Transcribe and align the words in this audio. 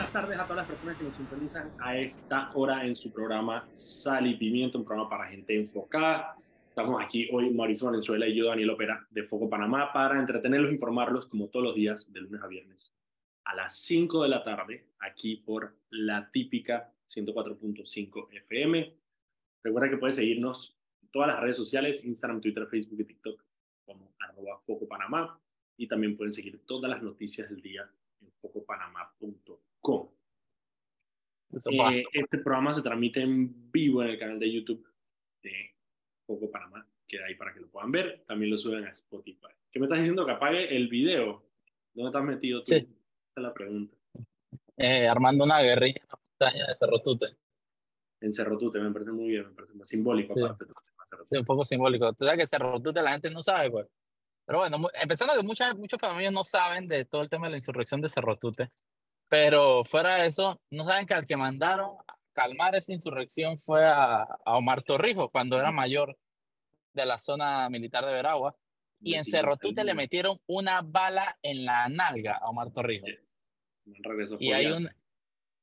buenas 0.00 0.12
tardes 0.14 0.38
a 0.38 0.44
todas 0.44 0.56
las 0.56 0.66
personas 0.66 0.96
que 0.96 1.04
nos 1.04 1.14
sintonizan 1.14 1.72
a 1.78 1.98
esta 1.98 2.50
hora 2.54 2.86
en 2.86 2.94
su 2.94 3.12
programa 3.12 3.68
Sal 3.74 4.26
y 4.26 4.34
Pimiento, 4.34 4.78
un 4.78 4.84
programa 4.86 5.10
para 5.10 5.26
gente 5.26 5.54
enfocada. 5.54 6.36
Estamos 6.70 7.02
aquí 7.04 7.28
hoy 7.30 7.50
Mauricio 7.50 7.88
Valenzuela 7.88 8.26
y 8.26 8.34
yo, 8.34 8.46
Daniel 8.46 8.70
Opera, 8.70 9.06
de 9.10 9.24
Foco 9.24 9.50
Panamá, 9.50 9.92
para 9.92 10.18
entretenerlos 10.18 10.72
informarlos 10.72 11.26
como 11.26 11.48
todos 11.48 11.66
los 11.66 11.74
días, 11.74 12.10
de 12.10 12.20
lunes 12.22 12.40
a 12.40 12.46
viernes, 12.46 12.94
a 13.44 13.54
las 13.54 13.76
5 13.82 14.22
de 14.22 14.28
la 14.30 14.42
tarde, 14.42 14.86
aquí 15.00 15.36
por 15.36 15.76
la 15.90 16.30
típica 16.30 16.90
104.5 17.14 18.28
FM. 18.32 18.96
Recuerda 19.62 19.90
que 19.90 19.98
puedes 19.98 20.16
seguirnos 20.16 20.78
en 21.02 21.10
todas 21.10 21.28
las 21.28 21.40
redes 21.40 21.58
sociales, 21.58 22.06
Instagram, 22.06 22.40
Twitter, 22.40 22.66
Facebook 22.68 23.00
y 23.00 23.04
TikTok, 23.04 23.44
como 23.84 24.14
arroba 24.18 24.62
Foco 24.64 24.88
Panamá. 24.88 25.38
Y 25.76 25.88
también 25.88 26.16
pueden 26.16 26.32
seguir 26.32 26.58
todas 26.64 26.90
las 26.90 27.02
noticias 27.02 27.50
del 27.50 27.60
día 27.60 27.86
en 28.22 28.32
focopanamá.com. 28.40 29.58
Eh, 31.52 32.02
este 32.12 32.38
programa 32.38 32.72
se 32.72 32.82
transmite 32.82 33.20
en 33.20 33.70
vivo 33.70 34.02
en 34.02 34.10
el 34.10 34.18
canal 34.18 34.38
de 34.38 34.52
YouTube 34.52 34.86
de 35.42 35.74
Foco 36.26 36.50
Panamá. 36.50 36.86
Queda 37.08 37.26
ahí 37.26 37.34
para 37.34 37.52
que 37.52 37.60
lo 37.60 37.68
puedan 37.68 37.90
ver. 37.90 38.24
También 38.26 38.50
lo 38.52 38.58
suben 38.58 38.84
a 38.84 38.90
Spotify. 38.90 39.48
¿Qué 39.70 39.80
me 39.80 39.86
estás 39.86 39.98
diciendo? 39.98 40.24
Que 40.24 40.32
apague 40.32 40.76
el 40.76 40.88
video. 40.88 41.44
¿Dónde 41.92 42.10
estás 42.10 42.24
metido 42.24 42.60
tú? 42.60 42.66
Sí. 42.66 42.76
Esa 42.76 42.86
es 43.36 43.42
la 43.42 43.52
pregunta. 43.52 43.96
Eh, 44.76 45.08
armando 45.08 45.44
una 45.44 45.60
guerrilla 45.60 46.00
en 46.00 46.08
la 46.08 46.18
montaña 46.18 46.66
de 46.66 46.74
Cerro 46.74 47.02
Tute. 47.02 47.26
En 48.20 48.32
Cerro 48.32 48.56
Tute, 48.56 48.78
me 48.78 48.92
parece 48.92 49.10
muy 49.10 49.28
bien, 49.28 49.48
me 49.48 49.54
parece 49.54 49.74
muy 49.74 49.86
simbólico. 49.86 50.34
Sí. 50.34 50.40
aparte, 50.42 50.66
Sí, 51.28 51.36
un 51.36 51.44
poco 51.44 51.64
simbólico. 51.64 52.12
Tú 52.12 52.24
sabes 52.24 52.38
que 52.38 52.46
Cerro 52.46 52.80
Tute 52.80 53.02
la 53.02 53.12
gente 53.12 53.30
no 53.30 53.42
sabe, 53.42 53.70
pues. 53.70 53.88
Pero 54.46 54.60
bueno, 54.60 54.78
empezando 55.00 55.34
que 55.34 55.42
muchas, 55.42 55.76
muchos 55.76 55.98
panameños 55.98 56.32
no 56.32 56.44
saben 56.44 56.86
de 56.86 57.04
todo 57.04 57.22
el 57.22 57.28
tema 57.28 57.46
de 57.46 57.52
la 57.52 57.56
insurrección 57.56 58.00
de 58.00 58.08
Cerro 58.08 58.36
Tute. 58.36 58.70
Pero 59.30 59.84
fuera 59.84 60.16
de 60.16 60.26
eso, 60.26 60.60
no 60.70 60.84
saben 60.84 61.06
que 61.06 61.14
al 61.14 61.24
que 61.24 61.36
mandaron 61.36 61.96
a 62.08 62.16
calmar 62.32 62.74
esa 62.74 62.92
insurrección 62.92 63.58
fue 63.58 63.86
a, 63.86 64.22
a 64.22 64.56
Omar 64.56 64.82
Torrijos 64.82 65.30
cuando 65.30 65.56
era 65.56 65.70
mayor 65.70 66.18
de 66.92 67.06
la 67.06 67.16
zona 67.16 67.70
militar 67.70 68.04
de 68.04 68.12
Veragua. 68.12 68.56
Y 69.00 69.14
en 69.14 69.22
Cerro 69.24 69.56
Tute 69.56 69.84
le 69.84 69.94
metieron 69.94 70.38
una 70.46 70.82
bala 70.82 71.38
en 71.42 71.64
la 71.64 71.88
nalga 71.88 72.38
a 72.38 72.48
Omar 72.48 72.72
Torrijos. 72.72 73.08
Yes. 73.08 73.50
Y 74.40 74.52
hay 74.52 74.66
un, 74.66 74.90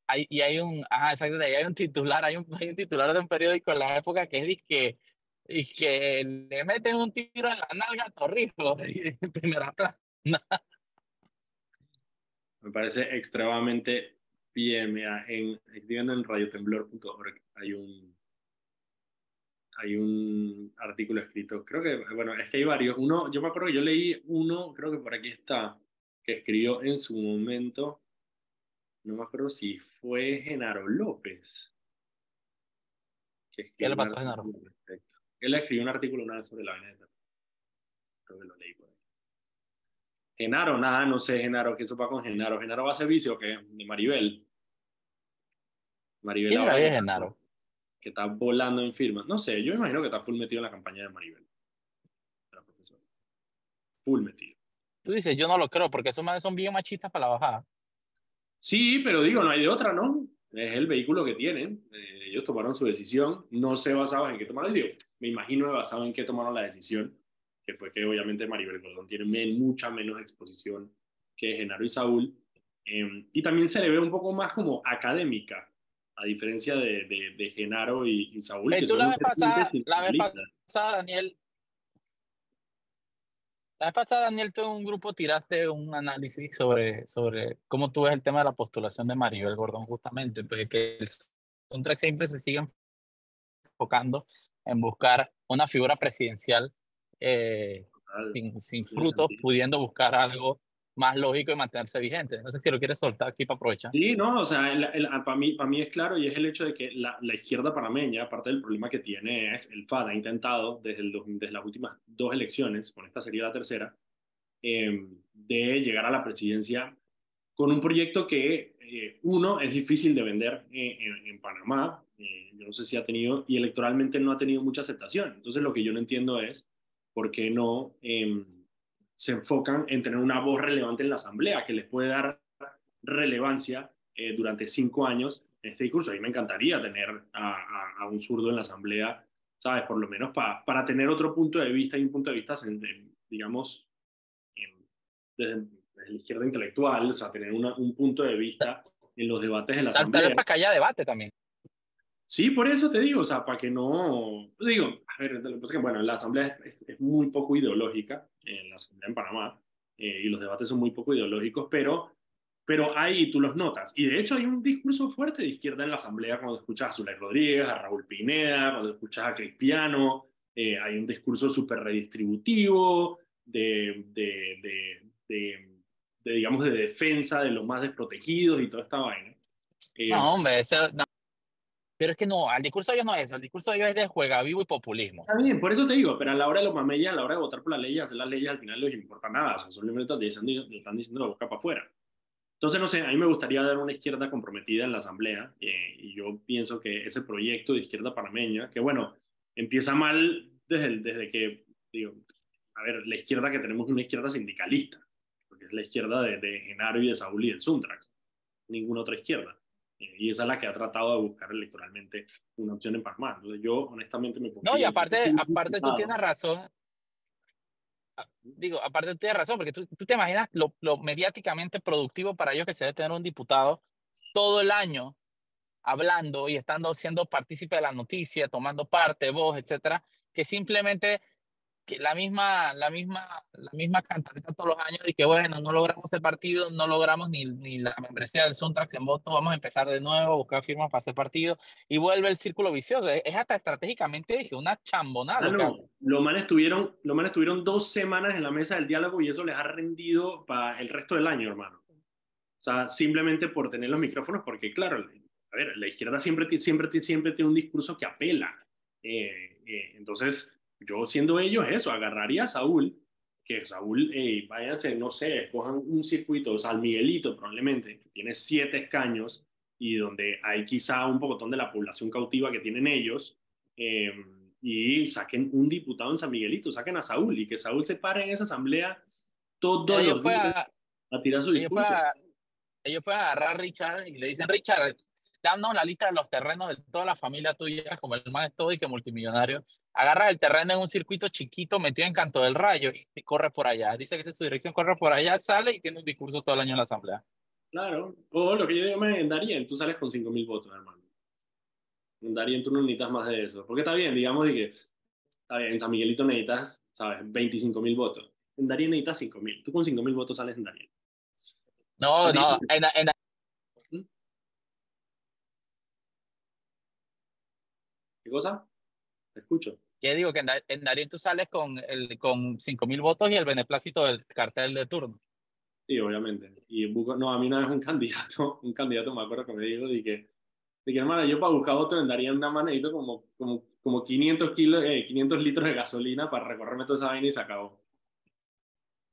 hay, 0.08 0.26
y 0.30 0.42
hay 0.42 0.60
un, 0.60 0.86
ajá, 0.90 1.12
exacto, 1.12 1.38
hay 1.38 1.64
un 1.66 1.76
titular, 1.76 2.24
hay 2.24 2.38
un, 2.38 2.48
hay 2.60 2.70
un 2.70 2.76
titular 2.76 3.12
de 3.14 3.20
un 3.20 3.28
periódico 3.28 3.74
en 3.74 3.80
la 3.80 3.98
época 3.98 4.28
que 4.28 4.50
es 4.50 4.64
que, 4.64 4.98
que 5.76 6.24
le 6.24 6.64
meten 6.64 6.96
un 6.96 7.12
tiro 7.12 7.50
en 7.50 7.60
la 7.60 7.68
nalga 7.76 8.06
a 8.06 8.12
Torrijos 8.12 8.80
en 9.22 9.32
primera 9.34 9.74
plana. 9.74 9.98
Me 12.62 12.72
parece 12.72 13.16
extremadamente 13.16 14.18
bien. 14.54 14.94
Mira, 14.94 15.26
en, 15.28 15.60
en 15.74 16.24
radiotemblor.org 16.24 17.42
hay 17.56 17.74
un, 17.74 18.16
hay 19.78 19.96
un 19.96 20.74
artículo 20.78 21.22
escrito. 21.22 21.64
Creo 21.64 21.82
que, 21.84 22.14
bueno, 22.14 22.34
es 22.34 22.50
que 22.50 22.58
hay 22.58 22.64
varios. 22.64 22.98
Uno, 22.98 23.32
yo 23.32 23.42
me 23.42 23.48
acuerdo 23.48 23.68
que 23.68 23.76
yo 23.76 23.82
leí 23.82 24.22
uno, 24.26 24.74
creo 24.74 24.92
que 24.92 24.98
por 24.98 25.14
aquí 25.14 25.30
está, 25.30 25.78
que 26.24 26.34
escribió 26.34 26.82
en 26.84 26.98
su 26.98 27.16
momento, 27.16 28.02
no 29.04 29.16
me 29.16 29.24
acuerdo 29.24 29.50
si 29.50 29.78
fue 29.78 30.42
Genaro 30.44 30.88
López. 30.88 31.72
que 33.52 33.72
¿Qué 33.78 33.88
le 33.88 33.96
pasó 33.96 34.18
a 34.18 34.22
Genaro? 34.22 34.44
Él 35.40 35.54
escribió 35.54 35.84
un 35.84 35.90
artículo 35.90 36.24
una 36.24 36.38
vez 36.38 36.48
sobre 36.48 36.64
la 36.64 36.74
veneta. 36.74 37.08
Creo 38.24 38.40
que 38.40 38.48
lo 38.48 38.56
leí 38.58 38.74
por 38.74 38.90
ahí. 38.90 38.97
Genaro, 40.38 40.78
nada, 40.78 41.06
no 41.06 41.18
sé, 41.20 41.40
Genaro, 41.40 41.76
¿qué 41.76 41.84
eso 41.84 41.98
va 41.98 42.08
con 42.08 42.24
Genaro? 42.24 42.60
¿Genaro 42.60 42.84
va 42.86 42.92
a 42.92 42.96
ser 42.96 43.08
vicio 43.08 43.34
o 43.34 43.38
qué? 43.40 43.58
De 43.70 43.86
Maribel. 43.86 44.46
Maribel 46.22 46.52
¿Quién 46.52 46.62
era 46.64 46.76
que- 46.76 46.90
Genaro? 46.90 47.38
Que 48.00 48.10
está 48.10 48.26
volando 48.26 48.82
en 48.82 48.94
firmas. 48.94 49.26
No 49.26 49.40
sé, 49.40 49.64
yo 49.64 49.74
imagino 49.74 50.02
que 50.02 50.08
está 50.08 50.22
full 50.22 50.38
metido 50.38 50.60
en 50.60 50.64
la 50.66 50.72
campaña 50.72 51.04
de 51.04 51.10
Maribel. 51.10 51.44
de 51.44 52.56
la 52.56 52.62
profesora. 52.62 53.02
Full 54.06 54.22
metido. 54.22 54.56
Tú 55.04 55.12
dices, 55.14 55.36
yo 55.38 55.48
no 55.48 55.58
lo 55.58 55.70
creo, 55.70 55.90
porque 55.90 56.10
esos 56.10 56.24
manes 56.24 56.44
son 56.44 56.54
bien 56.56 56.72
machistas 56.74 57.10
para 57.12 57.26
la 57.26 57.32
bajada. 57.34 57.66
Sí, 58.60 59.00
pero 59.04 59.22
digo, 59.24 59.44
no 59.44 59.50
hay 59.50 59.62
de 59.62 59.68
otra, 59.70 59.94
¿no? 59.94 60.28
Es 60.52 60.74
el 60.74 60.88
vehículo 60.88 61.24
que 61.26 61.34
tienen. 61.36 61.88
Eh, 61.92 62.30
ellos 62.30 62.44
tomaron 62.44 62.76
su 62.76 62.86
decisión. 62.86 63.46
No 63.52 63.76
sé 63.76 63.94
basado 63.94 64.30
en 64.30 64.38
qué 64.38 64.46
tomaron. 64.46 64.74
Digo, 64.74 64.88
me 65.20 65.30
imagino 65.30 65.72
basado 65.72 66.04
en 66.06 66.14
qué 66.14 66.24
tomaron 66.24 66.54
la 66.54 66.62
decisión, 66.62 67.18
que 67.68 67.74
fue 67.74 67.92
que 67.92 68.06
obviamente 68.06 68.48
Maribel 68.48 68.80
Gordón 68.80 69.10
tiene 69.10 69.26
mucha 69.54 69.90
menos 69.90 70.22
exposición 70.22 70.90
que 71.36 71.58
Genaro 71.58 71.84
y 71.84 71.90
Saúl. 71.90 72.34
Eh, 72.86 73.28
y 73.34 73.44
también 73.44 73.68
se 73.68 73.82
le 73.82 73.90
ve 73.90 74.00
un 74.00 74.10
poco 74.10 74.32
más 74.32 74.54
como 74.54 74.82
académica, 74.86 75.70
a 76.16 76.26
diferencia 76.26 76.76
de, 76.76 77.04
de, 77.04 77.36
de 77.38 77.52
Genaro 77.52 78.08
y, 78.08 78.32
y 78.34 78.42
Saúl. 78.42 78.74
Eh, 78.74 78.80
que 78.80 78.84
tú 78.84 78.92
son 78.92 79.00
la 79.00 79.10
vez 79.10 79.18
pasada, 79.18 79.70
la 79.86 80.02
vez 80.02 80.12
pasada, 80.66 80.98
Daniel, 80.98 81.38
la 83.80 83.88
vez 83.88 83.94
pasada, 83.94 84.22
Daniel, 84.22 84.54
tú 84.54 84.62
en 84.62 84.70
un 84.70 84.86
grupo 84.86 85.14
tiraste 85.14 85.68
un 85.68 85.94
análisis 85.94 86.56
sobre, 86.56 87.06
sobre 87.06 87.60
cómo 87.68 87.92
tú 87.92 88.04
ves 88.04 88.14
el 88.14 88.24
tema 88.24 88.40
de 88.40 88.46
la 88.46 88.54
postulación 88.54 89.08
de 89.08 89.16
Maribel 89.16 89.58
Gordón, 89.58 89.86
justamente, 89.86 90.46
pues 90.46 90.70
que 90.70 90.98
el 90.98 91.10
soundtrack 91.70 91.98
siempre 91.98 92.28
se 92.28 92.40
sigue 92.40 92.66
enfocando 93.66 94.26
en 94.66 94.80
buscar 94.80 95.32
una 95.48 95.68
figura 95.68 95.96
presidencial 95.98 96.74
eh, 97.20 97.88
sin, 98.34 98.60
sin 98.60 98.86
frutos, 98.86 99.28
pudiendo 99.42 99.80
buscar 99.80 100.16
algo 100.16 100.60
más 100.96 101.16
lógico 101.16 101.52
y 101.52 101.56
mantenerse 101.56 102.00
vigente. 102.00 102.42
No 102.42 102.52
sé 102.52 102.60
si 102.60 102.72
lo 102.72 102.80
quieres 102.80 102.98
soltar 102.98 103.28
aquí 103.30 103.46
para 103.46 103.56
aprovechar. 103.58 103.92
Sí, 103.92 104.16
no, 104.16 104.40
o 104.42 104.46
sea, 104.46 104.74
el- 104.74 104.84
el- 104.94 105.08
para 105.24 105.38
mí, 105.38 105.54
para 105.54 105.70
mí 105.70 105.80
es 105.82 105.90
claro 105.90 106.18
y 106.18 106.26
es 106.26 106.36
el 106.36 106.46
hecho 106.48 106.66
de 106.66 106.74
que 106.74 106.92
la, 106.94 107.18
la 107.22 107.36
izquierda 107.36 107.74
panameña, 107.74 108.24
aparte 108.24 108.50
del 108.50 108.62
problema 108.62 108.90
que 108.90 109.00
tiene, 109.00 109.54
es 109.54 109.70
el 109.72 109.84
FAD 109.86 110.08
ha 110.08 110.14
intentado 110.16 110.80
desde, 110.84 111.02
el 111.02 111.14
desde 111.28 111.54
las 111.54 111.64
últimas 111.64 111.98
dos 112.08 112.34
elecciones, 112.34 112.92
con 112.92 113.06
esta 113.06 113.22
sería 113.22 113.44
la 113.44 113.54
tercera, 113.54 113.96
eh, 114.64 115.06
de 115.34 115.82
llegar 115.82 116.06
a 116.06 116.12
la 116.12 116.24
presidencia 116.24 116.96
con 117.54 117.72
un 117.72 117.80
proyecto 117.80 118.26
que, 118.26 118.76
eh, 118.82 119.20
uno, 119.24 119.60
es 119.60 119.72
difícil 119.72 120.16
de 120.16 120.24
vender 120.24 120.64
en, 120.72 121.02
en- 121.02 121.28
en 121.28 121.40
Panamá, 121.40 122.04
eh, 122.18 122.50
yo 122.58 122.66
no 122.66 122.74
sé 122.74 122.84
si 122.86 122.98
ha 122.98 123.06
tenido, 123.06 123.46
y 123.48 123.58
electoralmente 123.58 124.20
no 124.20 124.32
ha 124.32 124.38
tenido 124.38 124.64
mucha 124.64 124.82
aceptación. 124.82 125.34
Entonces, 125.36 125.62
lo 125.62 125.74
que 125.74 125.84
yo 125.84 125.94
no 125.94 126.00
entiendo 126.00 126.40
es 126.42 126.68
por 127.18 127.32
qué 127.32 127.50
no 127.50 127.96
em, 128.04 128.46
se 129.16 129.32
enfocan 129.32 129.86
en 129.88 130.04
tener 130.04 130.20
una 130.20 130.40
voz 130.40 130.62
relevante 130.62 131.02
en 131.02 131.10
la 131.10 131.16
Asamblea, 131.16 131.66
que 131.66 131.74
les 131.74 131.86
puede 131.86 132.10
dar 132.10 132.40
relevancia 133.02 133.90
eh, 134.14 134.36
durante 134.38 134.68
cinco 134.68 135.08
años 135.08 135.44
en 135.64 135.72
este 135.72 135.86
discurso. 135.86 136.12
A 136.12 136.14
mí 136.14 136.20
me 136.20 136.28
encantaría 136.28 136.80
tener 136.80 137.10
a, 137.34 137.54
a- 137.56 137.94
a 138.02 138.08
un 138.08 138.22
zurdo 138.22 138.50
en 138.50 138.56
la 138.56 138.62
Asamblea, 138.62 139.26
¿sabes? 139.58 139.86
Por 139.88 139.98
lo 139.98 140.08
menos 140.08 140.32
pa- 140.32 140.64
para 140.64 140.86
tener 140.86 141.10
otro 141.10 141.34
punto 141.34 141.58
de 141.58 141.72
vista 141.72 141.98
y 141.98 142.04
un 142.04 142.12
punto 142.12 142.30
de 142.30 142.36
vista, 142.36 142.54
digamos, 143.28 143.88
desde, 145.36 145.56
desde 145.96 146.10
la 146.12 146.16
izquierda 146.18 146.46
intelectual, 146.46 147.10
o 147.10 147.14
sea, 147.16 147.32
tener 147.32 147.52
una- 147.52 147.76
un 147.78 147.96
punto 147.96 148.22
de 148.22 148.36
vista 148.36 148.84
en 149.16 149.28
los 149.28 149.42
debates 149.42 149.76
de 149.76 149.82
la 149.82 149.90
Tal, 149.90 149.94
tal 149.94 150.02
Asamblea. 150.04 150.28
vez 150.28 150.36
para 150.36 150.46
que 150.46 150.54
haya 150.54 150.72
debate 150.72 151.04
también. 151.04 151.32
Sí, 152.30 152.52
por 152.52 152.68
eso 152.68 152.92
te 152.92 153.00
digo, 153.00 153.22
o 153.22 153.24
sea, 153.24 153.46
para 153.46 153.58
que 153.58 153.70
no, 153.72 154.50
digo, 154.60 154.86
a 155.08 155.22
ver, 155.24 155.32
lo 155.36 155.42
que 155.50 155.56
pasa 155.56 155.66
es 155.66 155.72
que, 155.72 155.78
bueno, 155.78 156.02
la 156.02 156.16
asamblea 156.16 156.58
es, 156.64 156.76
es- 156.86 157.00
muy 157.00 157.28
poco 157.28 157.56
ideológica, 157.56 158.28
en 158.44 158.70
la 158.70 158.76
asamblea 158.76 159.08
en 159.08 159.14
Panamá, 159.16 159.58
eh, 159.98 160.22
y 160.26 160.30
los 160.30 160.40
debates 160.42 160.68
son 160.68 160.80
muy 160.80 160.92
poco 160.92 161.14
ideológicos, 161.14 161.68
pero, 161.72 162.12
pero 162.66 162.98
ahí 162.98 163.32
tú 163.32 163.40
los 163.40 163.56
notas. 163.56 163.94
Y 163.96 164.06
de 164.08 164.20
hecho 164.20 164.36
hay 164.36 164.46
un 164.46 164.62
discurso 164.62 165.10
fuerte 165.10 165.42
de 165.42 165.48
izquierda 165.48 165.86
en 165.86 165.90
la 165.92 165.96
asamblea 165.96 166.38
cuando 166.40 166.60
escuchas 166.60 166.90
a 166.90 166.94
Zulay 166.94 167.16
Rodríguez, 167.16 167.68
a 167.70 167.78
Raúl 167.78 168.06
Pineda, 168.06 168.72
cuando 168.74 168.92
escuchas 168.92 169.26
a 169.28 169.34
Cristiano, 169.34 170.26
eh, 170.54 170.78
hay 170.78 170.98
un 170.98 171.08
discurso 171.08 171.50
súper 171.50 171.80
redistributivo, 171.80 173.20
de, 173.46 174.04
de, 174.10 174.60
de, 174.62 175.02
de, 176.26 176.34
digamos, 176.34 176.62
de 176.66 176.72
defensa 176.72 177.42
de 177.42 177.52
los 177.52 177.66
más 177.66 177.82
desprotegidos 177.82 178.62
y 178.62 178.68
toda 178.68 178.84
esta 178.84 178.98
vaina. 178.98 179.34
Eh, 179.96 180.10
No, 180.10 180.34
hombre, 180.34 180.62
no. 180.94 181.07
Pero 181.98 182.12
es 182.12 182.18
que 182.18 182.28
no, 182.28 182.46
el 182.56 182.62
discurso 182.62 182.92
de 182.92 182.98
ellos 182.98 183.06
no 183.06 183.16
es 183.16 183.24
eso, 183.24 183.36
el 183.36 183.42
discurso 183.42 183.72
de 183.72 183.78
ellos 183.78 183.90
es 183.90 183.96
de 183.96 184.08
juega 184.08 184.42
vivo 184.44 184.62
y 184.62 184.66
populismo. 184.66 185.24
Está 185.24 185.36
bien, 185.42 185.60
por 185.60 185.72
eso 185.72 185.88
te 185.88 185.94
digo, 185.94 186.18
pero 186.18 186.32
a 186.32 186.36
la 186.36 186.48
hora 186.48 186.60
de 186.60 186.66
los 186.68 186.76
mamellas, 186.76 187.14
a 187.14 187.16
la 187.16 187.24
hora 187.26 187.36
de 187.36 187.42
votar 187.42 187.64
por 187.64 187.72
las 187.72 187.82
leyes, 187.82 188.04
hacer 188.04 188.18
las 188.18 188.30
leyes 188.30 188.50
al 188.50 188.60
final 188.60 188.80
no 188.80 188.86
les 188.88 188.96
importa 188.96 189.30
nada, 189.30 189.56
o 189.56 189.60
sea, 189.60 189.72
simplemente 189.72 190.04
están 190.14 190.20
diciendo, 190.46 190.70
le 190.70 190.78
están 190.78 190.96
diciendo 190.98 191.22
la 191.22 191.28
boca 191.28 191.50
para 191.50 191.58
afuera. 191.60 191.92
Entonces, 192.54 192.80
no 192.82 192.88
sé, 192.88 193.02
a 193.02 193.08
mí 193.08 193.18
me 193.18 193.26
gustaría 193.26 193.62
dar 193.62 193.78
una 193.78 193.92
izquierda 193.92 194.30
comprometida 194.30 194.86
en 194.86 194.92
la 194.92 194.98
Asamblea, 195.00 195.54
eh, 195.62 195.96
y 195.98 196.16
yo 196.16 196.40
pienso 196.46 196.80
que 196.80 197.04
ese 197.06 197.22
proyecto 197.22 197.74
de 197.74 197.80
izquierda 197.82 198.14
panameña, 198.16 198.70
que 198.70 198.80
bueno, 198.80 199.16
empieza 199.56 199.94
mal 199.96 200.50
desde, 200.68 200.86
el- 200.86 201.04
desde 201.04 201.30
que, 201.32 201.66
digo, 201.92 202.14
a 202.76 202.84
ver, 202.84 203.06
la 203.08 203.16
izquierda 203.16 203.50
que 203.52 203.60
tenemos 203.60 203.88
es 203.88 203.92
una 203.94 204.02
izquierda 204.02 204.30
sindicalista, 204.30 205.00
porque 205.48 205.66
es 205.66 205.74
la 205.74 205.82
izquierda 205.82 206.22
de, 206.22 206.38
de 206.38 206.60
Genaro 206.62 207.02
y 207.02 207.08
de 207.10 207.16
Saúl 207.16 207.46
y 207.46 207.50
del 207.52 207.62
Suntrax, 207.62 208.10
ninguna 208.70 209.02
otra 209.02 209.16
izquierda. 209.16 209.58
Eh, 210.00 210.16
y 210.18 210.30
esa 210.30 210.44
es 210.44 210.48
la 210.48 210.60
que 210.60 210.68
ha 210.68 210.74
tratado 210.74 211.16
de 211.16 211.28
buscar 211.28 211.52
electoralmente 211.52 212.28
una 212.58 212.74
opción 212.74 212.96
en 212.96 213.04
Panamá. 213.04 213.36
Entonces 213.38 213.62
yo 213.64 213.76
honestamente 213.76 214.40
me 214.40 214.52
No, 214.62 214.78
y 214.78 214.84
aparte, 214.84 215.34
aparte 215.38 215.82
tú 215.82 215.96
tienes 215.96 216.18
razón. 216.18 216.62
Ah, 218.16 218.28
Digo, 218.42 218.82
aparte 218.84 219.12
tú 219.12 219.18
tienes 219.18 219.38
razón, 219.38 219.58
porque 219.58 219.72
tú, 219.72 219.86
tú 219.86 220.06
te 220.06 220.14
imaginas 220.14 220.50
lo, 220.52 220.76
lo 220.82 220.98
mediáticamente 220.98 221.80
productivo 221.80 222.36
para 222.36 222.54
ellos 222.54 222.66
que 222.66 222.74
se 222.74 222.86
debe 222.86 222.94
tener 222.94 223.12
un 223.12 223.24
diputado 223.24 223.84
todo 224.34 224.62
el 224.62 224.72
año 224.72 225.16
hablando 225.84 226.50
y 226.50 226.58
estando 226.58 226.94
siendo 226.94 227.26
partícipe 227.26 227.78
de 227.78 227.82
la 227.82 227.92
noticia, 227.92 228.50
tomando 228.50 228.86
parte, 228.86 229.32
voz, 229.32 229.58
etcétera, 229.58 230.04
que 230.34 230.44
simplemente 230.44 231.22
que 231.88 231.98
la 232.00 232.14
misma, 232.14 232.74
la 232.74 232.90
misma, 232.90 233.26
la 233.54 233.72
misma 233.72 234.02
cantareta 234.02 234.54
todos 234.54 234.76
los 234.76 234.86
años 234.86 235.00
y 235.06 235.14
que 235.14 235.26
bueno, 235.26 235.60
no 235.62 235.72
logramos 235.72 236.12
el 236.12 236.22
partido, 236.22 236.70
no 236.70 236.86
logramos 236.86 237.30
ni, 237.30 237.46
ni 237.46 237.80
la 237.80 237.96
membresía 238.02 238.44
del 238.44 238.54
Suntrax 238.54 238.94
en 238.96 239.06
voto, 239.06 239.32
vamos 239.32 239.52
a 239.52 239.56
empezar 239.56 239.88
de 239.88 240.02
nuevo, 240.02 240.36
buscar 240.36 240.64
firmas 240.64 240.92
para 240.92 241.00
hacer 241.00 241.16
partido 241.16 241.58
y 241.88 241.98
vuelve 241.98 242.28
el 242.28 242.38
círculo 242.38 242.72
vicioso. 242.72 243.08
Es 243.08 243.36
hasta 243.36 243.56
estratégicamente 243.56 244.38
dije, 244.38 244.56
una 244.56 244.78
chambonada. 244.84 245.50
lo, 245.50 245.90
lo 246.02 246.22
mal 246.22 246.36
estuvieron, 246.36 246.98
lo 247.04 247.16
mal 247.16 247.28
estuvieron 247.28 247.64
dos 247.64 247.92
semanas 247.92 248.36
en 248.36 248.44
la 248.44 248.52
mesa 248.52 248.76
del 248.76 248.88
diálogo 248.88 249.22
y 249.22 249.30
eso 249.30 249.46
les 249.46 249.56
ha 249.56 249.64
rendido 249.64 250.46
para 250.46 250.80
el 250.82 250.90
resto 250.90 251.16
del 251.16 251.28
año, 251.28 251.50
hermano. 251.50 251.82
O 251.88 252.64
sea, 252.64 252.90
simplemente 252.90 253.48
por 253.48 253.72
tener 253.72 253.90
los 253.90 254.00
micrófonos, 254.00 254.44
porque 254.44 254.74
claro, 254.74 254.98
a 254.98 255.56
ver, 255.56 255.78
la 255.78 255.88
izquierda 255.88 256.20
siempre, 256.20 256.60
siempre, 256.60 257.02
siempre 257.02 257.32
tiene 257.32 257.48
un 257.48 257.56
discurso 257.56 257.96
que 257.98 258.06
apela. 258.06 258.54
Eh, 259.02 259.62
eh, 259.66 259.94
entonces, 259.96 260.57
yo 260.80 261.08
siendo 261.08 261.40
ellos 261.40 261.66
eso, 261.70 261.92
agarraría 261.92 262.44
a 262.44 262.48
Saúl, 262.48 262.96
que 263.44 263.66
Saúl, 263.66 264.12
hey, 264.14 264.46
váyanse, 264.48 264.96
no 264.96 265.10
sé, 265.10 265.50
cojan 265.52 265.76
un 265.76 266.04
circuito, 266.04 266.58
San 266.60 266.82
Miguelito 266.82 267.36
probablemente, 267.36 268.00
que 268.00 268.10
tiene 268.10 268.34
siete 268.34 268.78
escaños 268.78 269.46
y 269.80 269.96
donde 269.96 270.40
hay 270.44 270.66
quizá 270.66 271.06
un 271.06 271.20
pocotón 271.20 271.52
de 271.52 271.58
la 271.58 271.72
población 271.72 272.10
cautiva 272.10 272.52
que 272.52 272.60
tienen 272.60 272.88
ellos, 272.88 273.38
eh, 273.78 274.12
y 274.62 275.06
saquen 275.06 275.50
un 275.54 275.70
diputado 275.70 276.12
en 276.12 276.18
San 276.18 276.32
Miguelito, 276.32 276.72
saquen 276.72 276.98
a 276.98 277.02
Saúl 277.02 277.38
y 277.40 277.48
que 277.48 277.58
Saúl 277.58 277.86
se 277.86 277.96
pare 277.96 278.24
en 278.24 278.32
esa 278.32 278.44
asamblea 278.44 279.02
todos 279.60 280.04
los 280.04 280.24
días 280.24 280.68
a, 281.12 281.22
tirar 281.22 281.42
su 281.42 281.52
discurso. 281.52 281.94
Ellos 282.84 283.04
pueden, 283.04 283.20
agarrar 283.20 283.50
a 283.50 283.54
Richard 283.54 284.08
y 284.08 284.18
le 284.18 284.28
dicen, 284.28 284.48
Richard, 284.48 284.96
danos 285.42 285.74
la 285.74 285.84
lista 285.84 286.08
de 286.08 286.14
los 286.14 286.30
terrenos 286.30 286.70
de 286.70 286.78
toda 286.92 287.06
la 287.06 287.16
familia 287.16 287.54
tuya, 287.54 287.98
como 288.00 288.16
el 288.16 288.24
más 288.32 288.52
y 288.72 288.78
que 288.78 288.88
multimillonario, 288.88 289.64
agarra 289.94 290.30
el 290.30 290.40
terreno 290.40 290.74
en 290.74 290.80
un 290.80 290.88
circuito 290.88 291.30
chiquito 291.30 291.80
metido 291.80 292.08
en 292.08 292.14
Canto 292.14 292.42
del 292.42 292.56
Rayo 292.56 292.92
y 292.94 293.22
corre 293.24 293.52
por 293.52 293.68
allá. 293.68 293.96
Dice 293.98 294.16
que 294.16 294.22
esa 294.22 294.32
es 294.32 294.38
su 294.38 294.44
dirección, 294.44 294.74
corre 294.74 294.96
por 294.96 295.14
allá, 295.14 295.38
sale 295.40 295.76
y 295.76 295.80
tiene 295.80 296.00
un 296.00 296.06
discurso 296.06 296.42
todo 296.42 296.56
el 296.56 296.62
año 296.62 296.72
en 296.72 296.78
la 296.78 296.84
asamblea. 296.84 297.24
Claro, 297.72 298.16
o 298.32 298.56
lo 298.56 298.68
que 298.68 298.78
yo 298.78 298.86
digo 298.86 299.06
en 299.06 299.30
Darien, 299.30 299.68
tú 299.68 299.76
sales 299.76 299.98
con 299.98 300.10
5 300.10 300.30
mil 300.32 300.46
votos, 300.46 300.74
hermano. 300.74 300.98
En 302.22 302.34
Darien 302.34 302.64
tú 302.64 302.72
no 302.72 302.82
necesitas 302.82 303.12
más 303.12 303.28
de 303.28 303.44
eso. 303.44 303.66
Porque 303.66 303.82
está 303.82 303.94
bien, 303.94 304.16
digamos 304.16 304.46
que 304.48 304.74
está 305.42 305.58
bien, 305.58 305.74
en 305.74 305.80
San 305.80 305.92
Miguelito 305.92 306.24
necesitas, 306.24 306.86
¿sabes? 306.92 307.20
25 307.24 307.82
mil 307.82 307.96
votos. 307.96 308.32
En 308.56 308.68
Darien 308.68 308.92
necesitas 308.92 309.20
5 309.20 309.40
mil. 309.40 309.64
Tú 309.64 309.72
con 309.72 309.86
5 309.86 310.02
mil 310.02 310.16
votos 310.16 310.38
sales 310.38 310.58
en 310.58 310.64
Darien. 310.64 310.90
No, 312.00 312.32
no, 312.32 312.58
en, 312.70 312.84
en, 312.96 313.08
¿Qué 318.28 318.32
cosa? 318.32 318.68
Te 319.34 319.40
escucho. 319.40 319.80
¿Qué 320.02 320.14
digo? 320.14 320.34
Que 320.34 320.44
en, 320.68 320.84
Darien 320.84 321.08
tú 321.08 321.18
sales 321.18 321.48
con, 321.48 321.80
el, 321.88 322.20
con 322.20 322.58
5.000 322.58 323.02
votos 323.02 323.32
y 323.32 323.36
el 323.36 323.46
beneplácito 323.46 324.04
del 324.04 324.26
cartel 324.26 324.74
de 324.74 324.86
turno. 324.86 325.18
Sí, 325.88 325.98
obviamente. 325.98 326.52
Y 326.68 326.90
no, 326.90 327.32
a 327.32 327.40
mí 327.40 327.48
no 327.48 327.62
es 327.62 327.70
un 327.70 327.80
candidato, 327.80 328.60
un 328.64 328.74
candidato 328.74 329.16
me 329.16 329.22
acuerdo 329.22 329.46
que 329.46 329.54
me 329.54 329.64
dijo 329.66 329.88
de 329.88 330.04
que, 330.04 330.30
de 330.86 330.94
que 330.94 331.00
hermano, 331.00 331.24
yo 331.24 331.40
para 331.40 331.54
buscar 331.54 331.76
votos 331.76 332.02
en 332.02 332.10
Darien 332.10 332.36
una 332.36 332.50
manito 332.50 332.92
como, 332.92 333.24
como, 333.38 333.64
como 333.82 334.04
500, 334.04 334.52
kilos, 334.52 334.84
500 334.84 335.38
eh, 335.38 335.42
litros 335.42 335.66
de 335.66 335.74
gasolina 335.74 336.30
para 336.30 336.50
recorrerme 336.50 336.84
toda 336.84 336.96
esa 336.96 337.08
vaina 337.08 337.28
y 337.28 337.32
se 337.32 337.40
acabó. 337.40 337.80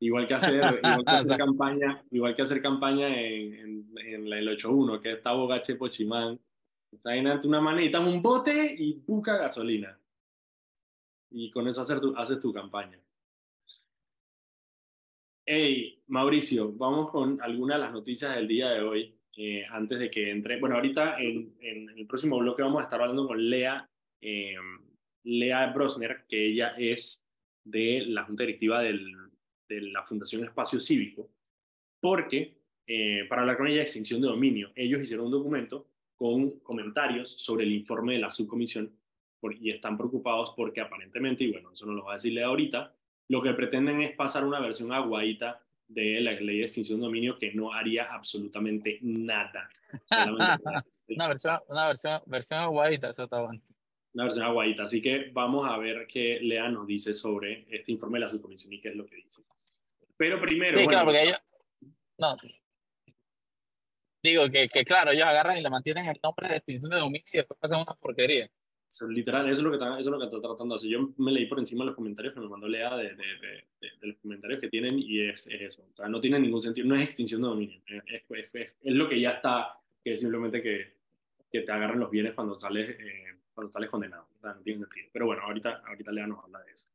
Igual 0.01 0.27
que 0.27 0.35
hacer, 0.35 0.57
igual 0.83 1.05
que 1.05 1.11
hacer 1.13 1.39
campaña, 1.39 2.05
igual 2.11 2.35
que 2.35 2.43
hacer 2.43 2.61
campaña 2.61 3.17
en, 3.17 3.55
en, 3.55 3.95
en 3.97 4.33
el 4.33 4.59
8-1, 4.59 5.01
que 5.01 5.13
está 5.13 5.31
Bogache 5.35 5.77
Pochimán 5.77 6.41
ante 7.05 7.49
una 7.49 7.61
manita, 7.61 8.01
un 8.01 8.23
bote 8.23 8.75
y 8.79 9.03
busca 9.07 9.37
gasolina. 9.37 9.99
Y 11.31 11.51
con 11.51 11.67
eso 11.69 11.81
hacer 11.81 12.01
tu, 12.01 12.17
haces 12.17 12.41
tu 12.41 12.53
campaña. 12.53 12.99
Hey, 15.47 16.03
Mauricio, 16.07 16.73
vamos 16.73 17.11
con 17.11 17.41
algunas 17.43 17.77
de 17.77 17.83
las 17.85 17.93
noticias 17.93 18.35
del 18.35 18.49
día 18.49 18.71
de 18.71 18.81
hoy. 18.81 19.15
Eh, 19.37 19.65
antes 19.69 19.99
de 19.99 20.11
que 20.11 20.31
entre. 20.31 20.61
Bueno, 20.61 20.77
ahorita 20.77 21.21
en, 21.21 21.55
el 21.61 22.07
próximo 22.07 22.39
bloque 22.39 22.63
vamos 22.63 22.81
a 22.81 22.85
estar 22.85 23.01
hablando 23.01 23.27
con 23.27 23.51
Lea, 23.51 23.89
eh, 24.21 24.55
Lea 25.25 25.67
Brosner, 25.73 26.25
que 26.29 26.47
ella 26.47 26.75
es 26.79 27.29
de 27.65 28.05
la 28.07 28.25
Junta 28.25 28.45
Directiva 28.45 28.81
de 28.81 28.95
la 29.69 30.05
Fundación 30.05 30.45
Espacio 30.45 30.79
Cívico, 30.79 31.31
porque 32.01 32.59
eh, 32.87 33.25
para 33.29 33.43
hablar 33.43 33.57
con 33.57 33.67
ella 33.67 33.79
de 33.79 33.83
extinción 33.83 34.21
de 34.21 34.29
dominio, 34.29 34.71
ellos 34.75 35.01
hicieron 35.01 35.27
un 35.27 35.33
documento 35.33 35.89
con 36.25 36.53
comentarios 36.61 37.33
sobre 37.33 37.65
el 37.65 37.73
informe 37.75 38.15
de 38.15 38.21
la 38.21 38.31
subcomisión 38.31 38.91
y 39.61 39.71
están 39.71 39.99
preocupados 39.99 40.55
porque 40.57 40.81
aparentemente, 40.81 41.45
y 41.45 41.53
bueno, 41.53 41.71
eso 41.75 41.85
no 41.85 41.93
lo 41.93 42.05
va 42.05 42.13
a 42.13 42.15
decirle 42.15 42.43
ahorita, 42.43 42.95
lo 43.29 43.43
que 43.43 43.53
pretenden 43.53 44.01
es 44.01 44.17
pasar 44.17 44.47
una 44.47 44.59
versión 44.59 44.91
aguadita 44.91 45.61
de 45.87 46.23
la 46.23 46.33
ley 46.33 46.61
de 46.61 46.63
extinción 46.63 46.99
de 46.99 47.05
dominio 47.05 47.39
que 47.39 47.53
no 47.53 47.75
haría 47.75 48.05
absolutamente 48.05 49.01
nada. 49.03 49.69
una 51.09 51.29
versión, 51.29 51.59
una 51.69 51.89
versión, 51.89 52.23
versión 52.25 52.61
aguadita, 52.61 53.11
eso 53.11 53.25
está 53.25 53.43
bueno. 53.43 53.61
Una 54.15 54.25
versión 54.25 54.47
aguadita. 54.47 54.85
Así 54.85 55.03
que 55.03 55.31
vamos 55.31 55.71
a 55.71 55.77
ver 55.77 56.07
qué 56.07 56.39
Lea 56.41 56.71
nos 56.71 56.87
dice 56.87 57.13
sobre 57.13 57.67
este 57.69 57.93
informe 57.93 58.19
de 58.19 58.25
la 58.25 58.31
subcomisión 58.31 58.73
y 58.73 58.81
qué 58.81 58.89
es 58.89 58.97
lo 58.97 59.05
que 59.05 59.17
dice. 59.17 59.43
Pero 60.17 60.41
primero. 60.41 60.79
Sí, 60.79 60.87
claro, 60.87 61.05
porque 61.05 61.23
ellos. 61.23 61.39
No, 62.17 62.35
Digo 64.25 64.49
que, 64.49 64.71
que, 64.71 64.87
claro, 64.87 65.11
ellos 65.11 65.27
agarran 65.27 65.59
y 65.59 65.61
le 65.61 65.69
mantienen 65.69 66.07
el 66.07 66.19
nombre 66.23 66.49
de 66.49 66.57
extinción 66.57 66.91
de 66.91 66.97
dominio 66.97 67.27
y 67.31 67.37
después 67.37 67.61
pasan 67.61 67.83
una 67.83 67.93
porquería. 67.93 68.49
literal, 69.11 69.51
eso 69.51 69.61
es 69.61 69.65
lo 69.65 69.71
que 69.71 69.77
está, 69.77 70.01
eso 70.01 70.09
es 70.09 70.13
lo 70.13 70.19
que 70.19 70.25
está 70.25 70.41
tratando 70.41 70.77
hacer. 70.77 70.89
Yo 70.89 71.11
me 71.19 71.31
leí 71.31 71.45
por 71.45 71.59
encima 71.59 71.85
los 71.85 71.95
comentarios 71.95 72.33
que 72.33 72.41
me 72.41 72.49
mandó 72.49 72.67
Lea 72.67 72.97
de, 72.97 73.11
de, 73.11 73.27
de, 73.83 73.89
de 74.01 74.07
los 74.07 74.17
comentarios 74.17 74.61
que 74.61 74.71
tienen 74.71 74.99
y 74.99 75.29
es, 75.29 75.47
es, 75.49 75.61
eso. 75.61 75.87
O 75.93 75.95
sea, 75.95 76.09
no 76.09 76.23
tiene 76.23 76.41
ningún 76.41 76.63
sentido, 76.63 76.87
no 76.87 76.97
es 76.97 77.03
extinción 77.03 77.43
de 77.43 77.49
dominio. 77.49 77.83
Es, 77.87 78.51
es 78.55 78.95
lo 78.95 79.11
que 79.11 79.21
ya 79.21 79.33
está, 79.33 79.79
que 80.03 80.15
es 80.15 80.21
simplemente 80.21 80.63
que, 80.63 80.95
que 81.53 81.61
te 81.61 81.73
agarran 81.73 82.01
los 82.01 82.11
bienes 82.11 82.33
cuando 82.33 82.59
sales, 82.59 82.97
eh, 82.99 83.27
cuando 83.53 83.71
sales 83.71 83.91
condenado. 83.91 84.27
O 84.39 84.41
sea, 84.41 84.55
no 84.55 84.63
tiene 84.63 84.81
sentido. 84.81 85.07
Pero 85.13 85.27
bueno, 85.27 85.43
ahorita, 85.43 85.83
ahorita 85.87 86.13
Lea 86.13 86.27
nos 86.27 86.43
habla 86.43 86.61
de 86.63 86.73
eso. 86.73 86.89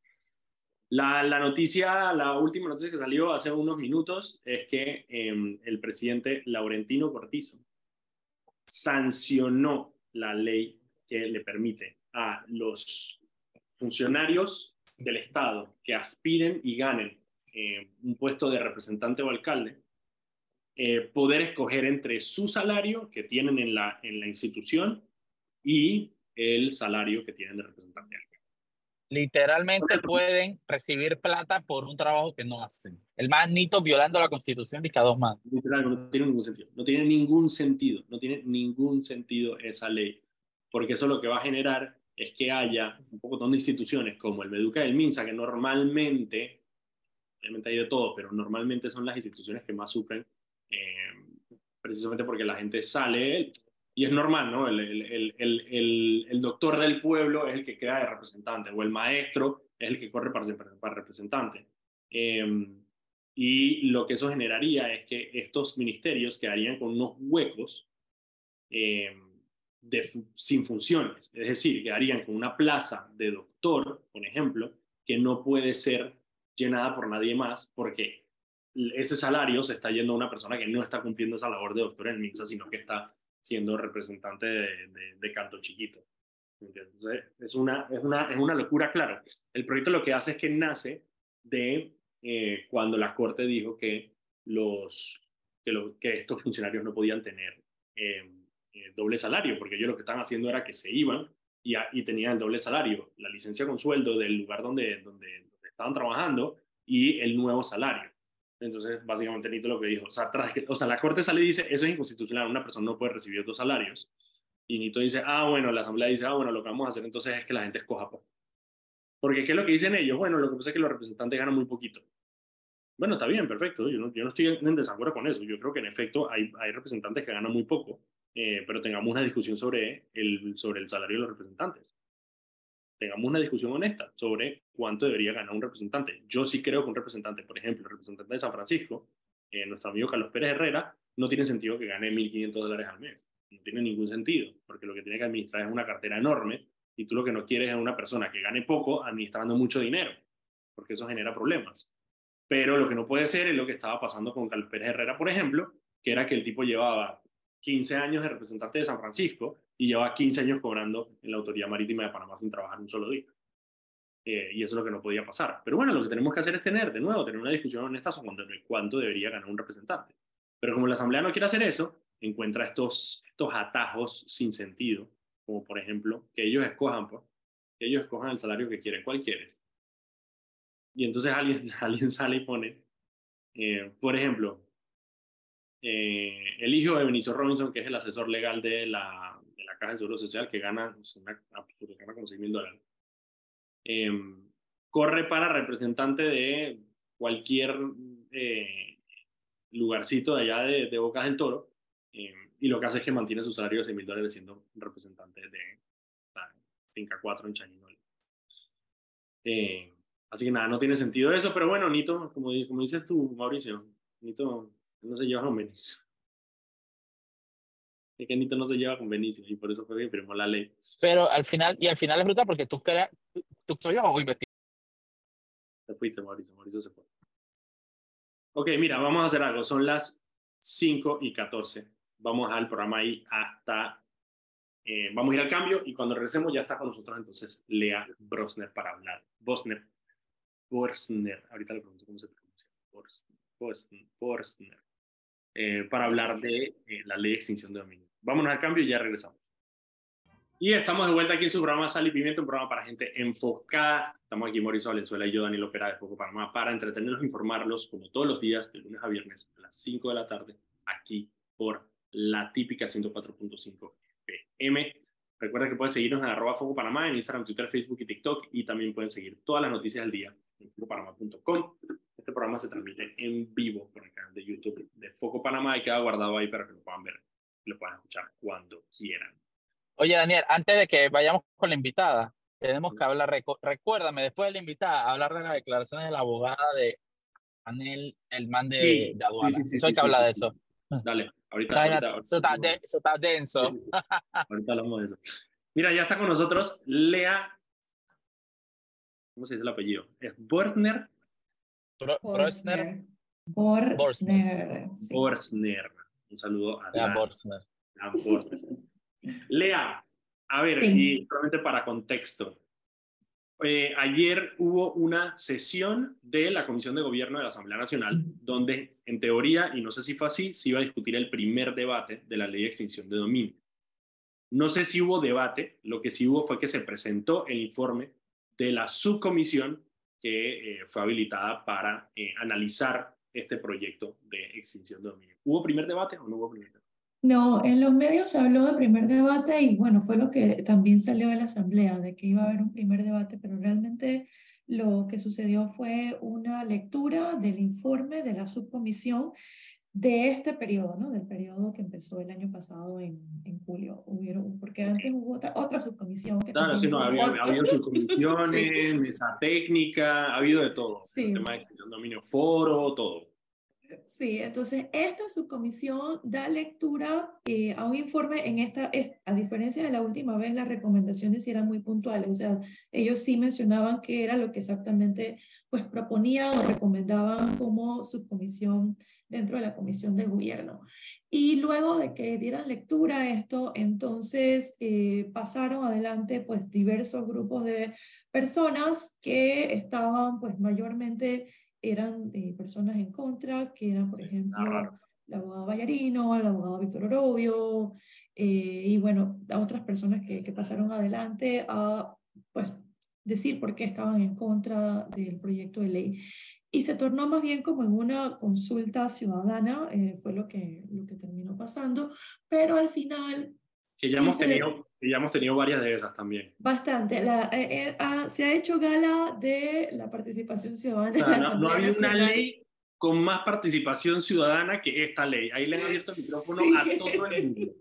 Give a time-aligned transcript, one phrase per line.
[0.92, 6.42] La, noticia, la última noticia que salió hace unos minutos es que eh, el presidente
[6.46, 7.60] Laurentino Cortizo
[8.66, 13.20] sancionó la ley que le permite a los
[13.78, 17.20] funcionarios del Estado que aspiren y ganen
[17.54, 19.78] eh, un puesto de representante o alcalde,
[20.76, 25.04] eh, poder escoger entre su salario que tienen en la institución
[25.64, 28.16] y el salario que tienen de representante
[29.10, 33.00] literalmente pueden recibir plata por un trabajo que no hacen.
[33.18, 35.38] El más nito violando la constitución de cada dos más.
[35.52, 36.70] Literalmente, no tiene ningún sentido.
[36.76, 38.04] No tiene ningún sentido.
[38.10, 40.22] No tiene ningún sentido esa ley.
[40.72, 44.44] Porque eso lo que va a generar es que haya un poco de instituciones como
[44.44, 46.62] el Meduca y el MINSA, que normalmente,
[47.40, 50.26] obviamente hay de todo, pero normalmente son las instituciones que más sufren,
[50.70, 51.48] eh,
[51.82, 53.52] precisamente porque la gente sale,
[54.00, 54.66] y es normal, ¿no?
[54.66, 58.90] El, el, el, el, doctor del pueblo es el que queda de representante, o el
[58.90, 60.46] maestro es el que corre para,
[60.80, 61.66] para representante.
[62.10, 62.82] Em,
[63.36, 67.90] y lo que eso generaría es que estos ministerios quedarían con unos huecos
[68.70, 69.22] em,
[69.82, 74.72] de, sin funciones, es decir, quedarían con una plaza de doctor, por ejemplo,
[75.06, 76.14] que no puede ser
[76.56, 78.24] llenada por nadie más porque
[78.96, 81.82] ese salario se está yendo a una persona que no está cumpliendo esa labor de
[81.82, 86.00] doctor en MINSA, sino que está siendo representante de, de, canto chiquito.
[86.62, 89.22] Entonces, es una, es, una, es una locura, claro.
[89.54, 91.06] El proyecto lo que hace es que nace
[91.44, 94.14] de eh, cuando la Corte dijo que,
[94.46, 95.22] los,
[95.64, 97.64] que, que estos funcionarios no podían tener
[97.96, 98.30] eh,
[98.74, 101.30] eh, doble salario, porque ellos lo que estaban haciendo era que se iban
[101.64, 105.94] y, y tenían el doble salario, la licencia con sueldo del lugar donde, donde, estaban
[105.94, 108.12] trabajando y el nuevo salario.
[108.60, 111.42] Entonces, básicamente, Nito lo que dijo, o sea, tras que, o sea, la Corte sale
[111.42, 114.10] y dice, eso es inconstitucional, una persona no puede recibir dos salarios.
[114.68, 117.06] Y Nito dice, ah, bueno, la Asamblea dice, ah, bueno, lo que vamos a hacer
[117.06, 118.10] entonces es que la gente escoja.
[118.10, 118.24] Pues".
[119.20, 120.18] Porque, ¿qué es lo que dicen ellos?
[120.18, 122.02] Bueno, lo que pasa es que los representantes ganan muy poquito.
[122.98, 123.90] Bueno, está bien, perfecto.
[123.90, 125.42] Yo no, yo no estoy en desacuerdo con eso.
[125.44, 128.02] Yo creo que en efecto hay, hay representantes que ganan muy poco,
[128.36, 131.94] eh, pero tengamos una discusión sobre el, sobre el salario de los representantes.
[133.00, 136.24] Tengamos una discusión honesta sobre cuánto debería ganar un representante.
[136.28, 139.08] Yo sí creo que un representante, por ejemplo, el representante de San Francisco,
[139.50, 143.30] eh, nuestro amigo Carlos Pérez Herrera, no tiene sentido que gane 1.500 dólares al mes.
[143.52, 147.06] No tiene ningún sentido, porque lo que tiene que administrar es una cartera enorme y
[147.06, 150.12] tú lo que no quieres es una persona que gane poco administrando mucho dinero,
[150.76, 151.90] porque eso genera problemas.
[152.50, 155.18] Pero lo que no puede ser es lo que estaba pasando con Carlos Pérez Herrera,
[155.18, 157.22] por ejemplo, que era que el tipo llevaba
[157.62, 161.68] 15 años de representante de San Francisco y llevaba 15 años cobrando en la Autoridad
[161.68, 163.26] Marítima de Panamá sin trabajar un solo día.
[164.26, 165.62] Eh, y eso es lo que no podía pasar.
[165.64, 168.12] Pero bueno, lo que tenemos que hacer es tener, de nuevo, tener una discusión honesta
[168.12, 170.16] sobre cuánto debería ganar un representante.
[170.60, 175.10] Pero como la Asamblea no quiere hacer eso, encuentra estos, estos atajos sin sentido,
[175.46, 177.24] como por ejemplo que ellos escojan, pues,
[177.80, 179.04] que ellos escojan el salario que quieren.
[179.04, 179.54] ¿Cuál quieres?
[180.94, 182.78] Y entonces alguien, alguien sale y pone,
[183.56, 184.60] eh, por ejemplo,
[185.82, 189.78] eh, el hijo de Benicio Robinson, que es el asesor legal de la, de la
[189.78, 191.42] Caja de Seguro Social, que gana, una,
[191.98, 192.82] gana como 6 mil dólares,
[193.84, 194.50] em,
[194.90, 196.80] corre para representante de
[197.18, 197.76] cualquier
[198.32, 198.98] eh,
[199.72, 201.72] lugarcito de allá de, de Bocas del Toro,
[202.14, 204.66] em, y lo que hace es que mantiene su salario de 6 mil dólares siendo
[204.76, 205.80] representante de
[206.94, 207.98] Finca 4 en Chañinol.
[209.46, 209.94] Eh,
[210.30, 213.84] Así que nada, no tiene sentido eso, pero bueno, Nito, como, como dices tú, Mauricio,
[214.22, 214.70] Nito
[215.02, 215.98] no se lleva con Benicio.
[218.18, 220.46] Es que Nito no se lleva con Benicio y por eso fue que firmó la
[220.46, 220.74] ley.
[221.00, 224.04] Pero al final, y al final es brutal porque tú creas, tú, tú soy yo
[224.04, 227.04] o Te fuiste, Mauricio, Mauricio se fue.
[228.54, 229.64] Ok, mira, vamos a hacer algo.
[229.64, 230.22] Son las
[230.58, 231.88] 5 y 14.
[232.18, 234.04] Vamos al programa ahí hasta.
[234.84, 238.08] Eh, vamos a ir al cambio y cuando regresemos ya está con nosotros entonces Lea
[238.18, 239.24] Brosner para hablar.
[239.40, 239.86] Bosner
[240.70, 242.68] Borsner, ahorita le pregunto cómo se pronuncia,
[244.30, 244.78] Borsner,
[245.54, 248.08] eh, para hablar de eh, la ley de extinción de dominio.
[248.22, 249.38] Vámonos al cambio y ya regresamos.
[250.62, 253.22] Y estamos de vuelta aquí en su programa Sal y Pimiento, un programa para gente
[253.22, 254.14] enfocada.
[254.22, 257.88] Estamos aquí Mauricio Valenzuela y yo, Daniel Opera de Foco Panamá, para entretenerlos e informarlos,
[257.88, 261.32] como todos los días, de lunes a viernes, a las 5 de la tarde, aquí
[261.56, 263.94] por la típica 104.5
[264.28, 265.09] FM.
[265.40, 268.66] Recuerda que pueden seguirnos en arroba Foco Panamá, en Instagram, Twitter, Facebook y TikTok, y
[268.66, 271.76] también pueden seguir todas las noticias del día en focopanamá.com.
[272.18, 275.84] Este programa se transmite en vivo por el canal de YouTube de Foco Panamá y
[275.84, 277.14] queda guardado ahí para que lo puedan ver
[277.64, 279.34] y lo puedan escuchar cuando quieran.
[279.96, 284.54] Oye, Daniel, antes de que vayamos con la invitada, tenemos que hablar, recuérdame, después de
[284.54, 287.00] la invitada, hablar de las declaraciones de la abogada de
[287.64, 289.52] Anel, el man de, de aduana.
[289.52, 290.54] Sí, sí, hay que hablar de eso.
[290.90, 292.18] Dale, ahorita.
[292.20, 293.62] eso, está eso, está denso.
[294.34, 295.18] ahorita hablamos de eso.
[295.76, 297.60] Mira, ya está con nosotros Lea
[299.40, 300.06] ¿Cómo se dice el apellido?
[300.20, 301.08] ¿Es Borsner?
[302.22, 303.06] Borsner.
[303.46, 304.90] Borsner.
[305.10, 305.92] Borsner.
[306.30, 307.62] Un saludo a Lea Borsner.
[309.48, 310.06] Lea,
[310.50, 312.60] a ver, y solamente para contexto.
[313.62, 318.96] Eh, ayer hubo una sesión de la Comisión de Gobierno de la Asamblea Nacional, donde
[319.06, 322.24] en teoría, y no sé si fue así, se iba a discutir el primer debate
[322.26, 323.54] de la ley de extinción de dominio.
[324.52, 328.12] No sé si hubo debate, lo que sí hubo fue que se presentó el informe
[328.58, 329.84] de la subcomisión
[330.20, 335.36] que eh, fue habilitada para eh, analizar este proyecto de extinción de dominio.
[335.44, 336.79] ¿Hubo primer debate o no hubo primer debate?
[337.22, 341.02] No, en los medios se habló de primer debate y bueno, fue lo que también
[341.02, 344.30] salió de la asamblea, de que iba a haber un primer debate, pero realmente
[344.68, 349.34] lo que sucedió fue una lectura del informe de la subcomisión
[349.92, 351.10] de este periodo, ¿no?
[351.10, 354.04] Del periodo que empezó el año pasado en, en julio.
[354.06, 356.40] Hubieron, porque antes hubo otra, otra subcomisión.
[356.40, 361.02] Que claro, sí, no, había, habido subcomisiones, mesa técnica, ha habido de todo.
[361.04, 361.24] Sí.
[361.24, 363.29] El tema de dominio foro, todo.
[364.08, 368.92] Sí, entonces esta subcomisión da lectura eh, a un informe en esta,
[369.26, 372.60] a diferencia de la última vez, las recomendaciones eran muy puntuales, o sea,
[372.92, 375.38] ellos sí mencionaban qué era lo que exactamente
[375.70, 380.82] pues proponían o recomendaban como subcomisión dentro de la comisión de gobierno.
[381.30, 387.64] Y luego de que dieran lectura a esto, entonces eh, pasaron adelante pues diversos grupos
[387.64, 387.94] de
[388.32, 395.38] personas que estaban pues mayormente eran eh, personas en contra, que eran por ejemplo la
[395.38, 397.96] abogada Vallarino, el abogado Víctor Orobio,
[398.36, 402.16] eh, y bueno, a otras personas que, que pasaron adelante a
[402.52, 402.76] pues,
[403.24, 406.22] decir por qué estaban en contra del proyecto de ley.
[406.72, 411.06] Y se tornó más bien como en una consulta ciudadana, eh, fue lo que, lo
[411.06, 412.12] que terminó pasando,
[412.48, 413.56] pero al final...
[413.98, 416.54] Que ya, hemos tenido, ya hemos tenido varias de esas también.
[416.58, 417.24] Bastante.
[417.24, 421.38] La, eh, ah, se ha hecho gala de la participación ciudadana.
[421.38, 422.66] no, no había una ley
[422.98, 425.50] con más participación ciudadana que esta ley.
[425.54, 427.74] Ahí le han abierto el micrófono a todo el mundo.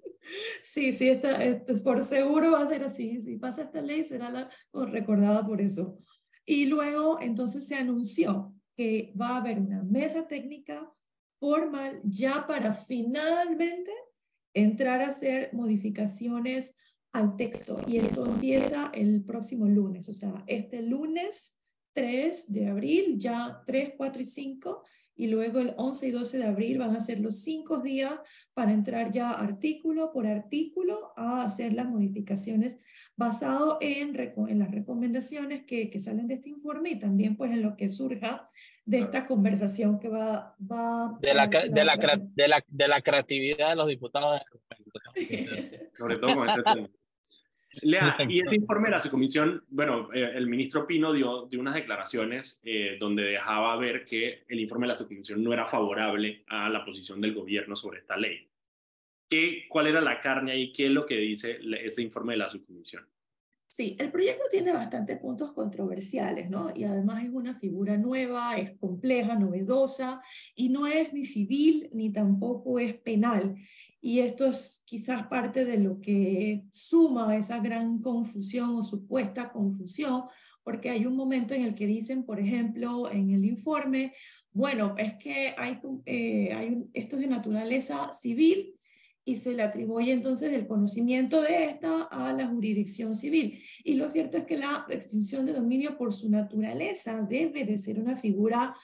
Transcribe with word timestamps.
Sí, 0.62 0.92
sí, 0.92 1.08
está, 1.08 1.38
por 1.82 2.02
seguro 2.02 2.52
va 2.52 2.62
a 2.62 2.68
ser 2.68 2.84
así. 2.84 3.20
Si 3.22 3.36
pasa 3.36 3.62
esta 3.62 3.80
ley, 3.80 4.04
será 4.04 4.30
la, 4.30 4.50
recordada 4.72 5.44
por 5.44 5.60
eso. 5.60 5.98
Y 6.44 6.66
luego, 6.66 7.18
entonces, 7.20 7.66
se 7.66 7.76
anunció 7.76 8.54
que 8.76 9.12
va 9.20 9.30
a 9.30 9.36
haber 9.38 9.58
una 9.58 9.82
mesa 9.82 10.28
técnica 10.28 10.92
formal 11.40 12.00
ya 12.04 12.46
para 12.46 12.74
finalmente 12.74 13.90
entrar 14.54 15.00
a 15.00 15.08
hacer 15.08 15.50
modificaciones 15.52 16.76
al 17.12 17.36
texto. 17.36 17.80
Y 17.86 17.98
esto 17.98 18.26
empieza 18.26 18.90
el 18.94 19.24
próximo 19.24 19.66
lunes, 19.66 20.08
o 20.08 20.12
sea, 20.12 20.44
este 20.46 20.82
lunes 20.82 21.60
3 21.92 22.52
de 22.52 22.68
abril, 22.68 23.18
ya 23.18 23.62
3, 23.66 23.94
4 23.96 24.22
y 24.22 24.26
5 24.26 24.82
y 25.18 25.26
luego 25.26 25.58
el 25.58 25.74
11 25.76 26.08
y 26.08 26.10
12 26.12 26.38
de 26.38 26.44
abril 26.44 26.78
van 26.78 26.94
a 26.94 27.00
ser 27.00 27.18
los 27.18 27.42
cinco 27.42 27.82
días 27.82 28.14
para 28.54 28.72
entrar 28.72 29.10
ya 29.10 29.32
artículo 29.32 30.12
por 30.12 30.28
artículo 30.28 31.12
a 31.16 31.42
hacer 31.42 31.72
las 31.72 31.88
modificaciones 31.88 32.76
basado 33.16 33.78
en, 33.80 34.16
en 34.16 34.58
las 34.60 34.70
recomendaciones 34.70 35.64
que, 35.64 35.90
que, 35.90 35.98
salen 35.98 36.28
de 36.28 36.34
este 36.34 36.50
informe 36.50 36.90
y 36.90 37.00
también 37.00 37.36
pues 37.36 37.50
en 37.50 37.62
lo 37.62 37.76
que 37.76 37.90
surja 37.90 38.46
de 38.84 39.00
esta 39.00 39.26
conversación 39.26 39.98
que 39.98 40.08
va, 40.08 40.54
va 40.60 41.18
de 41.20 41.34
la, 41.34 41.48
de 41.48 41.84
la, 41.84 41.96
de, 41.96 42.48
la, 42.48 42.64
de 42.68 42.88
la 42.88 43.00
creatividad 43.02 43.70
de 43.70 43.76
los 43.76 43.88
diputados. 43.88 44.40
Sobre 45.94 46.16
todo 46.16 46.36
con 46.36 46.48
este 46.48 46.62
tema. 46.62 46.88
Lea, 47.82 48.16
y 48.28 48.40
este 48.40 48.56
informe 48.56 48.88
de 48.88 48.92
la 48.92 49.00
subcomisión, 49.00 49.64
bueno, 49.68 50.12
eh, 50.12 50.32
el 50.34 50.46
ministro 50.46 50.86
Pino 50.86 51.12
dio, 51.12 51.46
dio 51.46 51.60
unas 51.60 51.74
declaraciones 51.74 52.60
eh, 52.62 52.96
donde 52.98 53.22
dejaba 53.22 53.76
ver 53.76 54.04
que 54.04 54.44
el 54.48 54.60
informe 54.60 54.86
de 54.86 54.92
la 54.92 54.96
subcomisión 54.96 55.42
no 55.42 55.52
era 55.52 55.66
favorable 55.66 56.44
a 56.48 56.68
la 56.68 56.84
posición 56.84 57.20
del 57.20 57.34
gobierno 57.34 57.76
sobre 57.76 58.00
esta 58.00 58.16
ley. 58.16 58.46
¿Qué, 59.28 59.66
¿Cuál 59.68 59.88
era 59.88 60.00
la 60.00 60.20
carne 60.20 60.56
y 60.58 60.72
qué 60.72 60.86
es 60.86 60.92
lo 60.92 61.04
que 61.04 61.16
dice 61.16 61.58
este 61.82 62.02
informe 62.02 62.32
de 62.32 62.38
la 62.38 62.48
subcomisión? 62.48 63.06
Sí, 63.70 63.96
el 63.98 64.10
proyecto 64.10 64.44
tiene 64.50 64.72
bastantes 64.72 65.18
puntos 65.18 65.52
controversiales, 65.52 66.48
¿no? 66.48 66.72
Y 66.74 66.84
además 66.84 67.22
es 67.22 67.30
una 67.30 67.54
figura 67.54 67.98
nueva, 67.98 68.56
es 68.56 68.70
compleja, 68.78 69.34
novedosa, 69.34 70.22
y 70.54 70.70
no 70.70 70.86
es 70.86 71.12
ni 71.12 71.26
civil 71.26 71.90
ni 71.92 72.10
tampoco 72.10 72.78
es 72.78 72.94
penal. 72.94 73.56
Y 74.00 74.20
esto 74.20 74.46
es 74.46 74.82
quizás 74.86 75.26
parte 75.26 75.66
de 75.66 75.76
lo 75.76 76.00
que 76.00 76.64
suma 76.70 77.36
esa 77.36 77.58
gran 77.60 78.00
confusión 78.00 78.70
o 78.70 78.82
supuesta 78.82 79.52
confusión, 79.52 80.22
porque 80.64 80.88
hay 80.88 81.04
un 81.04 81.14
momento 81.14 81.52
en 81.52 81.64
el 81.64 81.74
que 81.74 81.86
dicen, 81.86 82.24
por 82.24 82.40
ejemplo, 82.40 83.10
en 83.12 83.32
el 83.32 83.44
informe, 83.44 84.14
bueno, 84.50 84.94
es 84.96 85.14
que 85.18 85.54
hay, 85.58 85.78
eh, 86.06 86.84
esto 86.94 87.16
es 87.16 87.22
de 87.22 87.28
naturaleza 87.28 88.14
civil 88.14 88.77
y 89.28 89.36
se 89.36 89.54
le 89.54 89.62
atribuye 89.62 90.10
entonces 90.10 90.54
el 90.54 90.66
conocimiento 90.66 91.42
de 91.42 91.66
esta 91.66 92.04
a 92.04 92.32
la 92.32 92.46
jurisdicción 92.46 93.14
civil. 93.14 93.62
Y 93.84 93.92
lo 93.92 94.08
cierto 94.08 94.38
es 94.38 94.44
que 94.44 94.56
la 94.56 94.86
extinción 94.88 95.44
de 95.44 95.52
dominio 95.52 95.98
por 95.98 96.14
su 96.14 96.30
naturaleza 96.30 97.20
debe 97.28 97.64
de 97.64 97.76
ser 97.76 98.00
una 98.00 98.16
figura 98.16 98.74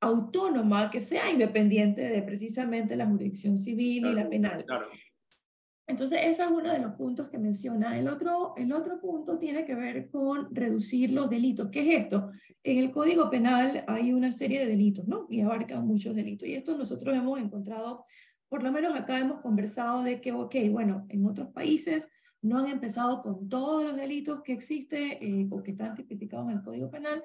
autónoma 0.00 0.90
que 0.90 1.00
sea 1.00 1.30
independiente 1.32 2.02
de 2.02 2.22
precisamente 2.22 2.94
la 2.94 3.06
jurisdicción 3.06 3.58
civil 3.58 4.04
y 4.04 4.12
la 4.12 4.28
penal. 4.28 4.66
Entonces, 5.88 6.18
ese 6.24 6.42
es 6.42 6.50
uno 6.50 6.72
de 6.72 6.80
los 6.80 6.94
puntos 6.94 7.28
que 7.28 7.38
menciona. 7.38 7.96
El 7.96 8.08
otro, 8.08 8.54
el 8.56 8.72
otro 8.72 9.00
punto 9.00 9.38
tiene 9.38 9.64
que 9.64 9.76
ver 9.76 10.10
con 10.10 10.52
reducir 10.54 11.12
los 11.12 11.30
delitos. 11.30 11.68
¿Qué 11.70 11.80
es 11.88 12.04
esto? 12.04 12.32
En 12.64 12.78
el 12.78 12.90
Código 12.90 13.30
Penal 13.30 13.84
hay 13.86 14.12
una 14.12 14.32
serie 14.32 14.58
de 14.58 14.66
delitos, 14.66 15.06
¿no? 15.06 15.28
Y 15.30 15.42
abarca 15.42 15.80
muchos 15.80 16.16
delitos. 16.16 16.48
Y 16.48 16.54
esto 16.54 16.76
nosotros 16.76 17.16
hemos 17.16 17.38
encontrado, 17.38 18.04
por 18.48 18.62
lo 18.62 18.72
menos 18.72 18.94
acá 18.94 19.18
hemos 19.18 19.40
conversado 19.40 20.02
de 20.02 20.20
que, 20.20 20.32
ok, 20.32 20.54
bueno, 20.70 21.06
en 21.08 21.26
otros 21.26 21.48
países 21.48 22.08
no 22.42 22.58
han 22.58 22.68
empezado 22.68 23.22
con 23.22 23.48
todos 23.48 23.84
los 23.84 23.96
delitos 23.96 24.42
que 24.42 24.52
existen 24.52 25.18
eh, 25.20 25.48
o 25.50 25.62
que 25.62 25.72
están 25.72 25.94
tipificados 25.94 26.48
en 26.48 26.58
el 26.58 26.62
Código 26.62 26.90
Penal, 26.90 27.22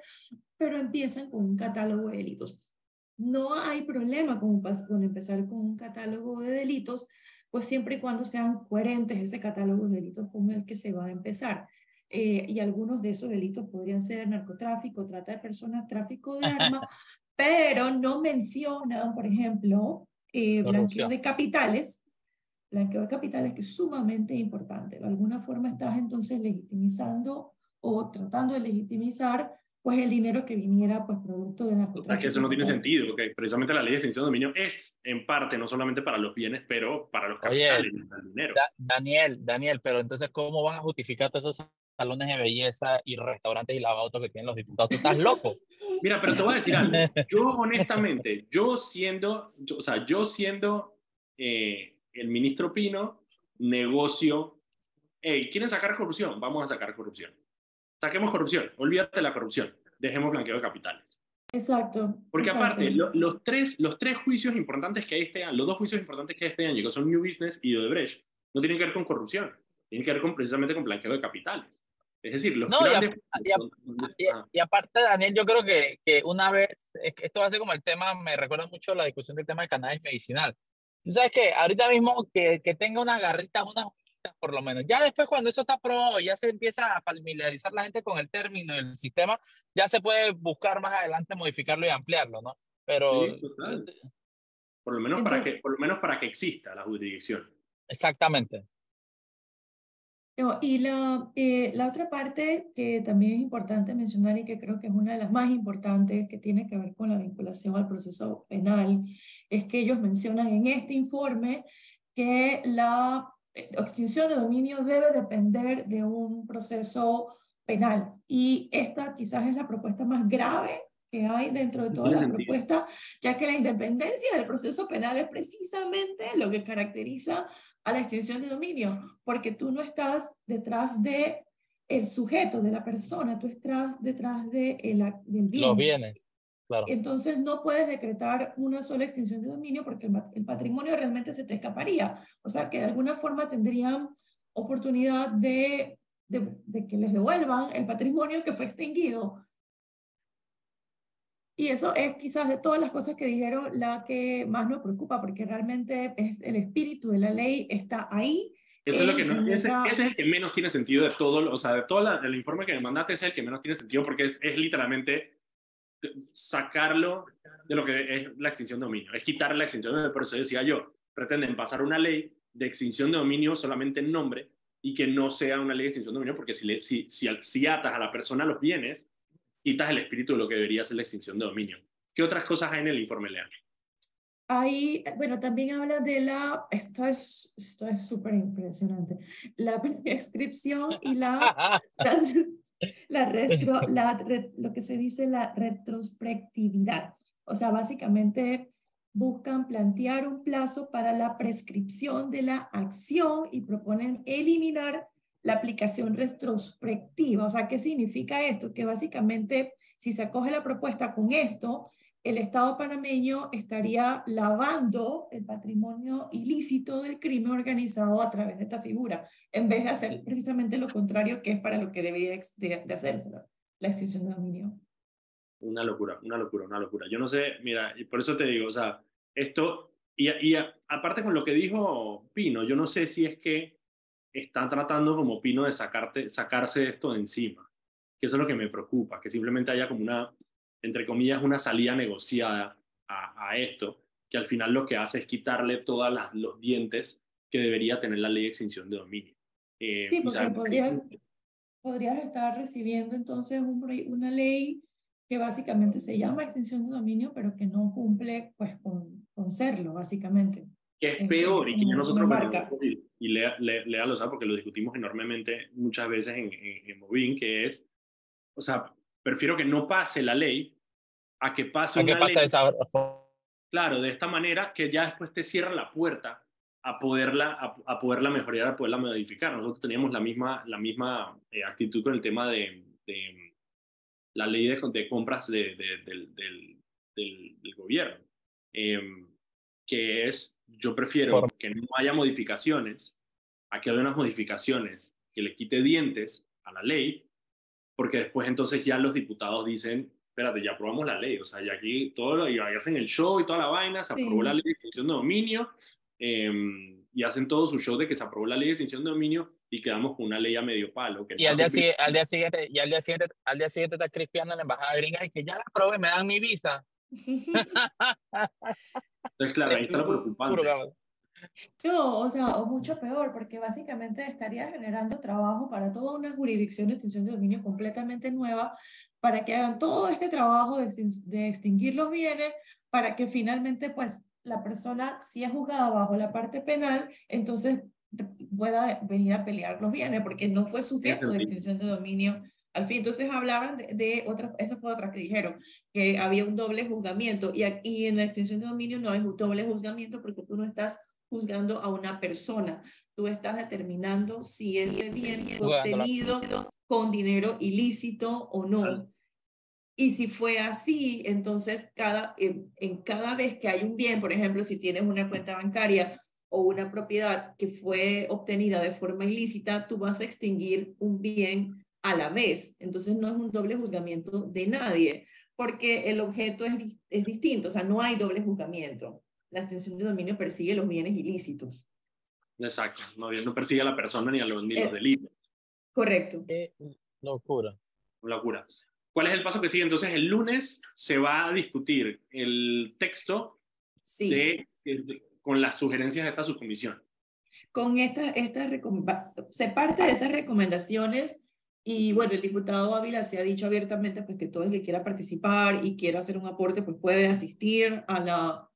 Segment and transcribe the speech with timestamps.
[0.56, 2.72] pero empiezan con un catálogo de delitos.
[3.16, 7.06] No hay problema con, con empezar con un catálogo de delitos,
[7.50, 11.06] pues siempre y cuando sean coherentes ese catálogo de delitos con el que se va
[11.06, 11.68] a empezar.
[12.08, 16.46] Eh, y algunos de esos delitos podrían ser narcotráfico, trata de personas, tráfico de
[16.80, 16.86] armas,
[17.36, 22.04] pero no mencionan, por ejemplo, eh, blanqueo de capitales,
[22.70, 24.98] blanqueo de capitales que es sumamente importante.
[24.98, 31.04] De alguna forma estás entonces legitimizando o tratando de legitimizar pues el dinero que viniera
[31.04, 32.22] pues producto de narcotráfico.
[32.22, 35.26] que eso no tiene sentido, porque precisamente la ley de extinción de dominio es en
[35.26, 38.54] parte no solamente para los bienes, pero para los capitales, el dinero.
[38.78, 41.68] Daniel, Daniel, pero entonces ¿cómo van a justificar todos esos
[42.02, 44.90] salones de belleza y restaurantes y lavautos que tienen los diputados?
[44.90, 45.54] ¿Tú estás loco?
[46.02, 46.92] Mira, pero te voy a decir algo.
[47.28, 50.96] Yo honestamente, yo siendo, o sea, yo siendo
[51.38, 53.22] eh, el ministro Pino,
[53.58, 54.58] negocio,
[55.20, 56.40] hey, ¿quieren sacar corrupción?
[56.40, 57.32] Vamos a sacar corrupción
[58.02, 61.22] Saquemos corrupción, olvídate de la corrupción, dejemos blanqueo de capitales.
[61.52, 62.16] Exacto.
[62.32, 66.00] Porque aparte, los, tres, los tres juicios importantes que hay este año, los dos juicios
[66.00, 68.92] importantes que hay este año, que son New Business y Odebrecht, no tienen que ver
[68.92, 69.52] con corrupción,
[69.88, 71.80] tienen que ver con, precisamente con blanqueo de capitales.
[72.22, 72.78] Es decir, los no,
[74.52, 76.68] y, aparte, Daniel, yo creo que, que una vez,
[77.02, 79.68] esto va a ser como el tema, me recuerda mucho la discusión del tema de
[79.68, 80.56] cannabis medicinal.
[81.02, 83.86] Tú sabes que ahorita mismo que, que tenga unas garritas, unas
[84.38, 84.84] por lo menos.
[84.86, 88.30] Ya después cuando eso está probado, ya se empieza a familiarizar la gente con el
[88.30, 89.38] término, el sistema,
[89.74, 92.56] ya se puede buscar más adelante modificarlo y ampliarlo, ¿no?
[92.84, 93.26] Pero...
[94.84, 97.48] por, lo menos para que, por lo menos para que exista la jurisdicción.
[97.88, 98.64] Exactamente.
[100.34, 104.86] Y la, eh, la otra parte que también es importante mencionar y que creo que
[104.86, 108.46] es una de las más importantes que tiene que ver con la vinculación al proceso
[108.48, 109.04] penal
[109.50, 111.64] es que ellos mencionan en este informe
[112.14, 118.14] que la extinción de dominio debe depender de un proceso penal.
[118.26, 122.86] Y esta quizás es la propuesta más grave que hay dentro de toda la propuesta,
[123.20, 127.46] ya que la independencia del proceso penal es precisamente lo que caracteriza
[127.84, 131.44] a la extinción de dominio, porque tú no estás detrás de
[131.88, 135.68] el sujeto, de la persona, tú estás detrás de el, del bien.
[135.68, 136.24] Los bienes.
[136.68, 136.86] Claro.
[136.88, 141.44] Entonces no puedes decretar una sola extinción de dominio porque el, el patrimonio realmente se
[141.44, 142.18] te escaparía.
[142.42, 144.08] O sea que de alguna forma tendrían
[144.54, 149.44] oportunidad de, de, de que les devuelvan el patrimonio que fue extinguido.
[151.56, 155.20] Y eso es quizás de todas las cosas que dijeron la que más nos preocupa,
[155.20, 158.54] porque realmente es, el espíritu de la ley está ahí.
[158.84, 161.52] Eso es lo que no, ese, ese, es el que menos tiene sentido de todo,
[161.52, 163.76] o sea, de todo la, el informe que me mandaste es el que menos tiene
[163.76, 165.34] sentido porque es, es literalmente
[166.32, 167.26] sacarlo
[167.68, 170.24] de lo que es la extinción de dominio, es quitar la extinción de dominio, por
[170.24, 174.48] eso decía yo, pretenden pasar una ley de extinción de dominio solamente en nombre
[174.82, 177.28] y que no sea una ley de extinción de dominio porque si, le, si, si,
[177.40, 179.08] si atas a la persona los bienes,
[179.62, 181.78] quitas el espíritu de lo que debería ser la extinción de dominio.
[182.14, 183.50] ¿Qué otras cosas hay en el informe Leal?
[184.48, 189.18] Ahí, bueno, también habla de la, esto es esto es súper impresionante,
[189.56, 191.80] la prescripción y la,
[193.08, 194.22] la, retro, la,
[194.58, 197.14] lo que se dice la retrospectividad.
[197.44, 198.68] O sea, básicamente
[199.14, 205.08] buscan plantear un plazo para la prescripción de la acción y proponen eliminar
[205.42, 207.46] la aplicación retrospectiva.
[207.46, 208.72] O sea, ¿qué significa esto?
[208.72, 211.90] Que básicamente, si se acoge la propuesta con esto,
[212.24, 218.80] el Estado panameño estaría lavando el patrimonio ilícito del crimen organizado a través de esta
[218.80, 222.94] figura, en vez de hacer precisamente lo contrario, que es para lo que debería de,
[222.94, 223.30] hacerse
[223.80, 224.78] la extinción de dominio.
[225.58, 227.06] Una locura, una locura, una locura.
[227.10, 229.02] Yo no sé, mira, y por eso te digo, o sea,
[229.34, 230.54] esto, y, y
[230.88, 233.81] aparte con lo que dijo Pino, yo no sé si es que
[234.32, 237.68] están tratando como Pino de sacarte, sacarse esto de encima,
[238.20, 240.32] que eso es lo que me preocupa, que simplemente haya como una,
[240.82, 242.76] entre comillas, una salida negociada
[243.08, 247.58] a, a esto, que al final lo que hace es quitarle todos los dientes que
[247.58, 249.34] debería tener la ley de extinción de dominio.
[249.78, 250.94] Eh, sí, porque podrías,
[251.82, 254.82] podrías estar recibiendo entonces un, una ley
[255.28, 259.92] que básicamente se llama extinción de dominio, pero que no cumple pues con, con serlo,
[259.92, 260.66] básicamente.
[261.00, 262.28] Que es, peor y que ya nosotros
[263.22, 267.64] y Lea, Lea, lo sabe porque lo discutimos enormemente muchas veces en, en, Movin, que
[267.64, 267.88] es,
[268.56, 270.74] o sea, prefiero que no pase la ley
[271.40, 272.46] a que pase a que pase ley.
[272.46, 272.72] Esa...
[273.70, 276.44] Claro, de esta manera que ya después te cierra la puerta
[276.82, 279.52] a poderla, a, a poderla mejorar, a poderla modificar.
[279.52, 283.54] Nosotros teníamos la misma, la misma eh, actitud con el tema de, de
[284.34, 286.76] la ley de, de compras de, del, del,
[287.14, 288.16] del, gobierno,
[288.74, 289.00] eh,
[289.86, 293.16] que es yo prefiero que no haya modificaciones
[293.70, 297.26] a que haya unas modificaciones que le quite dientes a la ley,
[297.96, 301.74] porque después entonces ya los diputados dicen, espérate, ya aprobamos la ley, o sea, ya
[301.74, 304.62] aquí todo lo, y hacen el show y toda la vaina, se aprobó la ley
[304.64, 305.70] de extinción de dominio,
[306.18, 309.10] eh, y hacen todo su show de que se aprobó la ley de extinción de
[309.10, 311.26] dominio y quedamos con una ley a medio palo.
[311.26, 313.96] Que y al día, siguiente, al día siguiente, y al día siguiente, al día siguiente
[313.96, 316.84] está crispeando en la embajada gringa y que ya la aprobé, me dan mi visa.
[319.30, 320.62] Entonces, claro, ahí está lo preocupante.
[321.84, 326.88] No, o sea, o mucho peor, porque básicamente estaría generando trabajo para toda una jurisdicción
[326.88, 328.76] de extinción de dominio completamente nueva,
[329.20, 330.92] para que hagan todo este trabajo de,
[331.24, 332.52] de extinguir los bienes,
[332.90, 337.82] para que finalmente, pues, la persona, si es juzgada bajo la parte penal, entonces
[338.56, 342.42] pueda venir a pelear los bienes, porque no fue sujeto de extinción de dominio
[342.74, 345.60] al fin, entonces hablaban de, de otra, esa fue otra que dijeron,
[345.92, 349.36] que había un doble juzgamiento y, aquí en la extensión de dominio no hay un
[349.36, 352.82] doble juzgamiento porque tú no estás juzgando a una persona,
[353.14, 356.40] tú estás determinando si ese bien fue obtenido
[356.86, 359.10] con dinero ilícito o no.
[359.96, 364.32] Y si fue así, entonces cada, en, en, cada vez que hay un bien, por
[364.32, 369.86] ejemplo, si tienes una cuenta bancaria o una propiedad que fue obtenida de forma ilícita,
[369.86, 372.76] tú vas a extinguir un bien a la vez.
[372.78, 377.70] Entonces no es un doble juzgamiento de nadie, porque el objeto es, es distinto, o
[377.70, 379.22] sea, no hay doble juzgamiento.
[379.50, 381.86] La extensión de dominio persigue los bienes ilícitos.
[382.58, 385.30] Exacto, no, no persigue a la persona ni a los, ni los eh, delitos.
[385.92, 386.44] Correcto.
[386.46, 386.72] Qué
[387.20, 387.78] locura.
[388.22, 388.66] Locura.
[389.12, 389.84] ¿Cuál es el paso que sigue?
[389.84, 393.60] Entonces, el lunes se va a discutir el texto
[394.00, 394.30] sí.
[394.30, 394.68] de,
[395.42, 397.02] con las sugerencias de esta subcomisión.
[397.72, 398.68] Con esta, esta
[399.50, 401.41] se parte de esas recomendaciones
[401.84, 405.02] y bueno, el diputado Ávila se ha dicho abiertamente pues, que todo el que quiera
[405.02, 408.68] participar y quiera hacer un aporte, pues puede asistir a, la,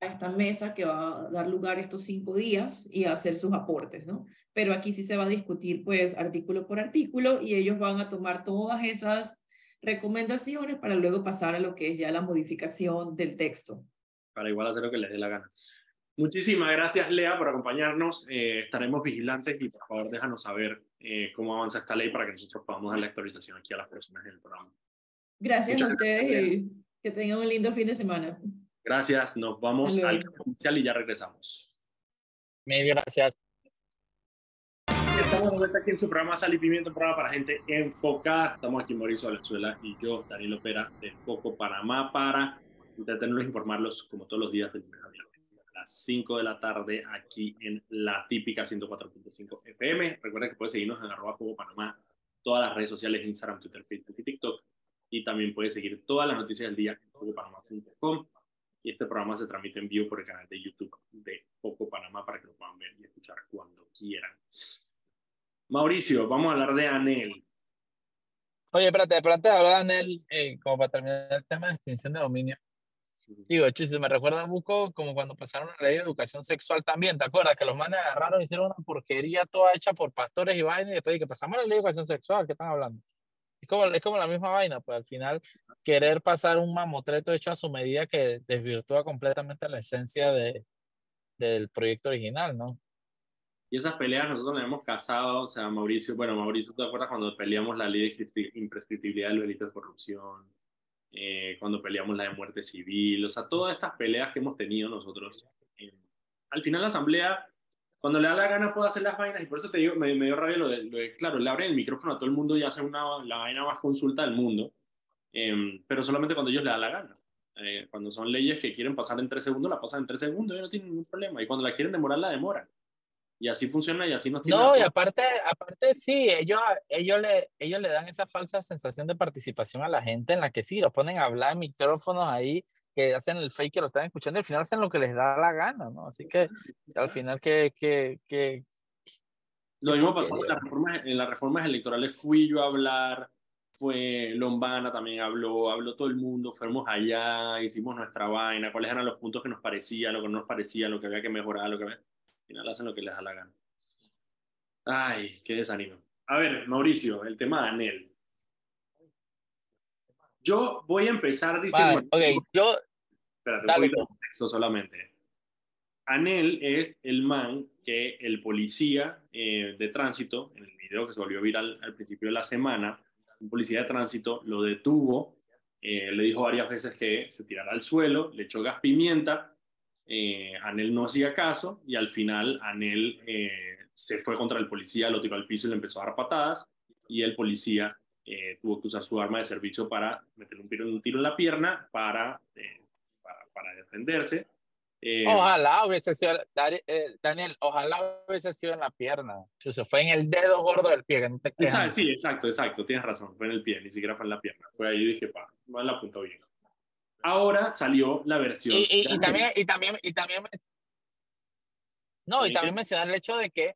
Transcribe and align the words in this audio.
a 0.00 0.06
esta 0.06 0.30
mesa 0.30 0.74
que 0.74 0.84
va 0.84 1.26
a 1.26 1.30
dar 1.30 1.48
lugar 1.48 1.78
estos 1.78 2.04
cinco 2.04 2.34
días 2.34 2.88
y 2.92 3.04
hacer 3.04 3.36
sus 3.36 3.54
aportes, 3.54 4.06
¿no? 4.06 4.26
Pero 4.52 4.74
aquí 4.74 4.92
sí 4.92 5.02
se 5.02 5.16
va 5.16 5.24
a 5.24 5.28
discutir 5.28 5.84
pues 5.84 6.18
artículo 6.18 6.66
por 6.66 6.80
artículo 6.80 7.40
y 7.40 7.54
ellos 7.54 7.78
van 7.78 7.98
a 7.98 8.10
tomar 8.10 8.44
todas 8.44 8.84
esas 8.84 9.42
recomendaciones 9.80 10.76
para 10.76 10.96
luego 10.96 11.24
pasar 11.24 11.54
a 11.54 11.60
lo 11.60 11.74
que 11.74 11.92
es 11.92 11.98
ya 11.98 12.10
la 12.12 12.20
modificación 12.20 13.16
del 13.16 13.36
texto. 13.36 13.86
Para 14.34 14.50
igual 14.50 14.66
hacer 14.66 14.82
lo 14.82 14.90
que 14.90 14.98
les 14.98 15.10
dé 15.10 15.16
la 15.16 15.28
gana. 15.28 15.50
Muchísimas 16.18 16.72
gracias, 16.72 17.10
Lea, 17.10 17.38
por 17.38 17.48
acompañarnos. 17.48 18.26
Eh, 18.28 18.64
estaremos 18.64 19.02
vigilantes 19.02 19.56
y 19.58 19.70
por 19.70 19.80
favor 19.88 20.10
déjanos 20.10 20.42
saber 20.42 20.82
eh, 21.00 21.32
cómo 21.34 21.56
avanza 21.56 21.78
esta 21.78 21.96
ley 21.96 22.10
para 22.10 22.26
que 22.26 22.32
nosotros 22.32 22.62
podamos 22.64 22.92
dar 22.92 23.00
la 23.00 23.06
actualización 23.06 23.56
aquí 23.58 23.72
a 23.74 23.78
las 23.78 23.88
personas 23.88 24.24
en 24.26 24.32
el 24.32 24.40
programa. 24.40 24.70
Gracias 25.38 25.80
a 25.80 25.86
ustedes 25.88 26.62
Que 27.02 27.10
tengan 27.10 27.38
un 27.38 27.48
lindo 27.48 27.72
fin 27.72 27.86
de 27.86 27.94
semana. 27.94 28.38
Gracias, 28.84 29.36
nos 29.36 29.58
vamos 29.60 29.98
al 30.02 30.24
comercial 30.32 30.78
y 30.78 30.82
ya 30.82 30.92
regresamos. 30.92 31.72
Mil 32.66 32.86
gracias. 32.86 33.40
Estamos 35.18 35.52
de 35.52 35.58
vuelta 35.58 35.78
aquí 35.78 35.90
en 35.90 35.98
su 35.98 36.08
programa 36.08 36.36
Sal 36.36 36.54
y 36.54 36.58
Pimiento, 36.58 36.90
un 36.90 36.94
programa 36.94 37.16
para 37.16 37.30
gente 37.30 37.62
enfocada. 37.68 38.54
Estamos 38.54 38.82
aquí 38.82 38.94
Mauricio 38.94 39.28
Valenzuela 39.28 39.78
y 39.82 39.96
yo, 40.02 40.24
Daniel 40.28 40.54
Opera, 40.54 40.90
de 41.00 41.12
Foco 41.24 41.56
Panamá, 41.56 42.10
para 42.12 42.60
intentarnos 42.96 43.44
informarlos 43.44 44.02
como 44.04 44.26
todos 44.26 44.40
los 44.40 44.52
días 44.52 44.72
del 44.72 44.82
lunes 44.82 45.00
a 45.04 45.08
viernes 45.08 45.29
a 45.29 45.29
las 45.90 46.04
5 46.04 46.36
de 46.36 46.44
la 46.44 46.60
tarde 46.60 47.02
aquí 47.10 47.56
en 47.60 47.82
la 47.88 48.24
típica 48.28 48.62
104.5 48.62 49.60
FM. 49.64 50.20
Recuerden 50.22 50.50
que 50.50 50.56
pueden 50.56 50.70
seguirnos 50.70 51.02
en 51.02 51.10
arroba 51.10 51.36
Panamá, 51.56 52.00
todas 52.42 52.66
las 52.68 52.76
redes 52.76 52.90
sociales, 52.90 53.26
Instagram, 53.26 53.60
Twitter, 53.60 53.84
Facebook 53.84 54.14
y 54.18 54.22
TikTok. 54.22 54.62
Y 55.10 55.24
también 55.24 55.52
pueden 55.52 55.70
seguir 55.70 56.04
todas 56.06 56.28
las 56.28 56.36
noticias 56.36 56.68
del 56.68 56.76
día 56.76 56.92
en 56.92 57.10
focopanamá.com. 57.10 58.26
Y 58.84 58.92
este 58.92 59.06
programa 59.06 59.36
se 59.36 59.48
transmite 59.48 59.80
en 59.80 59.88
vivo 59.88 60.08
por 60.08 60.20
el 60.20 60.26
canal 60.26 60.46
de 60.48 60.62
YouTube 60.62 60.96
de 61.10 61.44
Foco 61.60 61.88
Panamá 61.88 62.24
para 62.24 62.40
que 62.40 62.46
lo 62.46 62.54
puedan 62.54 62.78
ver 62.78 62.94
y 62.98 63.04
escuchar 63.04 63.36
cuando 63.50 63.88
quieran. 63.92 64.30
Mauricio, 65.70 66.28
vamos 66.28 66.50
a 66.50 66.52
hablar 66.52 66.74
de 66.74 66.86
Anel. 66.86 67.44
Oye, 68.70 68.86
espérate, 68.86 69.20
pero 69.20 69.34
antes 69.34 69.50
de 69.50 69.58
hablar, 69.58 69.80
Anel, 69.80 70.24
eh, 70.30 70.58
como 70.60 70.78
para 70.78 70.90
terminar 70.90 71.32
el 71.32 71.44
tema 71.44 71.66
de 71.66 71.74
extinción 71.74 72.12
de 72.12 72.20
dominio, 72.20 72.56
digo, 73.46 73.70
chiste, 73.70 73.98
me 73.98 74.08
recuerda 74.08 74.44
un 74.44 74.50
poco 74.50 74.92
como 74.92 75.14
cuando 75.14 75.34
pasaron 75.34 75.68
la 75.68 75.88
ley 75.88 75.96
de 75.96 76.02
educación 76.02 76.42
sexual 76.42 76.82
también, 76.84 77.18
¿te 77.18 77.24
acuerdas? 77.24 77.56
Que 77.56 77.64
los 77.64 77.76
manes 77.76 77.98
agarraron 78.00 78.40
y 78.40 78.44
hicieron 78.44 78.66
una 78.66 78.74
porquería 78.84 79.46
toda 79.46 79.72
hecha 79.74 79.92
por 79.92 80.12
pastores 80.12 80.56
y 80.56 80.62
vainas 80.62 80.90
y 80.90 80.94
después 80.94 81.14
de 81.14 81.20
que 81.20 81.26
pasamos 81.26 81.56
la 81.56 81.62
ley 81.62 81.70
de 81.70 81.76
educación 81.76 82.06
sexual, 82.06 82.46
¿qué 82.46 82.52
están 82.52 82.68
hablando? 82.68 83.02
Es 83.60 83.68
como, 83.68 83.84
es 83.86 84.00
como 84.00 84.16
la 84.16 84.26
misma 84.26 84.50
vaina, 84.50 84.80
pues 84.80 84.96
al 84.96 85.04
final 85.04 85.40
querer 85.84 86.22
pasar 86.22 86.58
un 86.58 86.72
mamotreto 86.72 87.32
hecho 87.32 87.50
a 87.50 87.56
su 87.56 87.70
medida 87.70 88.06
que 88.06 88.40
desvirtúa 88.46 89.04
completamente 89.04 89.68
la 89.68 89.78
esencia 89.78 90.32
de, 90.32 90.64
del 91.38 91.68
proyecto 91.68 92.08
original, 92.08 92.56
¿no? 92.56 92.78
Y 93.72 93.76
esas 93.76 93.94
peleas 93.94 94.28
nosotros 94.28 94.54
nos 94.54 94.64
hemos 94.64 94.82
casado, 94.82 95.42
o 95.42 95.48
sea, 95.48 95.68
Mauricio, 95.68 96.16
bueno, 96.16 96.34
Mauricio, 96.34 96.74
¿te 96.74 96.82
acuerdas 96.82 97.08
cuando 97.08 97.36
peleamos 97.36 97.76
la 97.76 97.88
ley 97.88 98.00
de 98.00 98.16
imprescri- 98.16 98.50
imprescriptibilidad 98.54 99.28
del 99.28 99.42
delito 99.42 99.66
de 99.66 99.72
corrupción? 99.72 100.44
Eh, 101.12 101.56
cuando 101.58 101.82
peleamos 101.82 102.16
la 102.16 102.24
de 102.24 102.30
muerte 102.30 102.62
civil, 102.62 103.24
o 103.24 103.28
sea, 103.28 103.48
todas 103.48 103.74
estas 103.74 103.94
peleas 103.96 104.32
que 104.32 104.38
hemos 104.38 104.56
tenido 104.56 104.88
nosotros. 104.88 105.44
eh, 105.78 105.92
al 106.50 106.62
final 106.62 106.80
la 106.82 106.86
asamblea, 106.88 107.46
cuando 107.98 108.18
le 108.20 108.28
da 108.28 108.34
la 108.34 108.48
gana 108.48 108.72
puede 108.72 108.88
hacer 108.88 109.02
las 109.02 109.18
vainas, 109.18 109.42
y 109.42 109.46
por 109.46 109.58
eso 109.58 109.70
te 109.70 109.78
digo, 109.78 109.94
me, 109.96 110.14
me 110.14 110.26
dio 110.26 110.36
rabia 110.36 110.56
lo 110.56 110.68
de, 110.68 110.84
lo 110.84 110.98
de- 110.98 111.16
claro, 111.16 111.38
le 111.38 111.50
abren 111.50 111.70
el 111.70 111.76
micrófono 111.76 112.12
a 112.12 112.16
todo 112.16 112.26
el 112.26 112.32
mundo 112.32 112.56
y 112.56 112.62
hacen 112.62 112.84
una, 112.86 113.24
la 113.24 113.38
vaina 113.38 113.64
más 113.64 113.78
consulta 113.80 114.22
del 114.22 114.32
mundo, 114.34 114.72
eh, 115.32 115.82
pero 115.86 116.02
solamente 116.02 116.34
cuando 116.34 116.50
ellos 116.50 116.64
le 116.64 116.70
da 116.70 116.78
la 116.78 116.90
gana. 116.90 117.16
Eh, 117.56 117.88
cuando 117.90 118.10
son 118.10 118.30
leyes 118.32 118.58
que 118.58 118.72
quieren 118.72 118.94
pasar 118.96 119.18
en 119.20 119.28
tres 119.28 119.44
segundos, 119.44 119.68
la 119.70 119.80
pasan 119.80 120.00
en 120.00 120.06
tres 120.06 120.20
segundos 120.20 120.56
y 120.56 120.60
no 120.60 120.70
tienen 120.70 120.88
ningún 120.88 121.04
problema. 121.04 121.42
Y 121.42 121.46
cuando 121.46 121.62
la 121.64 121.74
quieren 121.74 121.92
demorar, 121.92 122.18
la 122.18 122.30
demoran. 122.30 122.66
Y 123.42 123.48
así 123.48 123.68
funciona 123.68 124.06
y 124.06 124.12
así 124.12 124.30
nos 124.30 124.42
tiene 124.42 124.60
No, 124.60 124.76
y 124.76 124.80
aparte, 124.80 125.22
aparte 125.50 125.94
sí, 125.94 126.28
ellos, 126.28 126.60
ellos, 126.90 127.22
le, 127.22 127.48
ellos 127.58 127.80
le 127.80 127.88
dan 127.88 128.06
esa 128.06 128.26
falsa 128.26 128.60
sensación 128.60 129.06
de 129.06 129.14
participación 129.14 129.82
a 129.82 129.88
la 129.88 130.02
gente 130.02 130.34
en 130.34 130.40
la 130.40 130.50
que 130.50 130.62
sí, 130.62 130.78
los 130.78 130.92
ponen 130.92 131.16
a 131.16 131.24
hablar 131.24 131.54
en 131.54 131.60
micrófonos 131.60 132.28
ahí, 132.28 132.62
que 132.94 133.14
hacen 133.14 133.38
el 133.38 133.50
fake 133.50 133.72
que 133.72 133.80
lo 133.80 133.86
están 133.86 134.04
escuchando 134.04 134.38
y 134.38 134.40
al 134.40 134.44
final 134.44 134.62
hacen 134.62 134.78
lo 134.78 134.90
que 134.90 134.98
les 134.98 135.14
da 135.14 135.38
la 135.38 135.52
gana, 135.52 135.88
¿no? 135.88 136.08
Así 136.08 136.28
que 136.28 136.50
al 136.94 137.08
final 137.08 137.40
que, 137.40 137.72
que, 137.74 138.18
que 138.28 138.62
Lo 139.80 139.92
mismo 139.92 140.14
pasó 140.14 140.36
en 140.36 140.46
las, 140.46 140.60
reformas, 140.60 141.00
en 141.06 141.16
las 141.16 141.30
reformas 141.30 141.64
electorales. 141.64 142.14
Fui 142.14 142.46
yo 142.46 142.62
a 142.62 142.66
hablar, 142.66 143.30
fue 143.70 144.32
Lombana 144.34 144.92
también 144.92 145.20
habló, 145.20 145.70
habló 145.70 145.96
todo 145.96 146.08
el 146.08 146.16
mundo, 146.16 146.52
fuimos 146.52 146.86
allá, 146.86 147.62
hicimos 147.62 147.96
nuestra 147.96 148.28
vaina, 148.28 148.70
cuáles 148.70 148.90
eran 148.90 149.06
los 149.06 149.16
puntos 149.16 149.42
que 149.42 149.48
nos 149.48 149.62
parecía, 149.62 150.12
lo 150.12 150.20
que 150.20 150.28
no 150.28 150.40
nos 150.40 150.46
parecía, 150.46 150.90
lo 150.90 151.00
que 151.00 151.06
había 151.06 151.22
que 151.22 151.30
mejorar, 151.30 151.70
lo 151.70 151.78
que 151.78 151.84
había... 151.84 152.00
Al 152.50 152.54
final 152.54 152.68
hacen 152.68 152.86
lo 152.86 152.94
que 152.94 153.02
les 153.02 153.14
da 153.14 153.22
la 153.22 153.32
gana. 153.32 153.52
Ay, 154.84 155.36
qué 155.44 155.54
desánimo. 155.54 156.02
A 156.26 156.36
ver, 156.36 156.66
Mauricio, 156.66 157.22
el 157.22 157.36
tema 157.36 157.62
de 157.62 157.68
Anel. 157.68 158.12
Yo 160.40 160.82
voy 160.88 161.06
a 161.06 161.10
empezar 161.10 161.62
diciendo... 161.62 162.02
Vale, 162.10 162.34
ok, 162.38 162.44
yo, 162.52 162.76
Espérate, 163.36 163.66
Dale, 163.68 163.86
un 163.86 164.04
contexto 164.04 164.48
solamente. 164.48 165.12
Anel 166.06 166.58
es 166.60 166.98
el 167.04 167.22
man 167.22 167.68
que 167.84 168.16
el 168.16 168.42
policía 168.42 169.22
eh, 169.32 169.76
de 169.78 169.88
tránsito, 169.90 170.50
en 170.56 170.64
el 170.64 170.76
video 170.76 171.06
que 171.06 171.12
se 171.12 171.20
volvió 171.20 171.40
viral 171.40 171.78
al 171.82 171.94
principio 171.94 172.26
de 172.26 172.32
la 172.32 172.42
semana, 172.42 172.98
un 173.38 173.48
policía 173.48 173.82
de 173.82 173.86
tránsito 173.86 174.42
lo 174.44 174.62
detuvo, 174.62 175.36
eh, 175.80 176.10
le 176.10 176.24
dijo 176.24 176.42
varias 176.42 176.68
veces 176.68 176.96
que 176.96 177.30
se 177.30 177.44
tirara 177.44 177.70
al 177.70 177.82
suelo, 177.82 178.32
le 178.34 178.42
echó 178.42 178.60
gas 178.60 178.80
pimienta, 178.80 179.54
eh, 180.12 180.54
Anel 180.64 180.92
no 180.92 181.04
hacía 181.04 181.32
caso 181.32 181.80
y 181.86 181.94
al 181.94 182.08
final 182.08 182.58
Anel 182.64 183.20
eh, 183.28 183.78
se 183.94 184.18
fue 184.22 184.36
contra 184.36 184.58
el 184.58 184.68
policía, 184.68 185.08
lo 185.08 185.20
tiró 185.20 185.36
al 185.36 185.46
piso 185.46 185.68
y 185.68 185.70
le 185.70 185.76
empezó 185.76 186.02
a 186.02 186.06
dar 186.06 186.16
patadas 186.16 186.68
y 187.06 187.22
el 187.22 187.36
policía 187.36 187.96
eh, 188.24 188.58
tuvo 188.60 188.80
que 188.80 188.88
usar 188.88 189.04
su 189.04 189.20
arma 189.20 189.38
de 189.38 189.44
servicio 189.44 189.88
para 189.88 190.20
meterle 190.34 190.64
un 190.64 190.68
tiro, 190.68 190.88
un 190.88 191.00
tiro 191.00 191.18
en 191.18 191.22
la 191.22 191.36
pierna 191.36 191.88
para, 191.92 192.40
eh, 192.56 192.82
para, 193.22 193.38
para 193.54 193.72
defenderse. 193.76 194.48
Eh, 195.00 195.24
ojalá 195.28 195.86
hubiese 195.86 196.12
sido, 196.16 196.32
eh, 196.88 197.16
Daniel, 197.22 197.54
ojalá 197.60 198.20
hubiese 198.26 198.52
sido 198.52 198.72
en 198.72 198.80
la 198.80 198.90
pierna, 198.90 199.44
se 199.58 199.84
fue 199.84 200.02
en 200.02 200.08
el 200.08 200.28
dedo 200.28 200.60
gordo 200.60 200.88
del 200.88 201.04
pie, 201.04 201.28
no 201.28 201.38
te 201.38 201.52
quejas. 201.52 201.94
sí, 201.94 202.10
exacto, 202.10 202.48
exacto, 202.48 202.84
tienes 202.84 203.04
razón, 203.04 203.36
fue 203.36 203.46
en 203.46 203.52
el 203.52 203.62
pie, 203.62 203.80
ni 203.80 203.92
siquiera 203.92 204.16
fue 204.16 204.26
en 204.26 204.30
la 204.30 204.40
pierna. 204.40 204.66
Fue 204.76 204.88
ahí 204.88 205.02
y 205.02 205.14
dije, 205.14 205.28
pa, 205.28 205.48
va 205.72 205.84
la 205.84 205.92
apuntó 205.92 206.22
bien. 206.22 206.40
Ahora 207.22 207.72
salió 207.72 208.22
la 208.26 208.38
versión. 208.38 208.76
Y, 208.76 208.80
y, 208.90 209.00
y 209.14 209.18
también, 209.18 209.52
y 209.54 209.64
también, 209.64 209.98
y 210.02 210.12
también, 210.12 210.42
no, 212.26 212.46
y 212.46 212.52
también 212.52 212.74
mencionar 212.74 213.08
el 213.08 213.14
hecho 213.14 213.36
de 213.36 213.50
que, 213.50 213.74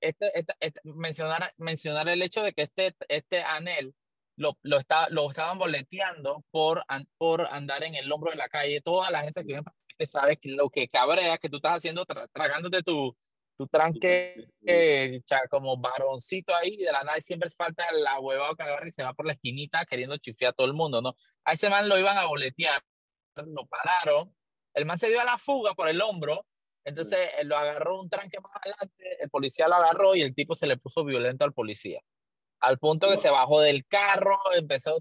este, 0.00 0.38
este- 0.38 0.54
este- 0.60 0.80
mencionar, 0.84 1.52
mencionar 1.56 2.08
el 2.08 2.22
hecho 2.22 2.42
de 2.42 2.52
que 2.52 2.62
este, 2.62 2.94
este 3.08 3.42
anel 3.42 3.94
lo, 4.38 4.58
lo, 4.62 4.78
está, 4.78 5.08
lo 5.10 5.28
estaban 5.30 5.58
boleteando 5.58 6.44
por, 6.50 6.84
por 7.18 7.46
andar 7.50 7.82
en 7.84 7.94
el 7.94 8.10
hombro 8.12 8.30
de 8.30 8.36
la 8.36 8.48
calle. 8.48 8.80
Toda 8.82 9.10
la 9.10 9.22
gente 9.22 9.44
que 9.44 9.54
en 9.54 9.64
Panamá 9.64 9.76
sabe 10.06 10.36
que 10.36 10.50
lo 10.50 10.68
que 10.68 10.88
cabrea 10.88 11.38
que 11.38 11.48
tú 11.48 11.56
estás 11.56 11.76
haciendo, 11.78 12.04
tra- 12.04 12.28
tragándote 12.32 12.82
tu, 12.82 13.16
tu 13.56 13.66
tranque 13.66 14.48
eh, 14.66 15.22
como 15.50 15.76
varoncito 15.78 16.54
ahí, 16.54 16.74
y 16.74 16.84
de 16.84 16.92
la 16.92 17.02
nada 17.02 17.20
siempre 17.20 17.48
falta 17.50 17.84
la 17.92 18.20
hueva 18.20 18.54
que 18.56 18.62
agarra 18.62 18.86
y 18.86 18.90
se 18.90 19.02
va 19.02 19.14
por 19.14 19.26
la 19.26 19.32
esquinita 19.32 19.84
queriendo 19.86 20.16
chifiar 20.18 20.50
a 20.50 20.52
todo 20.52 20.66
el 20.66 20.74
mundo, 20.74 21.00
¿no? 21.00 21.16
A 21.44 21.52
ese 21.52 21.70
man 21.70 21.88
lo 21.88 21.98
iban 21.98 22.16
a 22.18 22.26
boletear, 22.26 22.80
lo 23.36 23.66
pararon, 23.66 24.34
el 24.74 24.86
man 24.86 24.98
se 24.98 25.08
dio 25.08 25.20
a 25.20 25.24
la 25.24 25.38
fuga 25.38 25.74
por 25.74 25.88
el 25.88 26.00
hombro, 26.02 26.46
entonces 26.84 27.30
eh, 27.38 27.44
lo 27.44 27.56
agarró 27.56 28.00
un 28.00 28.10
tranque 28.10 28.38
más 28.40 28.52
adelante, 28.54 29.22
el 29.22 29.30
policía 29.30 29.68
lo 29.68 29.76
agarró 29.76 30.14
y 30.14 30.22
el 30.22 30.34
tipo 30.34 30.54
se 30.54 30.66
le 30.66 30.76
puso 30.76 31.04
violento 31.04 31.44
al 31.44 31.52
policía, 31.52 32.00
al 32.60 32.78
punto 32.78 33.08
que 33.08 33.16
se 33.16 33.30
bajó 33.30 33.60
del 33.60 33.86
carro, 33.86 34.38
empezó, 34.54 34.98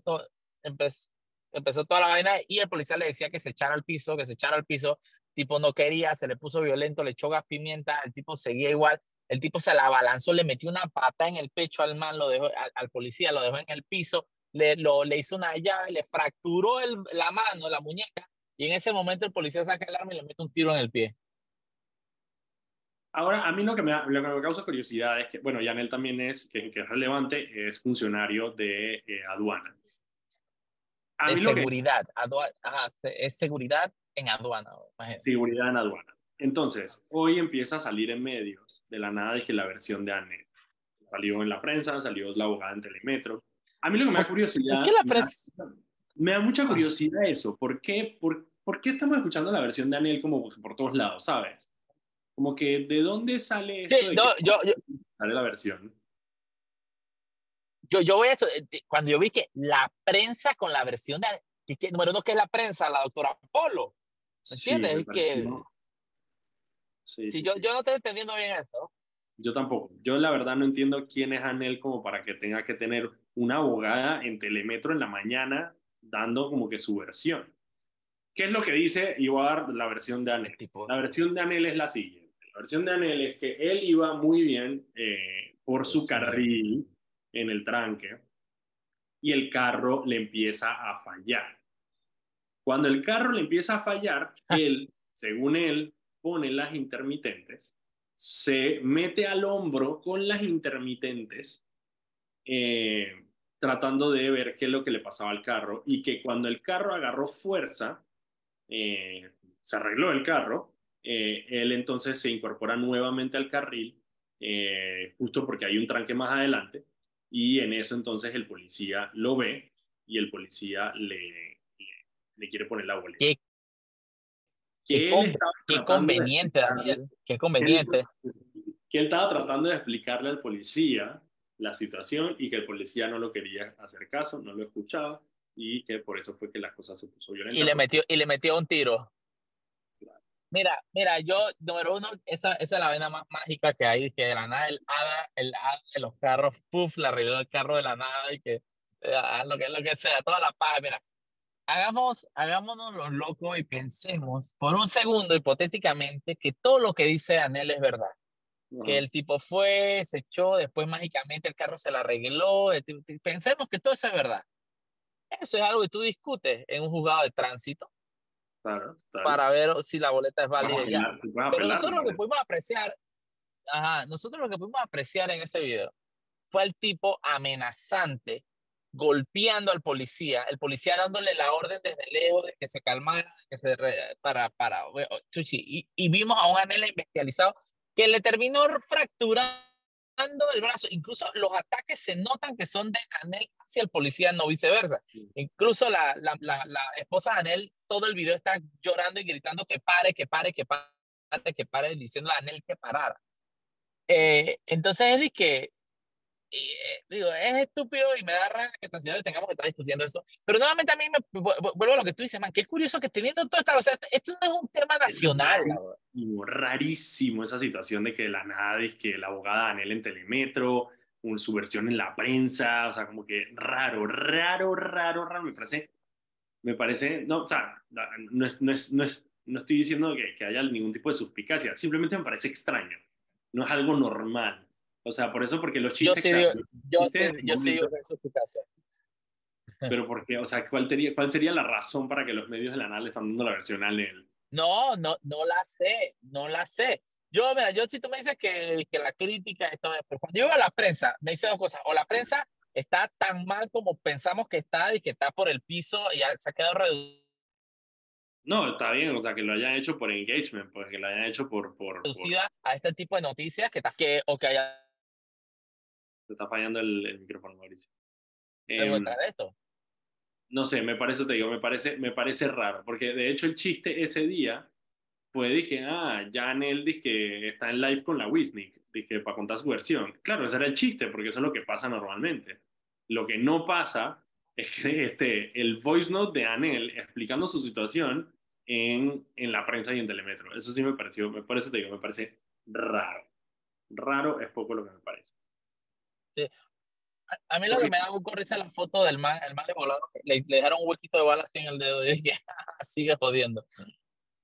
empezó, 0.64 1.10
empezó 1.58 1.86
toda 1.86 2.02
la 2.02 2.08
vaina 2.08 2.32
y 2.48 2.60
el 2.60 2.70
policía 2.70 2.98
le 2.98 3.08
decía 3.08 3.30
que 3.30 3.40
se 3.40 3.50
echara 3.50 3.74
al 3.74 3.84
piso, 3.84 4.18
que 4.18 4.26
se 4.26 4.34
echara 4.34 4.56
al 4.56 4.66
piso, 4.66 5.00
tipo 5.34 5.60
no 5.60 5.74
quería, 5.74 6.16
se 6.16 6.28
le 6.28 6.38
puso 6.38 6.62
violento, 6.62 7.04
le 7.04 7.12
echó 7.12 7.30
gas 7.30 7.44
pimienta, 7.48 8.00
el 8.06 8.14
tipo 8.14 8.36
seguía 8.36 8.70
igual, 8.70 9.00
el 9.28 9.40
tipo 9.40 9.60
se 9.60 9.74
la 9.74 9.86
abalanzó, 9.88 10.34
le 10.34 10.44
metió 10.44 10.70
una 10.70 10.88
pata 10.88 11.28
en 11.28 11.38
el 11.38 11.50
pecho 11.50 11.82
al 11.84 11.96
man, 11.96 12.18
lo 12.18 12.30
dejó, 12.30 12.50
al, 12.76 12.90
policía, 12.90 13.32
lo 13.32 13.42
dejó 13.42 13.58
en 13.58 13.66
el 13.68 13.84
piso, 13.84 14.28
le, 14.54 14.76
lo, 14.76 15.04
le 15.04 15.18
hizo 15.18 15.36
una 15.36 15.56
llave, 15.56 15.92
le 15.92 16.04
fracturó 16.04 16.80
la 17.12 17.32
mano, 17.32 17.70
la 17.70 17.82
muñeca, 17.82 18.30
y 18.58 18.68
en 18.68 18.74
ese 18.74 18.94
momento 18.94 19.26
el 19.26 19.34
policía 19.34 19.66
saca 19.66 19.86
el 19.86 19.96
arma 19.96 20.14
y 20.14 20.18
le 20.18 20.24
mete 20.24 20.42
un 20.42 20.52
tiro 20.52 20.72
en 20.72 20.80
el 20.80 20.92
pie. 20.92 21.16
Ahora, 23.18 23.48
a 23.48 23.52
mí 23.54 23.64
lo 23.64 23.76
que, 23.76 23.82
me, 23.82 23.94
lo 23.94 24.22
que 24.22 24.28
me 24.28 24.42
causa 24.42 24.64
curiosidad 24.64 25.22
es 25.22 25.28
que, 25.30 25.40
bueno, 25.40 25.62
Yanel 25.62 25.88
también 25.88 26.20
es, 26.20 26.50
que, 26.52 26.70
que 26.70 26.82
es 26.82 26.90
relevante, 26.90 27.70
es 27.70 27.82
funcionario 27.82 28.52
de 28.52 28.96
eh, 28.96 29.24
aduana. 29.30 29.74
A 31.18 31.28
De 31.30 31.36
que- 31.36 31.42
seguridad, 31.42 32.06
ajá, 32.16 32.92
se- 33.02 33.26
es 33.26 33.38
seguridad 33.38 33.94
en 34.16 34.30
aduana. 34.30 34.70
imagínate. 34.98 35.22
seguridad 35.22 35.70
en 35.70 35.78
aduana. 35.78 36.16
Entonces, 36.38 37.02
hoy 37.10 37.40
empieza 37.40 37.78
a 37.78 37.80
salir 37.80 38.12
en 38.12 38.22
medios 38.22 38.84
de 38.90 39.00
la 39.00 39.12
nada 39.12 39.36
de 39.36 39.44
que 39.44 39.54
la 39.54 39.66
versión 39.66 40.04
de 40.04 40.12
Anel 40.12 40.46
salió 41.10 41.42
en 41.42 41.50
la 41.50 41.62
prensa, 41.62 42.02
salió 42.02 42.34
la 42.36 42.44
abogada 42.46 42.74
en 42.74 42.82
Telemetro. 42.82 43.44
A 43.82 43.90
mí 43.90 43.98
lo 44.00 44.06
que 44.06 44.12
me 44.12 44.18
da 44.18 44.28
curiosidad, 44.28 44.76
¿Por 44.78 44.86
qué 44.86 44.92
la 44.92 45.04
prensa? 45.04 45.52
me 46.16 46.32
da 46.32 46.42
mucha 46.42 46.64
Ah. 46.64 46.68
curiosidad 46.68 47.24
eso. 47.26 47.56
¿Por 47.56 47.80
qué, 47.80 48.18
por, 48.20 48.48
por 48.64 48.82
qué 48.82 48.90
estamos 48.92 49.16
escuchando 49.18 49.52
la 49.52 49.62
versión 49.62 49.90
de 49.90 49.98
Anel 49.98 50.22
como 50.22 50.50
por 50.62 50.76
todos 50.76 50.94
lados, 50.96 51.24
sabes? 51.24 51.70
Como 52.36 52.54
que, 52.56 52.80
¿de 52.80 53.02
dónde 53.02 53.40
sale 53.40 53.84
esto 53.84 53.96
Sí, 53.98 54.10
de 54.10 54.16
no, 54.16 54.24
que 54.36 54.44
yo, 54.44 54.60
yo, 54.66 54.74
sale 55.18 55.34
la 55.34 55.42
versión? 55.42 55.94
Yo, 57.90 58.02
yo 58.02 58.16
voy 58.18 58.28
a 58.30 58.34
eso. 58.34 58.48
eh, 58.48 58.66
Cuando 58.88 59.12
yo 59.12 59.20
vi 59.20 59.30
que 59.30 59.48
la 59.54 59.92
prensa 60.04 60.54
con 60.56 60.72
la 60.74 60.84
versión 60.84 61.22
de. 61.22 61.28
que- 61.68 61.76
que- 61.78 61.92
número 61.92 62.12
uno, 62.12 62.22
que 62.22 62.32
es 62.34 62.38
la 62.38 62.48
prensa, 62.48 62.90
la 62.90 63.02
doctora 63.04 63.38
Polo. 63.52 63.96
Sí, 64.44 64.70
entiendes? 64.72 64.94
me 64.96 65.02
Es 65.02 65.08
que- 65.08 65.30
pareció- 65.34 65.68
Sí, 67.04 67.24
Sí, 67.24 67.32
sí, 67.32 67.42
yo, 67.44 67.54
sí. 67.54 67.62
yo 67.62 67.74
no 67.74 67.80
estoy 67.80 67.96
entendiendo 67.96 68.36
bien 68.36 68.56
eso. 68.56 68.92
Yo 69.38 69.54
tampoco. 69.54 69.92
Yo 70.04 70.18
la 70.18 70.32
verdad 70.32 70.56
no 70.56 70.66
entiendo 70.66 71.06
quién 71.08 71.34
es 71.34 71.44
Anel 71.44 71.80
como 71.80 72.02
para 72.02 72.24
que 72.24 72.34
tenga 72.36 72.64
que 72.64 72.74
tener 72.74 73.10
una 73.36 73.58
abogada 73.58 74.24
en 74.24 74.40
Telemetro 74.40 74.92
en 74.94 75.00
la 75.00 75.08
mañana 75.08 75.76
dando 76.02 76.50
como 76.50 76.70
que 76.70 76.80
su 76.80 76.96
versión. 76.96 77.52
¿Qué 78.34 78.46
es 78.46 78.52
lo 78.52 78.62
que 78.62 78.72
dice? 78.72 79.16
Y 79.18 79.28
voy 79.28 79.42
a 79.46 79.50
dar 79.50 79.70
la 79.70 79.88
versión 79.88 80.24
de 80.26 80.32
Anel. 80.34 80.58
Tipo, 80.58 80.88
La 80.88 80.98
versión 80.98 81.34
de 81.34 81.42
Anel 81.42 81.66
es 81.66 81.76
la 81.76 81.88
siguiente. 81.88 82.46
La 82.54 82.60
versión 82.60 82.86
de 82.86 82.92
Anel 82.92 83.22
es 83.22 83.40
que 83.40 83.54
él 83.56 83.84
iba 83.84 84.14
muy 84.16 84.44
bien 84.44 84.86
eh, 84.96 85.58
por 85.64 85.86
su 85.86 86.02
Sí. 86.02 86.08
carril 86.08 86.88
en 87.36 87.50
el 87.50 87.64
tranque 87.64 88.18
y 89.22 89.32
el 89.32 89.50
carro 89.50 90.04
le 90.06 90.16
empieza 90.18 90.72
a 90.72 91.04
fallar. 91.04 91.60
Cuando 92.64 92.88
el 92.88 93.04
carro 93.04 93.32
le 93.32 93.42
empieza 93.42 93.78
a 93.78 93.84
fallar, 93.84 94.34
él, 94.50 94.92
según 95.14 95.56
él, 95.56 95.94
pone 96.22 96.50
las 96.52 96.74
intermitentes, 96.74 97.80
se 98.16 98.80
mete 98.82 99.28
al 99.28 99.44
hombro 99.44 100.02
con 100.02 100.28
las 100.28 100.42
intermitentes, 100.42 101.70
eh, 102.46 103.26
tratando 103.60 104.12
de 104.12 104.32
ver 104.32 104.56
qué 104.58 104.66
es 104.66 104.72
lo 104.72 104.84
que 104.84 104.92
le 104.92 105.00
pasaba 105.00 105.30
al 105.32 105.44
carro 105.44 105.84
y 105.86 106.02
que 106.02 106.22
cuando 106.22 106.48
el 106.48 106.62
carro 106.62 106.96
agarró 106.96 107.28
fuerza, 107.28 108.04
eh, 108.68 109.30
se 109.62 109.76
arregló 109.76 110.12
el 110.12 110.24
carro, 110.24 110.74
eh, 111.04 111.46
él 111.50 111.72
entonces 111.72 112.20
se 112.20 112.32
incorpora 112.32 112.76
nuevamente 112.76 113.38
al 113.38 113.50
carril, 113.50 113.96
eh, 114.40 115.14
justo 115.18 115.46
porque 115.46 115.66
hay 115.66 115.78
un 115.78 115.88
tranque 115.88 116.14
más 116.14 116.32
adelante, 116.32 116.84
y 117.38 117.60
en 117.60 117.74
eso 117.74 117.96
entonces 117.96 118.34
el 118.34 118.48
policía 118.48 119.10
lo 119.14 119.36
ve 119.36 119.74
y 120.06 120.18
el 120.18 120.30
policía 120.30 120.94
le, 120.96 121.18
le, 121.78 121.88
le 122.38 122.50
quiere 122.50 122.64
poner 122.66 122.86
la 122.86 122.96
boleta. 123.00 123.18
Qué- 123.20 123.38
qué, 124.86 125.10
de 125.68 125.84
conveniente, 125.84 126.60
Daniel. 126.62 127.10
Qué 127.26 127.38
conveniente. 127.38 128.06
que 128.90 129.00
él 129.00 129.06
estaba 129.06 129.30
tratando 129.30 129.68
de 129.68 129.76
explicarle 129.76 130.30
al 130.30 130.40
policía 130.40 131.22
la 131.58 131.74
situación 131.74 132.36
y 132.40 132.50
que 132.50 132.56
el 132.58 132.66
policía 132.66 133.08
no 133.10 133.20
lo 133.20 133.34
quería 133.34 133.76
hacer 133.80 134.08
caso, 134.10 134.40
no 134.42 134.54
lo 134.54 134.64
escuchaba 134.64 135.22
y 135.58 135.84
que 135.84 136.00
por 136.00 136.18
eso 136.20 136.36
fue 136.36 136.52
que 136.52 136.60
las 136.60 136.74
cosas 136.74 136.98
se 137.00 137.08
puso 137.08 137.34
violentas. 137.34 137.60
Y 137.62 137.66
le 137.66 137.76
metió, 137.76 138.02
y 138.08 138.16
le 138.16 138.26
metió 138.26 138.58
un 138.58 138.66
tiro. 138.66 139.12
Mira, 140.56 140.82
mira, 140.94 141.20
yo, 141.20 141.50
número 141.60 141.98
uno, 141.98 142.10
esa, 142.26 142.54
esa 142.54 142.76
es 142.78 142.80
la 142.80 142.90
vena 142.90 143.10
más 143.10 143.24
mágica 143.30 143.74
que 143.74 143.86
hay, 143.86 144.10
que 144.12 144.24
de 144.24 144.36
la 144.36 144.48
nada 144.48 144.70
el 144.70 144.80
hada, 144.88 145.30
el 145.36 145.54
hada 145.54 145.82
de 145.94 146.00
los 146.00 146.16
carros, 146.16 146.56
puff, 146.70 146.96
le 146.96 147.10
arregló 147.10 147.38
el 147.40 147.50
carro 147.50 147.76
de 147.76 147.82
la 147.82 147.98
nada 147.98 148.32
y 148.32 148.40
que 148.40 148.64
eh, 149.02 149.16
haz 149.18 149.46
lo 149.48 149.58
que, 149.58 149.68
lo 149.68 149.84
que 149.84 149.98
sea, 149.98 150.22
toda 150.22 150.40
la 150.40 150.54
paz. 150.54 150.80
Mira, 150.82 151.04
hagamos, 151.68 152.26
hagámonos 152.36 152.94
los 152.94 153.12
locos 153.12 153.58
y 153.58 153.64
pensemos 153.64 154.56
por 154.58 154.76
un 154.76 154.88
segundo, 154.88 155.36
hipotéticamente, 155.36 156.38
que 156.38 156.54
todo 156.54 156.80
lo 156.80 156.94
que 156.94 157.04
dice 157.04 157.38
Anel 157.38 157.72
es 157.72 157.82
verdad. 157.82 158.12
Que 158.86 158.98
el 158.98 159.12
tipo 159.12 159.40
fue, 159.40 160.04
se 160.06 160.20
echó, 160.20 160.56
después 160.56 160.88
mágicamente 160.88 161.50
el 161.50 161.56
carro 161.56 161.78
se 161.78 161.92
le 161.92 161.98
arregló. 161.98 162.72
el 162.72 162.82
tipo- 162.82 163.04
pensemos 163.22 163.68
que 163.70 163.80
todo 163.80 163.94
eso 163.94 164.08
es 164.08 164.14
verdad. 164.14 164.44
Eso 165.30 165.58
es 165.58 165.64
algo 165.64 165.82
que 165.82 165.90
tú 165.90 166.00
discutes 166.00 166.64
en 166.70 166.82
un 166.82 166.90
juzgado 166.90 167.24
de 167.24 167.32
tránsito 167.32 167.92
Claro, 168.66 168.98
para 169.24 169.50
ver 169.52 169.76
si 169.84 170.00
la 170.00 170.10
boleta 170.10 170.44
es 170.44 170.50
válida 170.50 170.84
ya. 170.90 170.98
apelar, 171.00 171.20
tú 171.22 171.32
puedes 171.32 171.52
Pero 171.52 171.66
apelar, 171.66 171.70
nosotros 171.76 172.04
lo 172.04 172.10
que 172.10 172.16
pudimos 172.16 172.40
apreciar, 172.40 172.96
ajá, 173.68 174.06
nosotros 174.08 174.42
lo 174.42 174.50
que 174.50 174.58
pudimos 174.58 174.82
apreciar 174.82 175.30
en 175.30 175.42
ese 175.42 175.60
video 175.60 175.94
fue 176.52 176.64
el 176.64 176.74
tipo 176.76 177.20
amenazante, 177.22 178.44
golpeando 178.92 179.72
al 179.72 179.82
policía, 179.82 180.44
el 180.50 180.58
policía 180.58 180.96
dándole 180.98 181.34
la 181.36 181.52
orden 181.54 181.80
desde 181.84 182.06
lejos 182.12 182.46
de 182.46 182.56
que 182.60 182.68
se 182.68 182.82
calmara, 182.82 183.36
que 183.50 183.58
se 183.58 183.76
re- 183.76 184.18
para, 184.22 184.50
para, 184.50 184.84
chuchi, 185.32 185.58
y, 185.66 185.88
y 185.96 186.10
vimos 186.10 186.38
a 186.40 186.48
un 186.48 186.58
anel 186.58 186.90
investializado 186.90 187.54
que 187.96 188.08
le 188.08 188.20
terminó 188.22 188.66
fracturando 188.88 189.62
el 190.54 190.62
brazo. 190.62 190.88
Incluso 190.90 191.26
los 191.36 191.52
ataques 191.54 192.00
se 192.00 192.16
notan 192.16 192.56
que 192.56 192.66
son 192.66 192.92
de 192.92 193.00
Anel 193.22 193.50
hacia 193.60 193.84
el 193.84 193.90
policía, 193.90 194.32
no 194.32 194.48
viceversa. 194.48 195.02
Sí. 195.08 195.30
Incluso 195.36 195.90
la, 195.90 196.14
la, 196.18 196.36
la, 196.40 196.64
la 196.66 196.82
esposa 196.98 197.34
de 197.34 197.40
Anel, 197.40 197.74
todo 197.88 198.08
el 198.08 198.16
video 198.16 198.36
está 198.36 198.58
llorando 198.82 199.20
y 199.20 199.24
gritando 199.24 199.66
que 199.66 199.80
pare, 199.80 200.14
que 200.14 200.28
pare, 200.28 200.54
que 200.54 200.66
pare, 200.66 201.54
que 201.56 201.66
pare, 201.66 201.96
diciendo 201.96 202.32
a 202.32 202.38
Anel 202.38 202.64
que 202.66 202.76
parara. 202.76 203.20
Eh, 204.08 204.60
entonces 204.66 205.08
es 205.16 205.20
de 205.20 205.30
que, 205.32 205.72
eh, 206.52 207.04
digo, 207.10 207.28
es 207.34 207.54
estúpido 207.56 208.08
y 208.20 208.24
me 208.24 208.32
da 208.32 208.50
rabia 208.50 208.72
que 208.80 208.88
tan 208.90 209.02
siquiera 209.02 209.22
tengamos 209.22 209.48
que 209.48 209.54
estar 209.54 209.66
discutiendo 209.66 210.06
eso. 210.06 210.24
Pero 210.46 210.60
nuevamente 210.60 210.92
a 210.94 210.96
mí 210.96 211.06
me 211.10 211.20
vu- 211.42 211.54
vu- 211.60 211.74
vuelvo 211.76 211.94
a 211.94 211.98
lo 211.98 212.04
que 212.04 212.14
tú 212.14 212.24
dices, 212.24 212.40
man, 212.40 212.52
qué 212.54 212.66
curioso 212.66 213.00
que 213.00 213.10
teniendo 213.10 213.46
todo 213.48 213.60
esta, 213.60 213.78
o 213.78 213.82
sea, 213.82 213.98
esto- 214.12 214.34
no 214.42 214.48
es 214.48 214.62
un 214.62 214.68
tema 214.70 214.98
nacional. 214.98 215.62
rarísimo, 216.14 216.46
rarísimo 216.46 217.44
esa 217.44 217.60
situación 217.60 218.04
de 218.06 218.14
que 218.16 218.24
de 218.24 218.30
la 218.30 218.44
nada 218.44 218.82
es 218.84 218.96
que 218.96 219.18
la 219.18 219.28
abogada 219.28 219.70
Anel 219.72 219.92
en 219.92 220.02
Telemetro, 220.02 220.90
un- 221.24 221.40
su 221.40 221.52
versión 221.54 221.88
en 221.90 221.98
la 221.98 222.16
prensa, 222.16 222.88
o 222.88 222.94
sea, 222.94 223.08
como 223.08 223.26
que 223.26 223.44
raro, 223.54 224.06
raro, 224.08 224.76
raro, 224.76 225.26
raro, 225.26 225.44
me 225.44 225.54
parece, 225.54 225.90
me 226.64 226.76
parece, 226.76 227.22
no, 227.24 227.44
o 227.44 227.48
sea, 227.48 227.84
no, 227.90 228.46
es, 228.46 228.62
no, 228.62 228.72
es, 228.72 228.94
no, 228.94 229.04
es, 229.04 229.30
no 229.48 229.60
estoy 229.60 229.78
diciendo 229.78 230.16
que, 230.16 230.36
que 230.36 230.46
haya 230.46 230.64
ningún 230.64 230.94
tipo 230.94 231.10
de 231.10 231.16
suspicacia, 231.16 231.76
simplemente 231.76 232.18
me 232.18 232.24
parece 232.24 232.48
extraño, 232.48 232.98
no 233.54 233.66
es 233.66 233.72
algo 233.72 233.96
normal. 233.96 234.65
O 235.08 235.12
sea, 235.12 235.32
por 235.32 235.44
eso, 235.44 235.62
porque 235.62 235.80
los 235.80 235.94
Yo 236.00 236.14
chistes... 236.16 236.24
sí 236.24 236.30
que 236.32 236.36
digo, 236.36 236.52
yo 236.90 237.00
chistes 237.02 237.32
sí, 237.36 237.40
en 237.42 237.48
yo 237.48 237.58
sí 237.58 237.72
digo 237.72 237.86
momentos- 237.86 237.92
que 237.92 238.02
eso 238.02 238.14
es 238.16 238.20
eficacia. 238.20 238.62
Pero 239.90 240.08
porque, 240.08 240.38
o 240.38 240.46
sea, 240.46 240.68
¿cuál, 240.70 240.88
tería, 240.88 241.14
¿cuál 241.14 241.30
sería 241.30 241.52
la 241.52 241.64
razón 241.64 242.08
para 242.10 242.26
que 242.26 242.34
los 242.34 242.50
medios 242.50 242.72
de 242.74 242.78
la 242.78 242.88
nada 242.88 243.02
le 243.02 243.10
están 243.10 243.28
dando 243.30 243.44
la 243.44 243.52
versión 243.52 243.84
a 243.84 243.90
Anel? 243.90 244.28
No, 244.52 244.96
no, 244.96 245.18
no 245.24 245.46
la 245.46 245.64
sé, 245.64 246.16
no 246.22 246.48
la 246.48 246.66
sé. 246.66 247.02
Yo, 247.30 247.54
mira, 247.54 247.72
yo 247.72 247.86
si 247.86 248.00
tú 248.00 248.10
me 248.10 248.18
dices 248.18 248.36
que, 248.38 248.88
que 248.90 248.98
la 249.00 249.12
crítica, 249.12 249.68
esto 249.68 249.94
es, 249.94 250.02
pero 250.08 250.20
cuando 250.20 250.40
yo 250.40 250.46
veo 250.46 250.56
a 250.56 250.58
la 250.58 250.70
prensa, 250.70 251.16
me 251.20 251.32
dice 251.32 251.48
dos 251.48 251.58
cosas, 251.60 251.82
o 251.86 251.94
la 251.94 252.06
prensa 252.06 252.48
está 252.74 253.12
tan 253.18 253.46
mal 253.46 253.70
como 253.70 253.98
pensamos 253.98 254.48
que 254.48 254.58
está 254.58 254.96
y 254.96 255.02
que 255.02 255.10
está 255.12 255.30
por 255.32 255.50
el 255.50 255.62
piso 255.62 256.02
y 256.14 256.20
ya 256.20 256.30
se 256.38 256.50
ha 256.50 256.54
quedado 256.54 256.74
redu- 256.76 257.22
No, 258.46 258.72
está 258.72 258.92
bien, 258.92 259.16
o 259.16 259.22
sea, 259.22 259.36
que 259.36 259.42
lo 259.42 259.54
hayan 259.54 259.76
hecho 259.76 259.98
por 259.98 260.12
engagement, 260.12 260.72
pues 260.72 260.88
que 260.90 260.98
lo 260.98 261.08
hayan 261.08 261.26
hecho 261.26 261.50
por... 261.50 261.76
por, 261.76 262.02
por 262.02 262.04
reducida 262.06 262.50
a 262.64 262.76
este 262.76 262.94
tipo 262.94 263.18
de 263.18 263.24
noticias 263.24 263.70
que, 263.70 263.80
está, 263.80 263.92
que 263.98 264.22
o 264.26 264.38
que 264.38 264.48
haya 264.48 264.82
te 266.26 266.34
está 266.34 266.48
fallando 266.48 266.80
el, 266.80 267.06
el 267.06 267.20
micrófono, 267.20 267.56
Mauricio. 267.56 267.90
detrás 268.68 269.18
de 269.18 269.28
esto. 269.28 269.56
no 270.50 270.66
sé, 270.66 270.82
me 270.82 270.96
parece, 270.96 271.26
te 271.26 271.34
digo, 271.34 271.50
me 271.50 271.60
parece, 271.60 271.98
me 271.98 272.12
parece 272.12 272.48
raro, 272.48 272.84
porque 272.86 273.14
de 273.14 273.30
hecho 273.30 273.46
el 273.46 273.56
chiste 273.56 274.02
ese 274.02 274.28
día 274.28 274.68
fue 275.32 275.68
que, 275.68 275.82
ah, 275.82 276.28
ya 276.32 276.50
Anel 276.50 276.86
dice 276.86 277.02
que 277.02 277.48
está 277.50 277.70
en 277.70 277.82
live 277.82 278.04
con 278.04 278.18
la 278.18 278.28
Wisnik, 278.28 278.76
que 279.04 279.20
para 279.20 279.36
contar 279.36 279.58
su 279.58 279.68
versión. 279.68 280.14
Claro, 280.22 280.46
ese 280.46 280.56
era 280.56 280.66
el 280.66 280.74
chiste, 280.74 281.08
porque 281.08 281.30
eso 281.30 281.40
es 281.40 281.44
lo 281.44 281.52
que 281.52 281.64
pasa 281.64 281.90
normalmente. 281.90 282.60
Lo 283.10 283.28
que 283.28 283.38
no 283.38 283.66
pasa 283.66 284.24
es 284.56 284.72
que 284.72 285.06
este, 285.06 285.60
el 285.60 285.78
voice 285.78 286.12
note 286.12 286.40
de 286.40 286.46
Anel 286.46 286.98
explicando 286.98 287.48
su 287.48 287.60
situación 287.60 288.34
en, 288.66 289.28
en 289.36 289.52
la 289.52 289.66
prensa 289.66 289.94
y 289.94 290.00
en 290.00 290.08
Telemetro. 290.08 290.56
Eso 290.56 290.72
sí 290.72 290.82
me 290.82 290.94
pareció, 290.94 291.30
me 291.30 291.44
parece, 291.44 291.72
te 291.72 291.78
digo, 291.78 291.92
me 291.92 292.00
parece 292.00 292.38
raro. 292.68 293.28
Raro 293.90 294.40
es 294.40 294.50
poco 294.50 294.74
lo 294.74 294.86
que 294.86 294.92
me 294.92 295.00
parece. 295.00 295.36
A, 297.28 297.56
a 297.56 297.60
mí 297.60 297.68
lo 297.68 297.80
que 297.80 297.90
me 297.90 297.98
da 297.98 298.12
un 298.12 298.24
risa 298.34 298.56
es 298.56 298.64
la 298.64 298.70
foto 298.70 299.04
del 299.04 299.18
man, 299.18 299.40
el 299.48 299.56
man 299.56 299.66
le 299.68 299.74
volaron, 299.74 300.02
le, 300.24 300.44
le 300.48 300.56
dejaron 300.58 300.80
un 300.82 300.90
huequito 300.90 301.18
de 301.18 301.24
bala 301.24 301.44
así 301.44 301.60
en 301.60 301.74
el 301.74 301.80
dedo 301.80 302.04
y 302.04 302.22
dije, 302.22 302.32
sigue 302.82 303.16
jodiendo. 303.16 303.66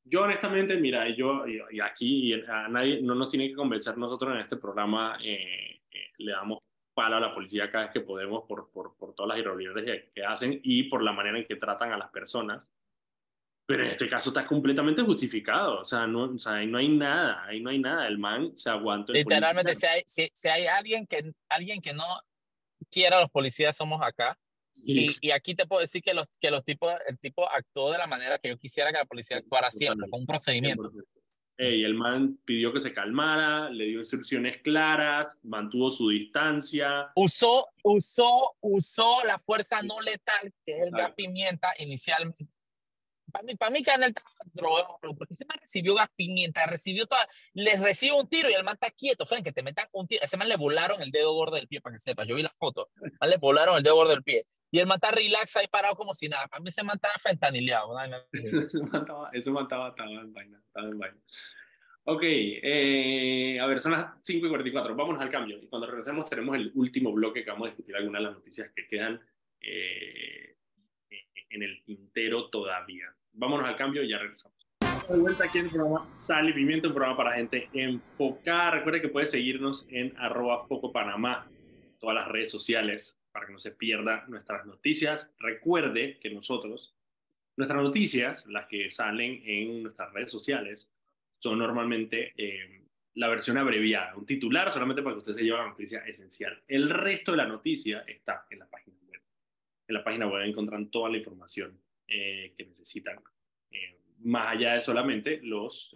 Yo 0.04 0.24
honestamente, 0.24 0.76
mira, 0.78 1.08
yo 1.16 1.46
y, 1.48 1.80
aquí 1.80 2.34
y 2.34 2.34
a 2.34 2.68
nadie 2.68 3.02
no 3.02 3.16
nos 3.16 3.30
tiene 3.30 3.48
que 3.48 3.56
convencer 3.56 3.98
nosotros 3.98 4.34
en 4.34 4.42
este 4.42 4.58
programa, 4.58 5.18
eh, 5.24 5.82
eh, 5.92 6.08
le 6.18 6.32
damos 6.32 6.60
palo 6.94 7.18
a 7.18 7.20
la 7.20 7.34
policía 7.34 7.72
cada 7.72 7.86
vez 7.86 7.94
que 7.94 8.02
podemos 8.02 8.44
por, 8.48 8.72
por, 8.72 8.96
por 8.98 9.14
todas 9.14 9.30
las 9.30 9.38
irregularidades 9.38 10.12
que 10.14 10.26
hacen 10.26 10.60
y 10.64 10.84
por 10.84 11.04
la 11.04 11.14
manera 11.14 11.38
en 11.38 11.46
que 11.46 11.56
tratan 11.56 11.94
a 11.94 11.98
las 11.98 12.10
personas. 12.10 12.70
Pero 13.72 13.84
en 13.86 13.90
este 13.90 14.06
caso 14.10 14.32
está 14.32 14.46
completamente 14.46 15.02
justificado, 15.02 15.80
o 15.80 15.86
sea, 15.86 16.06
no, 16.06 16.24
o 16.24 16.38
sea, 16.38 16.56
ahí 16.56 16.68
no 16.68 16.78
hay 16.78 16.90
nada, 16.90 17.46
ahí 17.46 17.62
no 17.62 17.70
hay 17.70 17.80
nada, 17.80 18.06
el 18.06 18.18
man 18.18 18.54
se 18.54 18.70
aguantó. 18.70 19.14
el 19.14 19.20
Literalmente, 19.20 19.76
si 19.76 19.86
hay, 19.86 20.02
si, 20.06 20.30
si 20.34 20.50
hay 20.50 20.66
alguien, 20.68 21.08
que, 21.08 21.32
alguien 21.48 21.80
que 21.80 21.94
no 21.94 22.04
quiera 22.90 23.18
a 23.18 23.22
los 23.22 23.30
policías, 23.30 23.78
somos 23.78 24.02
acá. 24.02 24.38
Y, 24.76 25.16
y 25.22 25.32
aquí 25.32 25.56
te 25.56 25.66
puedo 25.66 25.80
decir 25.80 26.02
que 26.02 26.14
los, 26.14 26.28
que 26.42 26.52
los 26.52 26.66
tipos, 26.66 26.94
el 27.08 27.18
tipo 27.18 27.50
actuó 27.50 27.94
de 27.94 27.98
la 27.98 28.08
manera 28.08 28.40
que 28.40 28.50
yo 28.50 28.58
quisiera 28.58 28.92
que 28.92 28.98
la 28.98 29.06
policía 29.06 29.38
actuara 29.38 29.72
siempre, 29.72 30.10
con 30.10 30.20
un 30.20 30.26
procedimiento. 30.26 30.92
100%. 30.92 31.06
Ey, 31.58 31.86
el 31.86 31.94
man 31.94 32.40
pidió 32.44 32.74
que 32.74 32.80
se 32.82 32.94
calmara, 32.94 33.70
le 33.70 33.86
dio 33.86 34.00
instrucciones 34.00 34.58
claras, 34.58 35.40
mantuvo 35.44 35.90
su 35.90 36.10
distancia, 36.10 37.10
Usó, 37.16 37.70
usó, 37.84 38.58
usó 38.60 39.24
la 39.26 39.40
fuerza 39.40 39.82
no 39.82 40.02
letal, 40.02 40.52
que 40.66 40.74
es 40.74 40.82
el 40.82 40.92
gas 40.92 41.14
pimienta 41.14 41.70
inicialmente. 41.80 42.48
Para 43.32 43.44
mí, 43.44 43.56
para 43.56 43.72
mí 43.72 43.84
que 43.84 43.92
Anel 43.92 44.10
estaba 44.10 44.30
drogado, 44.54 44.98
porque 45.02 45.34
ese 45.34 45.46
man 45.46 45.58
recibió 45.60 45.96
gas 45.96 46.10
pimienta, 46.16 46.66
recibió 46.66 47.06
toda, 47.06 47.28
les 47.54 47.80
recibe 47.80 48.14
un 48.14 48.28
tiro 48.28 48.50
y 48.50 48.54
el 48.54 48.64
man 48.64 48.74
está 48.74 48.92
quieto, 48.92 49.26
Fren, 49.26 49.44
que 49.44 49.52
te 49.52 49.64
metan 49.64 49.88
un 49.92 50.08
tiro. 50.08 50.24
Ese 50.24 50.38
man 50.38 50.50
le 50.50 50.58
volaron 50.58 51.02
el 51.02 51.12
dedo 51.12 51.34
gordo 51.34 51.56
del 51.56 51.68
pie, 51.68 51.82
para 51.82 51.94
que 51.94 52.00
sepas. 52.00 52.28
Yo 52.28 52.36
vi 52.36 52.44
la 52.44 52.54
foto. 52.58 52.90
Man 53.20 53.30
le 53.30 53.38
volaron 53.38 53.78
el 53.78 53.84
dedo 53.84 53.96
gordo 53.96 54.12
del 54.12 54.24
pie. 54.24 54.46
Y 54.72 54.80
el 54.80 54.88
man 54.88 55.00
está 55.02 55.12
relax 55.12 55.58
ahí 55.58 55.68
parado 55.68 55.96
como 55.96 56.14
si 56.14 56.30
nada. 56.30 56.48
Para 56.48 56.62
mí 56.62 56.70
ese 56.70 56.84
man 56.84 56.96
estaba 56.96 57.14
fentanileado. 57.16 57.94
¿no? 58.08 58.18
eso 58.66 58.84
mataba, 58.84 59.30
eso 59.34 59.52
mataba, 59.52 59.90
estaba 59.90 60.12
en 60.12 60.34
vaina, 60.34 60.62
estaba 60.66 60.88
en 60.88 61.00
vaina. 61.00 61.18
Ok, 62.04 62.24
eh, 62.24 63.60
a 63.60 63.66
ver, 63.68 63.80
son 63.80 63.92
las 63.92 64.16
5 64.22 64.48
y 64.48 64.50
44, 64.50 64.96
vámonos 64.96 65.22
al 65.22 65.30
cambio. 65.30 65.58
Y 65.62 65.68
cuando 65.68 65.88
regresemos 65.88 66.30
tenemos 66.30 66.56
el 66.56 66.72
último 66.74 67.12
bloque 67.12 67.44
que 67.44 67.52
vamos 67.52 67.68
a 67.68 67.72
discutir 67.72 67.96
algunas 67.96 68.20
de 68.22 68.28
las 68.28 68.34
noticias 68.36 68.72
que 68.76 68.88
quedan 68.88 69.22
eh, 69.60 70.56
en 71.50 71.64
el 71.64 71.84
tintero 71.84 72.50
todavía. 72.50 73.14
Vámonos 73.34 73.66
al 73.66 73.76
cambio 73.76 74.04
y 74.04 74.10
ya 74.10 74.18
regresamos. 74.18 74.58
De 75.10 75.18
vuelta 75.18 75.46
aquí 75.46 75.58
en 75.58 75.66
el 75.66 75.72
programa 75.72 76.10
Sal 76.14 76.50
y 76.50 76.54
Pimiento, 76.54 76.88
un 76.88 76.94
programa 76.94 77.18
para 77.18 77.34
gente 77.34 77.70
enfocada. 77.74 78.72
Recuerde 78.72 79.02
que 79.02 79.10
puede 79.10 79.26
seguirnos 79.26 79.88
en 79.90 80.14
arroba 80.18 80.68
Panamá, 80.94 81.50
todas 82.00 82.16
las 82.16 82.28
redes 82.28 82.52
sociales, 82.52 83.20
para 83.32 83.46
que 83.46 83.54
no 83.54 83.60
se 83.60 83.72
pierda 83.72 84.26
nuestras 84.28 84.66
noticias. 84.66 85.30
Recuerde 85.40 86.18
que 86.20 86.30
nosotros, 86.30 86.96
nuestras 87.58 87.82
noticias, 87.82 88.46
las 88.48 88.68
que 88.68 88.90
salen 88.92 89.42
en 89.46 89.84
nuestras 89.84 90.14
redes 90.14 90.32
sociales, 90.32 90.92
son 91.34 91.58
normalmente 91.58 92.34
eh, 92.38 92.84
la 93.16 93.28
versión 93.28 93.58
abreviada, 93.58 94.16
un 94.16 94.26
titular 94.26 94.72
solamente 94.72 95.02
para 95.02 95.16
que 95.16 95.20
usted 95.20 95.34
se 95.34 95.44
lleve 95.44 95.58
la 95.58 95.68
noticia 95.68 96.00
esencial. 96.06 96.62
El 96.68 96.90
resto 96.90 97.32
de 97.32 97.38
la 97.38 97.48
noticia 97.48 98.04
está 98.08 98.46
en 98.50 98.60
la 98.60 98.70
página 98.70 98.98
web. 99.08 99.22
En 99.88 99.96
la 99.96 100.04
página 100.04 100.28
web 100.28 100.44
encuentran 100.44 100.90
toda 100.90 101.10
la 101.10 101.18
información 101.18 101.78
eh, 102.14 102.54
que 102.58 102.66
necesitan, 102.66 103.18
eh, 103.72 104.02
más 104.20 104.50
allá 104.50 104.74
de 104.74 104.82
solamente 104.82 105.40
los, 105.44 105.94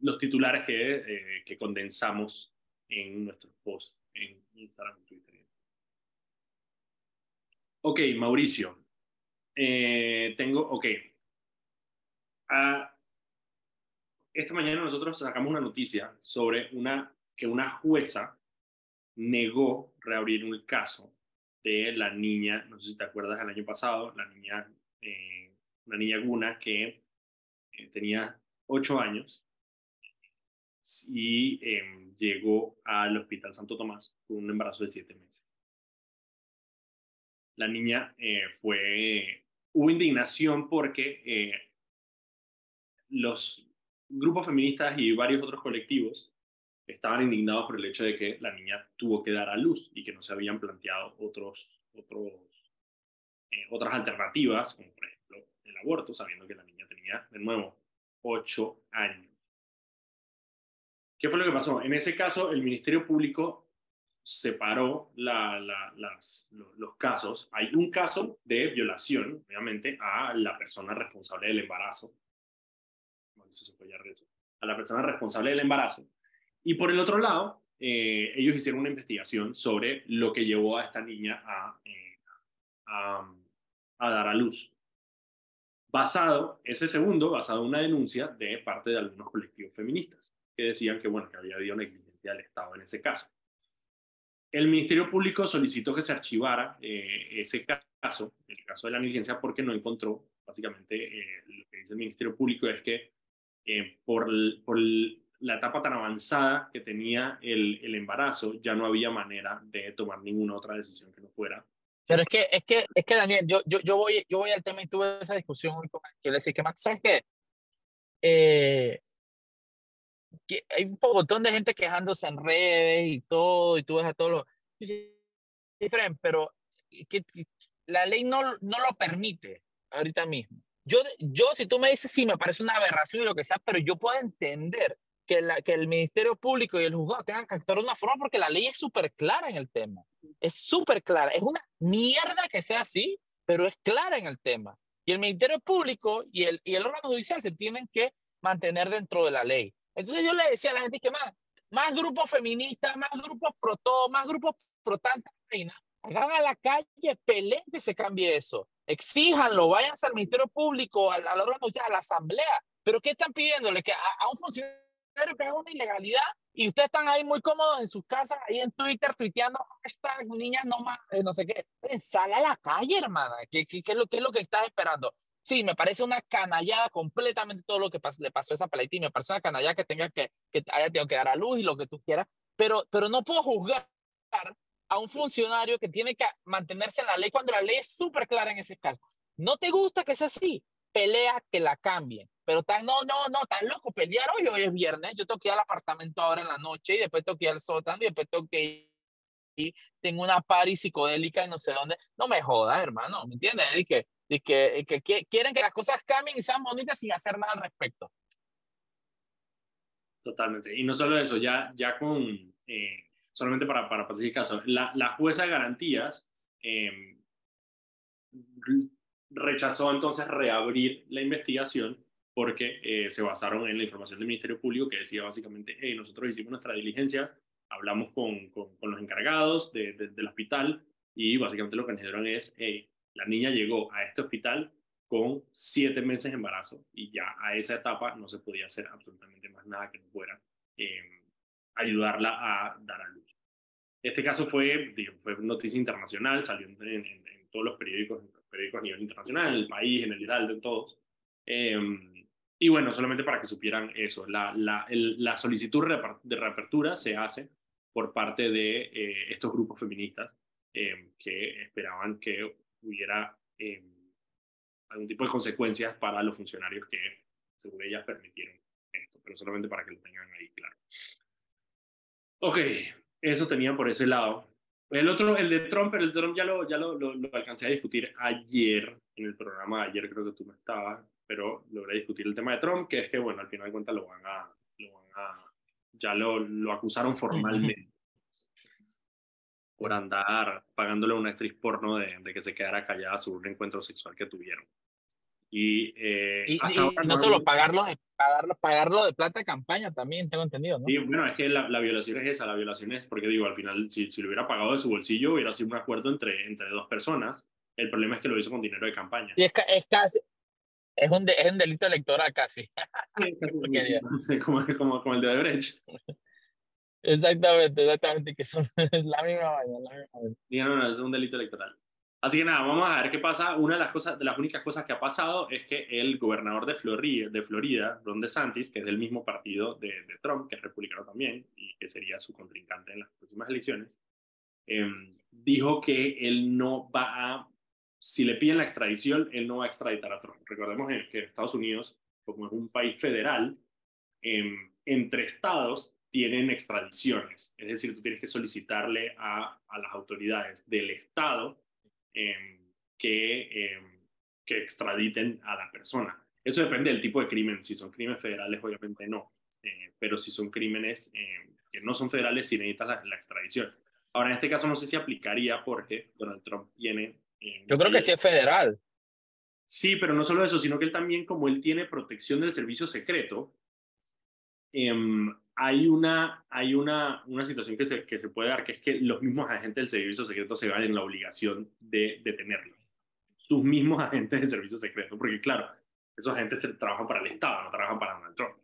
los, 0.00 0.18
titulares 0.18 0.64
que, 0.64 1.42
que 1.46 1.56
condensamos 1.56 2.54
en 2.86 3.24
nuestros 3.24 3.54
posts 3.62 3.98
en 4.12 4.44
Instagram 4.52 5.00
y 5.00 5.04
Twitter. 5.06 5.40
Ok, 7.80 8.00
Mauricio. 8.16 8.84
tengo, 9.54 10.68
ok. 10.68 10.86
Ah, 12.50 12.94
esta 14.34 14.52
mañana 14.52 14.82
nosotros 14.82 15.18
sacamos 15.18 15.48
una 15.50 15.60
noticia 15.60 16.14
sobre 16.20 16.68
una, 16.72 17.10
que 17.34 17.46
una 17.46 17.70
jueza 17.70 18.38
negó 19.16 19.94
reabrir 20.00 20.44
un 20.44 20.60
caso 20.66 21.12
de 21.64 21.92
la 21.92 22.10
niña, 22.10 22.64
no 22.68 22.78
sé 22.78 22.90
si 22.90 22.96
te 22.96 23.04
acuerdas 23.04 23.40
el 23.40 23.48
año 23.48 23.64
pasado, 23.64 24.14
la 24.16 24.26
niña, 24.26 24.70
eh, 25.00 25.52
una 25.86 25.98
niña 25.98 26.18
Guna 26.18 26.58
que 26.58 27.02
eh, 27.72 27.86
tenía 27.92 28.40
ocho 28.66 29.00
años 29.00 29.44
y 31.08 31.58
em, 31.62 32.16
llegó 32.16 32.78
al 32.84 33.16
Hospital 33.18 33.54
Santo 33.54 33.76
Tomás 33.76 34.16
con 34.26 34.38
un 34.38 34.50
embarazo 34.50 34.84
de 34.84 34.88
siete 34.88 35.14
meses. 35.14 35.46
La 37.56 37.68
niña 37.68 38.14
eh, 38.18 38.42
fue, 38.60 39.44
hubo 39.72 39.90
indignación 39.90 40.68
porque 40.68 41.68
los 43.10 43.66
grupos 44.08 44.46
feministas 44.46 44.98
y 44.98 45.12
varios 45.12 45.42
otros 45.42 45.60
colectivos 45.60 46.32
estaban 46.86 47.22
indignados 47.22 47.66
por 47.66 47.78
el 47.78 47.84
hecho 47.84 48.04
de 48.04 48.16
que 48.16 48.38
la 48.40 48.52
niña 48.52 48.86
tuvo 48.96 49.22
que 49.22 49.32
dar 49.32 49.48
a 49.48 49.56
luz 49.56 49.90
y 49.94 50.02
que 50.02 50.12
no 50.12 50.22
se 50.22 50.32
habían 50.32 50.58
planteado 50.58 51.14
otros, 51.18 51.68
otros, 51.94 52.32
eh, 53.50 53.66
otras 53.70 53.94
alternativas, 53.94 54.74
como 54.74 54.90
por 54.90 55.06
ejemplo 55.06 55.38
el 55.64 55.76
aborto, 55.78 56.14
sabiendo 56.14 56.46
que 56.46 56.54
la 56.54 56.64
niña 56.64 56.86
tenía, 56.88 57.26
de 57.30 57.38
nuevo, 57.38 57.76
ocho 58.22 58.82
años. 58.92 59.30
¿Qué 61.18 61.28
fue 61.28 61.38
lo 61.38 61.44
que 61.44 61.52
pasó? 61.52 61.82
En 61.82 61.92
ese 61.94 62.14
caso, 62.14 62.52
el 62.52 62.62
Ministerio 62.62 63.06
Público 63.06 63.66
separó 64.22 65.10
la, 65.16 65.58
las, 65.58 66.50
los 66.52 66.96
casos. 66.96 67.48
Hay 67.50 67.74
un 67.74 67.90
caso 67.90 68.38
de 68.44 68.66
violación, 68.68 69.42
obviamente, 69.48 69.98
a 70.00 70.34
la 70.34 70.56
persona 70.56 70.94
responsable 70.94 71.48
del 71.48 71.60
embarazo, 71.60 72.12
a 74.60 74.66
la 74.66 74.76
persona 74.76 75.02
responsable 75.02 75.50
del 75.50 75.60
embarazo. 75.60 76.06
Y 76.62 76.74
por 76.74 76.90
el 76.90 77.00
otro 77.00 77.18
lado, 77.18 77.62
eh, 77.80 78.32
ellos 78.36 78.56
hicieron 78.56 78.80
una 78.80 78.90
investigación 78.90 79.54
sobre 79.54 80.04
lo 80.08 80.32
que 80.32 80.44
llevó 80.44 80.78
a 80.78 80.84
esta 80.84 81.00
niña 81.00 81.42
a, 81.46 81.80
eh, 81.84 82.07
a, 82.88 83.30
dar 83.98 84.28
a 84.28 84.34
luz. 84.34 84.72
Basado, 85.90 86.60
ese 86.64 86.88
segundo, 86.88 87.30
basado 87.30 87.62
en 87.62 87.68
una 87.68 87.80
denuncia 87.80 88.28
de 88.28 88.58
parte 88.58 88.90
de 88.90 88.98
algunos 88.98 89.30
colectivos 89.30 89.74
feministas, 89.74 90.34
que 90.56 90.64
decían 90.64 91.00
que, 91.00 91.08
bueno, 91.08 91.30
que 91.30 91.36
había 91.36 91.56
habido 91.56 91.76
negligencia 91.76 92.32
del 92.32 92.42
Estado 92.42 92.74
en 92.74 92.82
ese 92.82 93.00
caso. 93.00 93.26
El 94.50 94.68
Ministerio 94.68 95.10
Público 95.10 95.46
solicitó 95.46 95.94
que 95.94 96.02
se 96.02 96.12
archivara 96.12 96.78
eh, 96.80 97.40
ese 97.40 97.64
caso, 97.64 98.32
el 98.46 98.64
caso 98.64 98.86
de 98.86 98.92
la 98.92 98.98
negligencia, 98.98 99.40
porque 99.40 99.62
no 99.62 99.72
encontró, 99.72 100.24
básicamente, 100.46 100.96
lo 101.46 101.70
que 101.70 101.76
dice 101.76 101.92
el 101.92 101.96
Ministerio 101.96 102.34
Público 102.34 102.66
es 102.66 102.82
que 102.82 103.12
eh, 103.66 103.98
por, 104.04 104.26
por, 104.64 104.78
la 105.40 105.56
etapa 105.56 105.82
tan 105.82 105.92
avanzada 105.92 106.68
que 106.72 106.80
tenía 106.80 107.38
el, 107.40 107.78
el, 107.84 107.94
embarazo, 107.94 108.60
ya 108.60 108.74
no 108.74 108.86
había 108.86 109.10
manera 109.10 109.60
de 109.62 109.92
tomar 109.92 110.20
ninguna 110.20 110.56
otra 110.56 110.74
decisión 110.74 111.12
que 111.12 111.20
no 111.20 111.28
fuera. 111.28 111.64
Pero 112.08 112.22
es 112.22 112.28
que, 112.28 112.48
es 112.50 112.64
que, 112.64 112.86
es 112.94 113.04
que 113.04 113.14
Daniel, 113.14 113.44
yo, 113.46 113.60
yo, 113.66 113.80
yo, 113.80 113.98
voy, 113.98 114.24
yo 114.30 114.38
voy 114.38 114.50
al 114.50 114.62
tema 114.62 114.80
y 114.80 114.86
tuve 114.86 115.18
esa 115.20 115.34
discusión 115.34 115.76
hoy 115.76 115.88
con 115.90 116.00
que 116.22 116.30
le 116.30 116.36
decía 116.36 116.54
que 116.54 116.62
¿sabes 116.74 117.00
qué? 117.02 117.22
Eh, 118.22 118.98
que 120.46 120.64
hay 120.70 120.84
un 120.84 120.98
montón 121.02 121.42
de 121.42 121.52
gente 121.52 121.74
quejándose 121.74 122.26
en 122.26 122.42
redes 122.42 123.08
y 123.08 123.20
todo, 123.20 123.76
y 123.76 123.82
tú 123.82 123.96
ves 123.96 124.06
a 124.06 124.14
todos 124.14 124.30
los... 124.30 124.44
Pero 126.22 126.54
que, 127.08 127.24
la 127.86 128.06
ley 128.06 128.24
no, 128.24 128.40
no 128.62 128.78
lo 128.78 128.96
permite 128.96 129.62
ahorita 129.90 130.24
mismo. 130.24 130.62
Yo, 130.86 131.00
yo, 131.18 131.50
si 131.52 131.66
tú 131.66 131.78
me 131.78 131.90
dices, 131.90 132.10
sí, 132.10 132.24
me 132.24 132.38
parece 132.38 132.62
una 132.62 132.76
aberración 132.76 133.22
y 133.22 133.26
lo 133.26 133.34
que 133.34 133.44
sea, 133.44 133.58
pero 133.62 133.78
yo 133.80 133.96
puedo 133.96 134.18
entender 134.18 134.98
que, 135.26 135.42
la, 135.42 135.60
que 135.60 135.74
el 135.74 135.88
Ministerio 135.88 136.36
Público 136.36 136.80
y 136.80 136.84
el 136.84 136.94
juzgado 136.94 137.24
tengan 137.24 137.46
que 137.46 137.56
actuar 137.56 137.76
de 137.76 137.84
una 137.84 137.94
forma 137.94 138.16
porque 138.18 138.38
la 138.38 138.48
ley 138.48 138.66
es 138.66 138.78
súper 138.78 139.12
clara 139.12 139.50
en 139.50 139.56
el 139.56 139.68
tema. 139.68 140.02
Es 140.40 140.54
súper 140.54 141.02
clara. 141.02 141.30
Es 141.30 141.42
una 141.42 141.60
mierda 141.80 142.48
que 142.50 142.62
sea 142.62 142.80
así, 142.80 143.18
pero 143.44 143.66
es 143.66 143.74
clara 143.82 144.18
en 144.18 144.26
el 144.26 144.38
tema. 144.38 144.76
Y 145.04 145.12
el 145.12 145.18
Ministerio 145.18 145.58
Público 145.60 146.24
y 146.32 146.44
el, 146.44 146.60
y 146.64 146.74
el 146.74 146.84
órgano 146.84 147.08
judicial 147.08 147.40
se 147.40 147.50
tienen 147.50 147.88
que 147.92 148.12
mantener 148.42 148.90
dentro 148.90 149.24
de 149.24 149.30
la 149.30 149.44
ley. 149.44 149.74
Entonces 149.94 150.24
yo 150.24 150.32
le 150.34 150.50
decía 150.50 150.70
a 150.70 150.74
la 150.74 150.80
gente 150.80 151.00
que 151.00 151.10
más, 151.10 151.32
más 151.70 151.94
grupos 151.94 152.30
feministas, 152.30 152.96
más 152.96 153.10
grupos 153.22 153.50
pro 153.60 153.76
todo, 153.76 154.08
más 154.10 154.26
grupos 154.26 154.54
pro 154.82 154.98
tanta 154.98 155.30
reina, 155.48 155.74
hagan 156.02 156.30
a 156.30 156.40
la 156.40 156.54
calle, 156.54 157.18
peleen 157.24 157.64
que 157.72 157.80
se 157.80 157.94
cambie 157.94 158.36
eso 158.36 158.68
exíjanlo, 158.88 159.68
váyanse 159.68 160.06
al 160.06 160.14
Ministerio 160.14 160.48
Público, 160.48 161.12
a, 161.12 161.18
la, 161.18 161.32
a 161.32 161.90
la 161.90 161.98
Asamblea. 161.98 162.64
¿Pero 162.82 163.00
qué 163.00 163.10
están 163.10 163.32
pidiéndole? 163.32 163.82
Que 163.82 163.92
a, 163.92 164.28
un 164.30 164.36
funcionario 164.36 164.78
que 165.36 165.44
haga 165.44 165.54
una 165.54 165.70
ilegalidad 165.70 166.20
y 166.52 166.68
ustedes 166.68 166.86
están 166.86 167.08
ahí 167.08 167.24
muy 167.24 167.40
cómodos 167.40 167.80
en 167.80 167.88
sus 167.88 168.04
casas, 168.06 168.38
ahí 168.48 168.60
en 168.60 168.72
Twitter, 168.72 169.14
tuiteando, 169.14 169.64
hashtag 169.82 170.26
niñas 170.26 170.64
no 170.64 170.78
más, 170.80 170.98
eh, 171.10 171.22
no 171.22 171.32
sé 171.32 171.46
qué. 171.46 171.66
Sale 171.98 172.34
a 172.34 172.40
la 172.40 172.56
calle, 172.56 172.98
hermana. 172.98 173.36
¿Qué, 173.50 173.64
qué, 173.64 173.82
qué, 173.82 173.92
es 173.92 173.98
lo, 173.98 174.06
¿Qué 174.06 174.16
es 174.16 174.22
lo 174.22 174.32
que 174.32 174.40
estás 174.40 174.66
esperando? 174.66 175.14
Sí, 175.42 175.64
me 175.64 175.74
parece 175.74 176.02
una 176.02 176.20
canallada 176.22 176.88
completamente 176.90 177.62
todo 177.66 177.78
lo 177.78 177.90
que 177.90 178.00
le 178.18 178.30
pasó 178.30 178.54
a 178.54 178.56
esa 178.56 178.68
peladita 178.68 178.96
y 178.96 179.00
me 179.00 179.10
parece 179.10 179.32
una 179.32 179.40
canallada 179.40 179.74
que 179.74 179.84
tenga 179.84 180.08
que, 180.10 180.30
que 180.50 180.62
haya 180.72 180.86
tenido 180.86 181.06
que 181.06 181.14
dar 181.14 181.28
a 181.28 181.36
luz 181.36 181.58
y 181.58 181.62
lo 181.62 181.76
que 181.76 181.86
tú 181.86 182.00
quieras, 182.00 182.26
pero, 182.56 182.84
pero 182.90 183.08
no 183.08 183.22
puedo 183.22 183.42
juzgar 183.42 183.88
a 184.90 184.98
un 184.98 185.08
funcionario 185.08 185.78
que 185.78 185.88
tiene 185.88 186.14
que 186.14 186.26
mantenerse 186.44 187.00
en 187.02 187.06
la 187.06 187.16
ley 187.16 187.30
cuando 187.30 187.52
la 187.52 187.62
ley 187.62 187.76
es 187.76 187.88
súper 187.88 188.26
clara 188.26 188.50
en 188.50 188.58
ese 188.58 188.76
caso. 188.76 189.00
No 189.36 189.56
te 189.56 189.70
gusta 189.70 190.04
que 190.04 190.16
sea 190.16 190.26
así, 190.26 190.62
pelea 190.98 191.42
que 191.50 191.60
la 191.60 191.76
cambien. 191.76 192.28
Pero 192.44 192.62
tan, 192.62 192.84
no, 192.84 193.02
no, 193.02 193.28
no, 193.30 193.40
tan 193.46 193.68
loco, 193.68 193.92
pelear 193.92 194.26
hoy, 194.36 194.46
hoy 194.48 194.62
es 194.62 194.72
viernes, 194.72 195.12
yo 195.14 195.26
tengo 195.26 195.38
que 195.38 195.48
ir 195.48 195.52
al 195.52 195.60
apartamento 195.60 196.22
ahora 196.22 196.40
en 196.40 196.48
la 196.48 196.58
noche 196.58 196.96
y 196.96 196.98
después 196.98 197.22
tengo 197.22 197.36
que 197.36 197.44
ir 197.44 197.50
al 197.50 197.60
sótano 197.60 197.98
y 198.00 198.06
después 198.06 198.26
tengo 198.28 198.48
que 198.50 198.90
ir, 199.56 199.74
tengo 200.00 200.22
una 200.22 200.40
party 200.40 200.74
psicodélica 200.74 201.44
y 201.44 201.48
no 201.48 201.58
sé 201.58 201.72
dónde. 201.72 201.96
No 202.16 202.26
me 202.26 202.42
jodas, 202.42 202.82
hermano, 202.82 203.26
¿me 203.26 203.34
entiendes? 203.34 203.66
Y 203.76 203.84
que, 203.84 204.06
y 204.28 204.40
que, 204.40 204.84
que, 205.04 205.24
quieren 205.26 205.52
que 205.52 205.60
las 205.60 205.72
cosas 205.72 206.02
cambien 206.04 206.38
y 206.38 206.42
sean 206.42 206.62
bonitas 206.62 206.98
sin 206.98 207.12
hacer 207.12 207.38
nada 207.38 207.52
al 207.52 207.62
respecto. 207.62 208.10
Totalmente. 210.24 210.74
Y 210.76 210.84
no 210.84 210.94
solo 210.94 211.18
eso, 211.18 211.36
ya, 211.36 211.70
ya 211.76 211.98
con... 211.98 212.54
Eh, 212.66 213.04
solamente 213.32 213.66
para, 213.66 213.88
para 213.88 214.08
caso, 214.34 214.62
la, 214.66 214.90
la 214.96 215.10
jueza 215.10 215.44
de 215.44 215.50
garantías 215.50 216.28
em, 216.60 217.22
rechazó 219.30 219.90
entonces 219.90 220.26
reabrir 220.28 221.04
la 221.10 221.20
investigación 221.20 221.98
porque 222.34 222.80
eh, 222.82 223.10
se 223.10 223.22
basaron 223.22 223.68
en 223.68 223.76
la 223.76 223.84
información 223.84 224.18
del 224.18 224.28
Ministerio 224.28 224.60
Público 224.60 224.88
que 224.88 224.98
decía 224.98 225.24
básicamente, 225.24 225.76
hey, 225.80 225.94
nosotros 225.96 226.28
hicimos 226.28 226.50
nuestra 226.50 226.74
diligencia, 226.74 227.32
hablamos 227.68 228.12
con, 228.12 228.50
con, 228.50 228.68
los 228.80 229.00
encargados 229.00 229.72
de, 229.72 229.92
del 229.92 230.28
hospital 230.28 230.82
y 231.14 231.36
básicamente 231.36 231.76
lo 231.76 231.84
que 231.84 231.92
nos 231.92 232.00
dijeron 232.00 232.26
es, 232.26 232.54
hey, 232.56 232.88
la 233.14 233.24
niña 233.24 233.50
llegó 233.50 233.92
a 233.92 234.04
este 234.04 234.22
hospital 234.22 234.70
con 235.08 235.42
siete 235.52 236.00
meses 236.02 236.30
de 236.30 236.36
embarazo 236.36 236.84
y 236.92 237.10
ya 237.10 237.34
a 237.40 237.56
esa 237.56 237.74
etapa 237.74 238.14
no 238.14 238.28
se 238.28 238.38
podía 238.38 238.66
hacer 238.66 238.86
absolutamente 238.86 239.48
más 239.48 239.66
nada 239.66 239.90
que 239.90 239.98
no 239.98 240.06
fuera 240.10 240.40
eh, 240.76 241.22
ayudarla 241.74 242.36
a 242.38 242.78
dar 242.80 243.00
a 243.00 243.08
luz. 243.08 243.34
Este 244.02 244.22
caso 244.22 244.46
fue, 244.46 244.94
fue 245.22 245.36
noticia 245.40 245.78
internacional, 245.78 246.44
salió 246.44 246.68
en, 246.68 247.04
todos 247.50 247.64
los 247.64 247.78
periódicos 247.78 248.22
a 248.78 248.82
nivel 248.82 249.02
internacional, 249.02 249.48
en 249.48 249.54
el 249.54 249.68
país, 249.68 250.04
en 250.04 250.12
el 250.12 250.22
Heraldo, 250.22 250.52
en 250.52 250.60
todos. 250.60 250.98
Em, 251.46 252.26
y 252.60 252.68
bueno, 252.68 252.92
solamente 252.92 253.24
para 253.24 253.40
que 253.40 253.46
supieran 253.46 253.92
eso, 253.94 254.26
la, 254.26 254.52
la, 254.54 254.86
la 254.88 255.36
solicitud 255.36 255.86
de 256.22 256.36
reapertura 256.36 256.96
se 256.96 257.16
hace 257.16 257.48
por 257.92 258.12
parte 258.12 258.50
de 258.50 258.82
eh, 258.82 259.32
estos 259.32 259.52
grupos 259.52 259.80
feministas 259.80 260.34
em, 260.72 261.12
que 261.18 261.62
esperaban 261.62 262.18
que 262.18 262.56
hubiera 262.82 263.36
em, 263.58 264.12
algún 264.90 265.08
tipo 265.08 265.24
de 265.24 265.30
consecuencias 265.30 265.94
para 265.94 266.22
los 266.22 266.36
funcionarios 266.36 266.86
que, 266.88 266.98
según 267.56 267.82
ellas, 267.82 268.04
permitieron 268.04 268.56
esto, 268.92 269.20
pero 269.24 269.36
solamente 269.36 269.68
para 269.68 269.84
que 269.84 269.92
lo 269.92 270.00
tengan 270.00 270.30
ahí 270.32 270.48
claro. 270.50 270.76
Ok, 272.40 272.58
eso 273.20 273.48
tenía 273.48 273.76
por 273.76 273.88
ese 273.88 274.06
lado. 274.06 274.46
El 274.90 275.08
otro, 275.08 275.36
el 275.36 275.50
de 275.50 275.60
Trump, 275.60 275.94
el 275.94 276.06
de 276.06 276.20
Trump 276.20 276.36
ya 276.36 276.44
lo, 276.44 276.66
ya 276.66 276.78
lo, 276.78 276.98
lo, 276.98 277.30
alcancé 277.32 277.66
a 277.66 277.70
discutir 277.70 278.12
ayer, 278.18 278.96
en 279.16 279.26
el 279.26 279.36
programa 279.36 279.82
ayer 279.82 280.08
creo 280.08 280.24
que 280.24 280.32
tú 280.32 280.46
no 280.46 280.54
estabas, 280.54 281.04
pero 281.26 281.64
logré 281.72 281.96
discutir 281.96 282.26
el 282.26 282.34
tema 282.34 282.52
de 282.52 282.58
Trump, 282.58 282.88
que 282.88 283.00
es 283.00 283.10
que, 283.10 283.18
bueno, 283.18 283.42
al 283.42 283.48
final 283.48 283.66
de 283.66 283.72
cuentas 283.72 283.94
lo 283.94 284.06
van 284.06 284.24
a, 284.24 284.48
lo 284.78 284.92
van 284.92 285.04
a 285.16 285.44
ya 285.92 286.14
lo, 286.14 286.38
lo 286.38 286.72
acusaron 286.72 287.16
formalmente 287.16 287.90
por 289.76 289.92
andar 289.92 290.64
pagándole 290.74 291.14
a 291.14 291.16
una 291.16 291.30
actriz 291.30 291.54
porno 291.54 291.96
de, 291.98 292.18
de, 292.20 292.34
que 292.34 292.40
se 292.40 292.54
quedara 292.54 292.86
callada 292.86 293.18
sobre 293.18 293.38
un 293.40 293.54
encuentro 293.54 293.80
sexual 293.80 294.14
que 294.16 294.26
tuvieron. 294.26 294.64
Y, 295.50 295.94
eh, 295.96 296.44
y, 296.46 296.58
no 297.06 297.16
solo 297.16 297.42
pagarlo, 297.42 297.86
pagarlo, 298.16 298.54
pagarlo 298.60 299.06
de 299.06 299.14
plata 299.14 299.40
de 299.40 299.46
campaña 299.46 299.92
también, 299.92 300.28
tengo 300.28 300.42
entendido, 300.42 300.78
¿no? 300.78 300.84
Sí, 300.86 300.98
bueno, 300.98 301.26
es 301.26 301.36
que 301.36 301.48
la, 301.48 301.68
la, 301.68 301.80
violación 301.80 302.18
es 302.18 302.28
esa, 302.28 302.46
la 302.46 302.54
violación 302.54 302.92
es, 302.92 303.06
porque 303.06 303.28
digo, 303.28 303.46
al 303.46 303.54
final, 303.54 303.90
si, 303.90 304.10
si 304.10 304.20
lo 304.20 304.28
hubiera 304.28 304.46
pagado 304.46 304.72
de 304.72 304.78
su 304.78 304.90
bolsillo, 304.90 305.34
hubiera 305.34 305.54
sido 305.54 305.70
un 305.70 305.76
acuerdo 305.76 306.10
entre, 306.10 306.46
entre 306.46 306.68
dos 306.68 306.86
personas. 306.88 307.48
El 307.76 307.90
problema 307.90 308.16
es 308.16 308.20
que 308.20 308.28
lo 308.28 308.38
hizo 308.38 308.50
con 308.50 308.60
dinero 308.60 308.84
de 308.84 308.92
campaña. 308.92 309.32
Y 309.36 309.44
es, 309.44 309.52
es 309.68 309.86
casi, 309.88 310.18
es 311.00 311.10
un, 311.10 311.24
de, 311.24 311.32
es 311.32 311.52
un 311.52 311.58
delito 311.58 311.86
electoral 311.86 312.32
casi. 312.32 312.68
como, 314.44 314.66
como, 314.76 315.02
como 315.02 315.14
el 315.14 315.20
de 315.20 315.36
Brecht. 315.36 315.78
Exactamente, 317.02 317.82
exactamente, 317.82 318.34
que 318.34 318.44
son 318.44 318.66
la 318.76 319.22
misma 319.22 319.50
vaina. 319.52 319.78
La 319.80 319.96
misma 320.50 320.68
No, 320.68 320.76
no, 320.76 320.90
es 320.90 320.98
un 320.98 321.12
delito 321.12 321.36
electoral. 321.36 321.76
Así 322.20 322.38
que 322.38 322.44
nada, 322.44 322.66
vamos 322.66 322.88
a 322.88 323.00
ver 323.00 323.12
qué 323.12 323.20
pasa. 323.20 323.56
Una 323.56 323.74
de 323.74 323.80
las 323.80 323.92
cosas, 323.92 324.18
de 324.18 324.24
las 324.24 324.36
únicas 324.38 324.62
cosas 324.64 324.84
que 324.84 324.92
ha 324.92 324.98
pasado 324.98 325.48
es 325.50 325.66
que 325.66 325.86
el 325.88 326.18
gobernador 326.18 326.66
de 326.66 326.74
Florida, 326.74 327.28
de 327.28 327.42
Florida 327.42 328.00
Ron 328.04 328.20
DeSantis, 328.20 328.70
que 328.70 328.80
es 328.80 328.84
del 328.84 328.98
mismo 328.98 329.24
partido 329.24 329.74
de, 329.76 329.92
Trump, 330.20 330.48
que 330.48 330.56
es 330.56 330.62
republicano 330.62 331.04
también 331.04 331.46
y 331.56 331.76
que 331.76 331.88
sería 331.88 332.18
su 332.18 332.32
contrincante 332.32 332.92
en 332.92 333.00
las 333.00 333.08
próximas 333.10 333.48
elecciones, 333.48 334.00
eh, 334.66 334.90
dijo 335.30 335.80
que 335.80 336.26
él 336.26 336.56
no 336.56 336.90
va 336.90 337.34
a, 337.34 337.48
si 338.00 338.24
le 338.24 338.34
piden 338.34 338.56
la 338.56 338.64
extradición, 338.64 339.28
él 339.32 339.46
no 339.46 339.58
va 339.58 339.66
a 339.66 339.68
extraditar 339.68 340.12
a 340.12 340.18
Trump. 340.18 340.42
Recordemos 340.44 340.88
que 341.12 341.20
Estados 341.20 341.54
Unidos, 341.54 341.96
como 342.24 342.46
es 342.46 342.52
un 342.52 342.68
país 342.68 342.96
federal, 342.96 343.56
eh, 344.22 344.56
entre 344.84 345.24
estados 345.24 345.92
tienen 346.10 346.50
extradiciones. 346.50 347.54
Es 347.56 347.68
decir, 347.68 347.94
tú 347.94 348.02
tienes 348.02 348.20
que 348.20 348.26
solicitarle 348.26 349.14
a 349.18 349.56
las 349.70 349.92
autoridades 349.92 350.68
del 350.68 350.90
estado 350.90 351.60
Em, 352.14 352.58
que, 352.98 353.74
em, 353.74 353.84
que 354.44 354.58
extraditen 354.58 355.40
a 355.44 355.54
la 355.54 355.70
persona. 355.70 356.20
Eso 356.42 356.62
depende 356.62 356.90
del 356.90 357.00
tipo 357.00 357.20
de 357.20 357.28
crimen. 357.28 357.62
Si 357.62 357.74
son 357.74 357.90
crímenes 357.90 358.20
federales, 358.20 358.62
obviamente 358.62 359.06
no. 359.06 359.32
Eh, 359.62 359.92
pero 359.98 360.18
si 360.18 360.30
son 360.30 360.50
crímenes 360.50 361.10
em, 361.12 361.54
que 361.70 361.80
no 361.82 361.94
son 361.94 362.10
federales, 362.10 362.48
sí 362.48 362.58
necesitas 362.58 363.04
la, 363.04 363.16
extradición. 363.16 363.68
Ahora, 364.12 364.30
en 364.30 364.34
este 364.34 364.48
caso 364.48 364.66
no 364.66 364.74
sé 364.74 364.86
si 364.86 364.96
aplicaría 364.96 365.62
porque 365.64 366.10
Donald 366.16 366.42
Trump 366.42 366.70
tiene... 366.76 367.14
Yo 367.66 367.78
creo 367.78 367.92
que 367.92 368.00
sí 368.00 368.10
es 368.10 368.20
federal. 368.20 368.80
Sí, 369.64 369.96
pero 369.96 370.14
no 370.14 370.24
solo 370.24 370.42
eso, 370.42 370.58
sino 370.58 370.78
que 370.78 370.86
él 370.86 370.92
también, 370.92 371.26
como 371.26 371.46
él 371.46 371.60
tiene 371.60 371.84
protección 371.84 372.40
del 372.40 372.52
servicio 372.52 372.86
secreto, 372.86 373.52
hay 375.60 375.88
una, 375.88 376.44
hay 376.50 376.72
una, 376.72 377.24
una 377.26 377.44
situación 377.44 377.76
que 377.76 377.84
se, 377.84 378.04
que 378.04 378.18
se 378.18 378.28
puede 378.28 378.48
dar, 378.48 378.64
que 378.64 378.72
es 378.72 378.80
que 378.80 378.94
los 379.00 379.20
mismos 379.20 379.50
agentes 379.50 379.74
del 379.74 379.88
servicio 379.88 380.24
secreto 380.24 380.56
se 380.56 380.68
van 380.68 380.84
en 380.84 380.94
la 380.94 381.02
obligación 381.02 381.68
de 381.80 382.20
detenerlo. 382.22 382.76
Sus 383.36 383.64
mismos 383.64 384.00
agentes 384.00 384.38
del 384.38 384.48
servicio 384.48 384.78
secreto, 384.78 385.18
porque 385.18 385.40
claro, 385.40 385.68
esos 386.16 386.32
agentes 386.32 386.60
trabajan 386.78 387.08
para 387.08 387.20
el 387.20 387.32
Estado, 387.32 387.64
no 387.64 387.70
trabajan 387.70 387.98
para 387.98 388.14
Donald 388.14 388.36
Trump. 388.36 388.56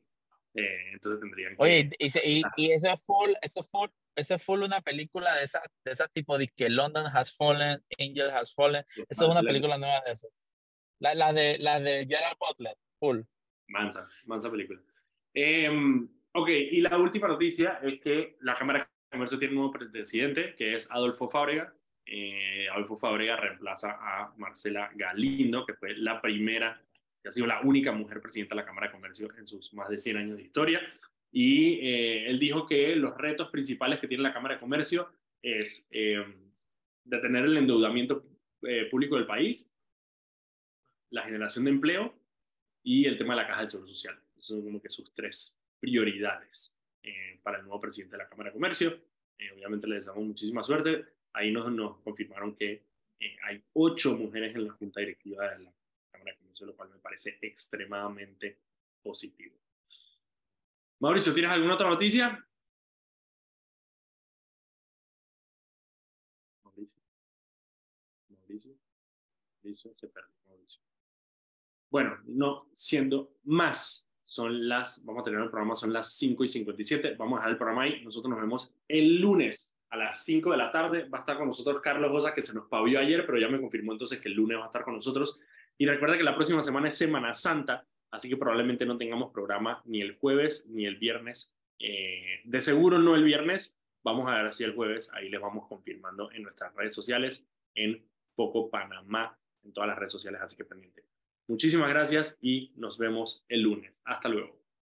Eh, 0.55 0.93
entonces 0.93 1.21
tendrían 1.21 1.57
que... 1.57 1.63
Oye, 1.63 1.91
y, 1.99 2.07
y, 2.07 2.43
y 2.57 2.71
ese 2.71 2.93
es 2.93 3.05
full, 3.05 3.33
eso 3.43 3.65
full, 3.65 3.89
ese 4.15 4.39
full 4.39 4.63
una 4.63 4.81
película 4.81 5.35
de 5.35 5.45
esa, 5.45 5.61
de 5.85 5.91
esa 5.91 6.07
tipo 6.07 6.39
de 6.39 6.47
que 6.47 6.71
London 6.71 7.07
has 7.13 7.37
fallen, 7.37 7.83
Angel 7.99 8.31
has 8.31 8.55
fallen. 8.55 8.85
Eso 9.09 9.25
es 9.25 9.31
una 9.33 9.43
película 9.43 9.79
nueva 9.79 10.01
de 10.07 10.13
eso. 10.13 10.29
La, 11.01 11.13
la, 11.17 11.33
de, 11.33 11.59
la 11.59 11.81
de 11.81 12.07
Gerald 12.09 12.37
Butler, 12.39 12.77
full. 13.01 13.23
Mansa, 13.67 14.07
mansa 14.27 14.49
película. 14.49 14.81
Eh, 15.35 15.69
Ok, 16.37 16.49
y 16.49 16.81
la 16.81 16.99
última 16.99 17.29
noticia 17.29 17.79
es 17.81 18.01
que 18.01 18.37
la 18.41 18.57
Cámara 18.57 18.81
de 18.81 18.87
Comercio 19.09 19.39
tiene 19.39 19.53
un 19.55 19.61
nuevo 19.61 19.73
presidente, 19.73 20.57
que 20.57 20.75
es 20.75 20.91
Adolfo 20.91 21.31
Fábrega. 21.31 21.73
Eh, 22.05 22.67
Adolfo 22.73 22.97
Fábrega 22.97 23.37
reemplaza 23.37 23.97
a 24.01 24.35
Marcela 24.37 24.91
Galindo, 24.97 25.65
que 25.65 25.75
fue 25.75 25.95
la 25.95 26.21
primera, 26.21 26.83
que 27.23 27.29
ha 27.29 27.31
sido 27.31 27.47
la 27.47 27.61
única 27.61 27.93
mujer 27.93 28.21
presidenta 28.21 28.57
de 28.57 28.63
la 28.63 28.67
Cámara 28.67 28.89
de 28.89 28.95
Comercio 28.95 29.29
en 29.39 29.47
sus 29.47 29.73
más 29.75 29.89
de 29.89 29.97
100 29.97 30.17
años 30.17 30.37
de 30.37 30.43
historia. 30.43 30.81
Y 31.31 31.75
eh, 31.75 32.29
él 32.29 32.41
dijo 32.41 32.67
que 32.67 32.97
los 32.97 33.17
retos 33.17 33.51
principales 33.51 34.01
que 34.01 34.09
tiene 34.09 34.25
la 34.25 34.35
Cámara 34.35 34.55
de 34.55 34.61
Comercio 34.61 35.09
es 35.41 35.87
eh, 35.93 36.25
detener 37.05 37.45
el 37.45 37.59
endeudamiento 37.59 38.25
público 38.91 39.15
del 39.17 39.27
país, 39.27 39.71
la 41.11 41.23
generación 41.23 41.67
de 41.67 41.71
empleo 41.71 42.13
y 42.83 43.05
el 43.05 43.17
tema 43.19 43.35
de 43.35 43.43
la 43.43 43.47
caja 43.47 43.61
del 43.61 43.71
Seguro 43.71 43.89
Social. 43.91 44.19
Esos 44.37 44.57
son 44.57 44.65
como 44.65 44.83
que 44.83 44.91
sus 44.91 45.15
tres 45.15 45.57
prioridades 45.85 46.75
eh, 47.03 47.39
para 47.43 47.59
el 47.59 47.65
nuevo 47.65 47.79
presidente 47.79 48.17
de 48.17 48.23
la 48.23 48.29
Cámara 48.29 48.49
de 48.49 48.55
Comercio. 48.55 49.03
Eh, 49.37 49.51
obviamente 49.53 49.87
les 49.87 49.99
deseamos 49.99 50.25
muchísima 50.25 50.65
suerte. 50.65 51.05
Ahí 51.35 51.53
nos, 51.53 51.71
nos 51.71 52.01
confirmaron 52.01 52.57
que 52.57 52.87
eh, 53.21 53.37
hay 53.43 53.63
ocho 53.75 54.17
mujeres 54.17 54.55
en 54.55 54.67
la 54.67 54.73
junta 54.73 55.01
directiva 55.01 55.51
de 55.51 55.65
la 55.65 55.75
Cámara 56.11 56.33
de 56.33 56.39
Comercio, 56.39 56.67
lo 56.67 56.75
cual 56.75 56.89
me 56.89 56.99
parece 56.99 57.39
extremadamente 57.43 58.61
positivo. 59.03 59.55
Mauricio, 61.01 61.35
¿tienes 61.35 61.51
alguna 61.51 61.75
otra 61.75 61.91
noticia? 61.91 62.43
Mauricio. 66.63 67.03
Mauricio. 68.31 68.75
Mauricio 69.63 69.93
se 69.93 70.09
perdió. 70.09 70.35
Mauricio. 70.47 70.81
Bueno, 71.91 72.19
no 72.25 72.71
siendo 72.73 73.37
más 73.43 74.09
son 74.35 74.67
las, 74.69 75.05
vamos 75.07 75.21
a 75.21 75.25
tener 75.27 75.39
el 75.39 75.49
programa, 75.49 75.77
son 75.77 75.93
las 75.93 76.13
5 76.17 76.43
y 76.43 76.49
57, 76.49 77.15
vamos 77.17 77.37
a 77.37 77.43
dejar 77.43 77.51
el 77.53 77.57
programa 77.57 77.83
ahí, 77.83 78.03
nosotros 78.03 78.29
nos 78.29 78.41
vemos 78.41 78.75
el 78.89 79.21
lunes 79.21 79.73
a 79.91 79.97
las 79.97 80.25
5 80.25 80.51
de 80.51 80.57
la 80.57 80.73
tarde, 80.73 81.05
va 81.05 81.19
a 81.19 81.21
estar 81.21 81.39
con 81.39 81.47
nosotros 81.47 81.81
Carlos 81.81 82.11
Rosa, 82.11 82.35
que 82.35 82.43
se 82.43 82.53
nos 82.53 82.67
pavió 82.67 82.99
ayer, 82.99 83.25
pero 83.27 83.39
ya 83.39 83.47
me 83.47 83.61
confirmó 83.61 83.93
entonces 83.93 84.19
que 84.19 84.29
el 84.29 84.35
lunes 84.35 84.59
va 84.59 84.65
a 84.65 84.67
estar 84.67 84.83
con 84.83 84.95
nosotros, 84.95 85.41
y 85.79 85.87
recuerda 85.87 86.17
que 86.17 86.25
la 86.25 86.35
próxima 86.35 86.63
semana 86.63 86.89
es 86.89 86.99
Semana 86.99 87.33
Santa, 87.33 87.87
así 88.11 88.29
que 88.29 88.37
probablemente 88.37 88.85
no 88.85 88.99
tengamos 88.99 89.33
programa 89.33 89.81
ni 89.85 90.01
el 90.01 90.17
jueves 90.17 90.67
ni 90.69 90.85
el 90.85 90.97
viernes, 90.97 91.55
eh, 91.79 92.41
de 92.43 92.61
seguro 92.61 92.99
no 92.99 93.15
el 93.15 93.23
viernes, 93.23 93.79
vamos 94.03 94.29
a 94.29 94.43
ver 94.43 94.53
si 94.53 94.65
el 94.65 94.75
jueves, 94.75 95.11
ahí 95.13 95.29
les 95.29 95.41
vamos 95.41 95.69
confirmando 95.69 96.33
en 96.33 96.43
nuestras 96.43 96.75
redes 96.75 96.93
sociales, 96.93 97.47
en 97.77 98.05
Foco 98.35 98.69
Panamá, 98.69 99.39
en 99.63 99.73
todas 99.73 99.87
las 99.87 99.97
redes 99.97 100.11
sociales, 100.11 100.41
así 100.43 100.57
que 100.57 100.65
pendiente. 100.65 101.05
Muchísimas 101.47 101.89
gracias 101.91 102.39
y 102.41 102.73
nos 102.77 102.99
vemos 102.99 103.45
el 103.49 103.63
lunes. 103.63 104.01
Hasta 104.05 104.29
luego. 104.29 104.64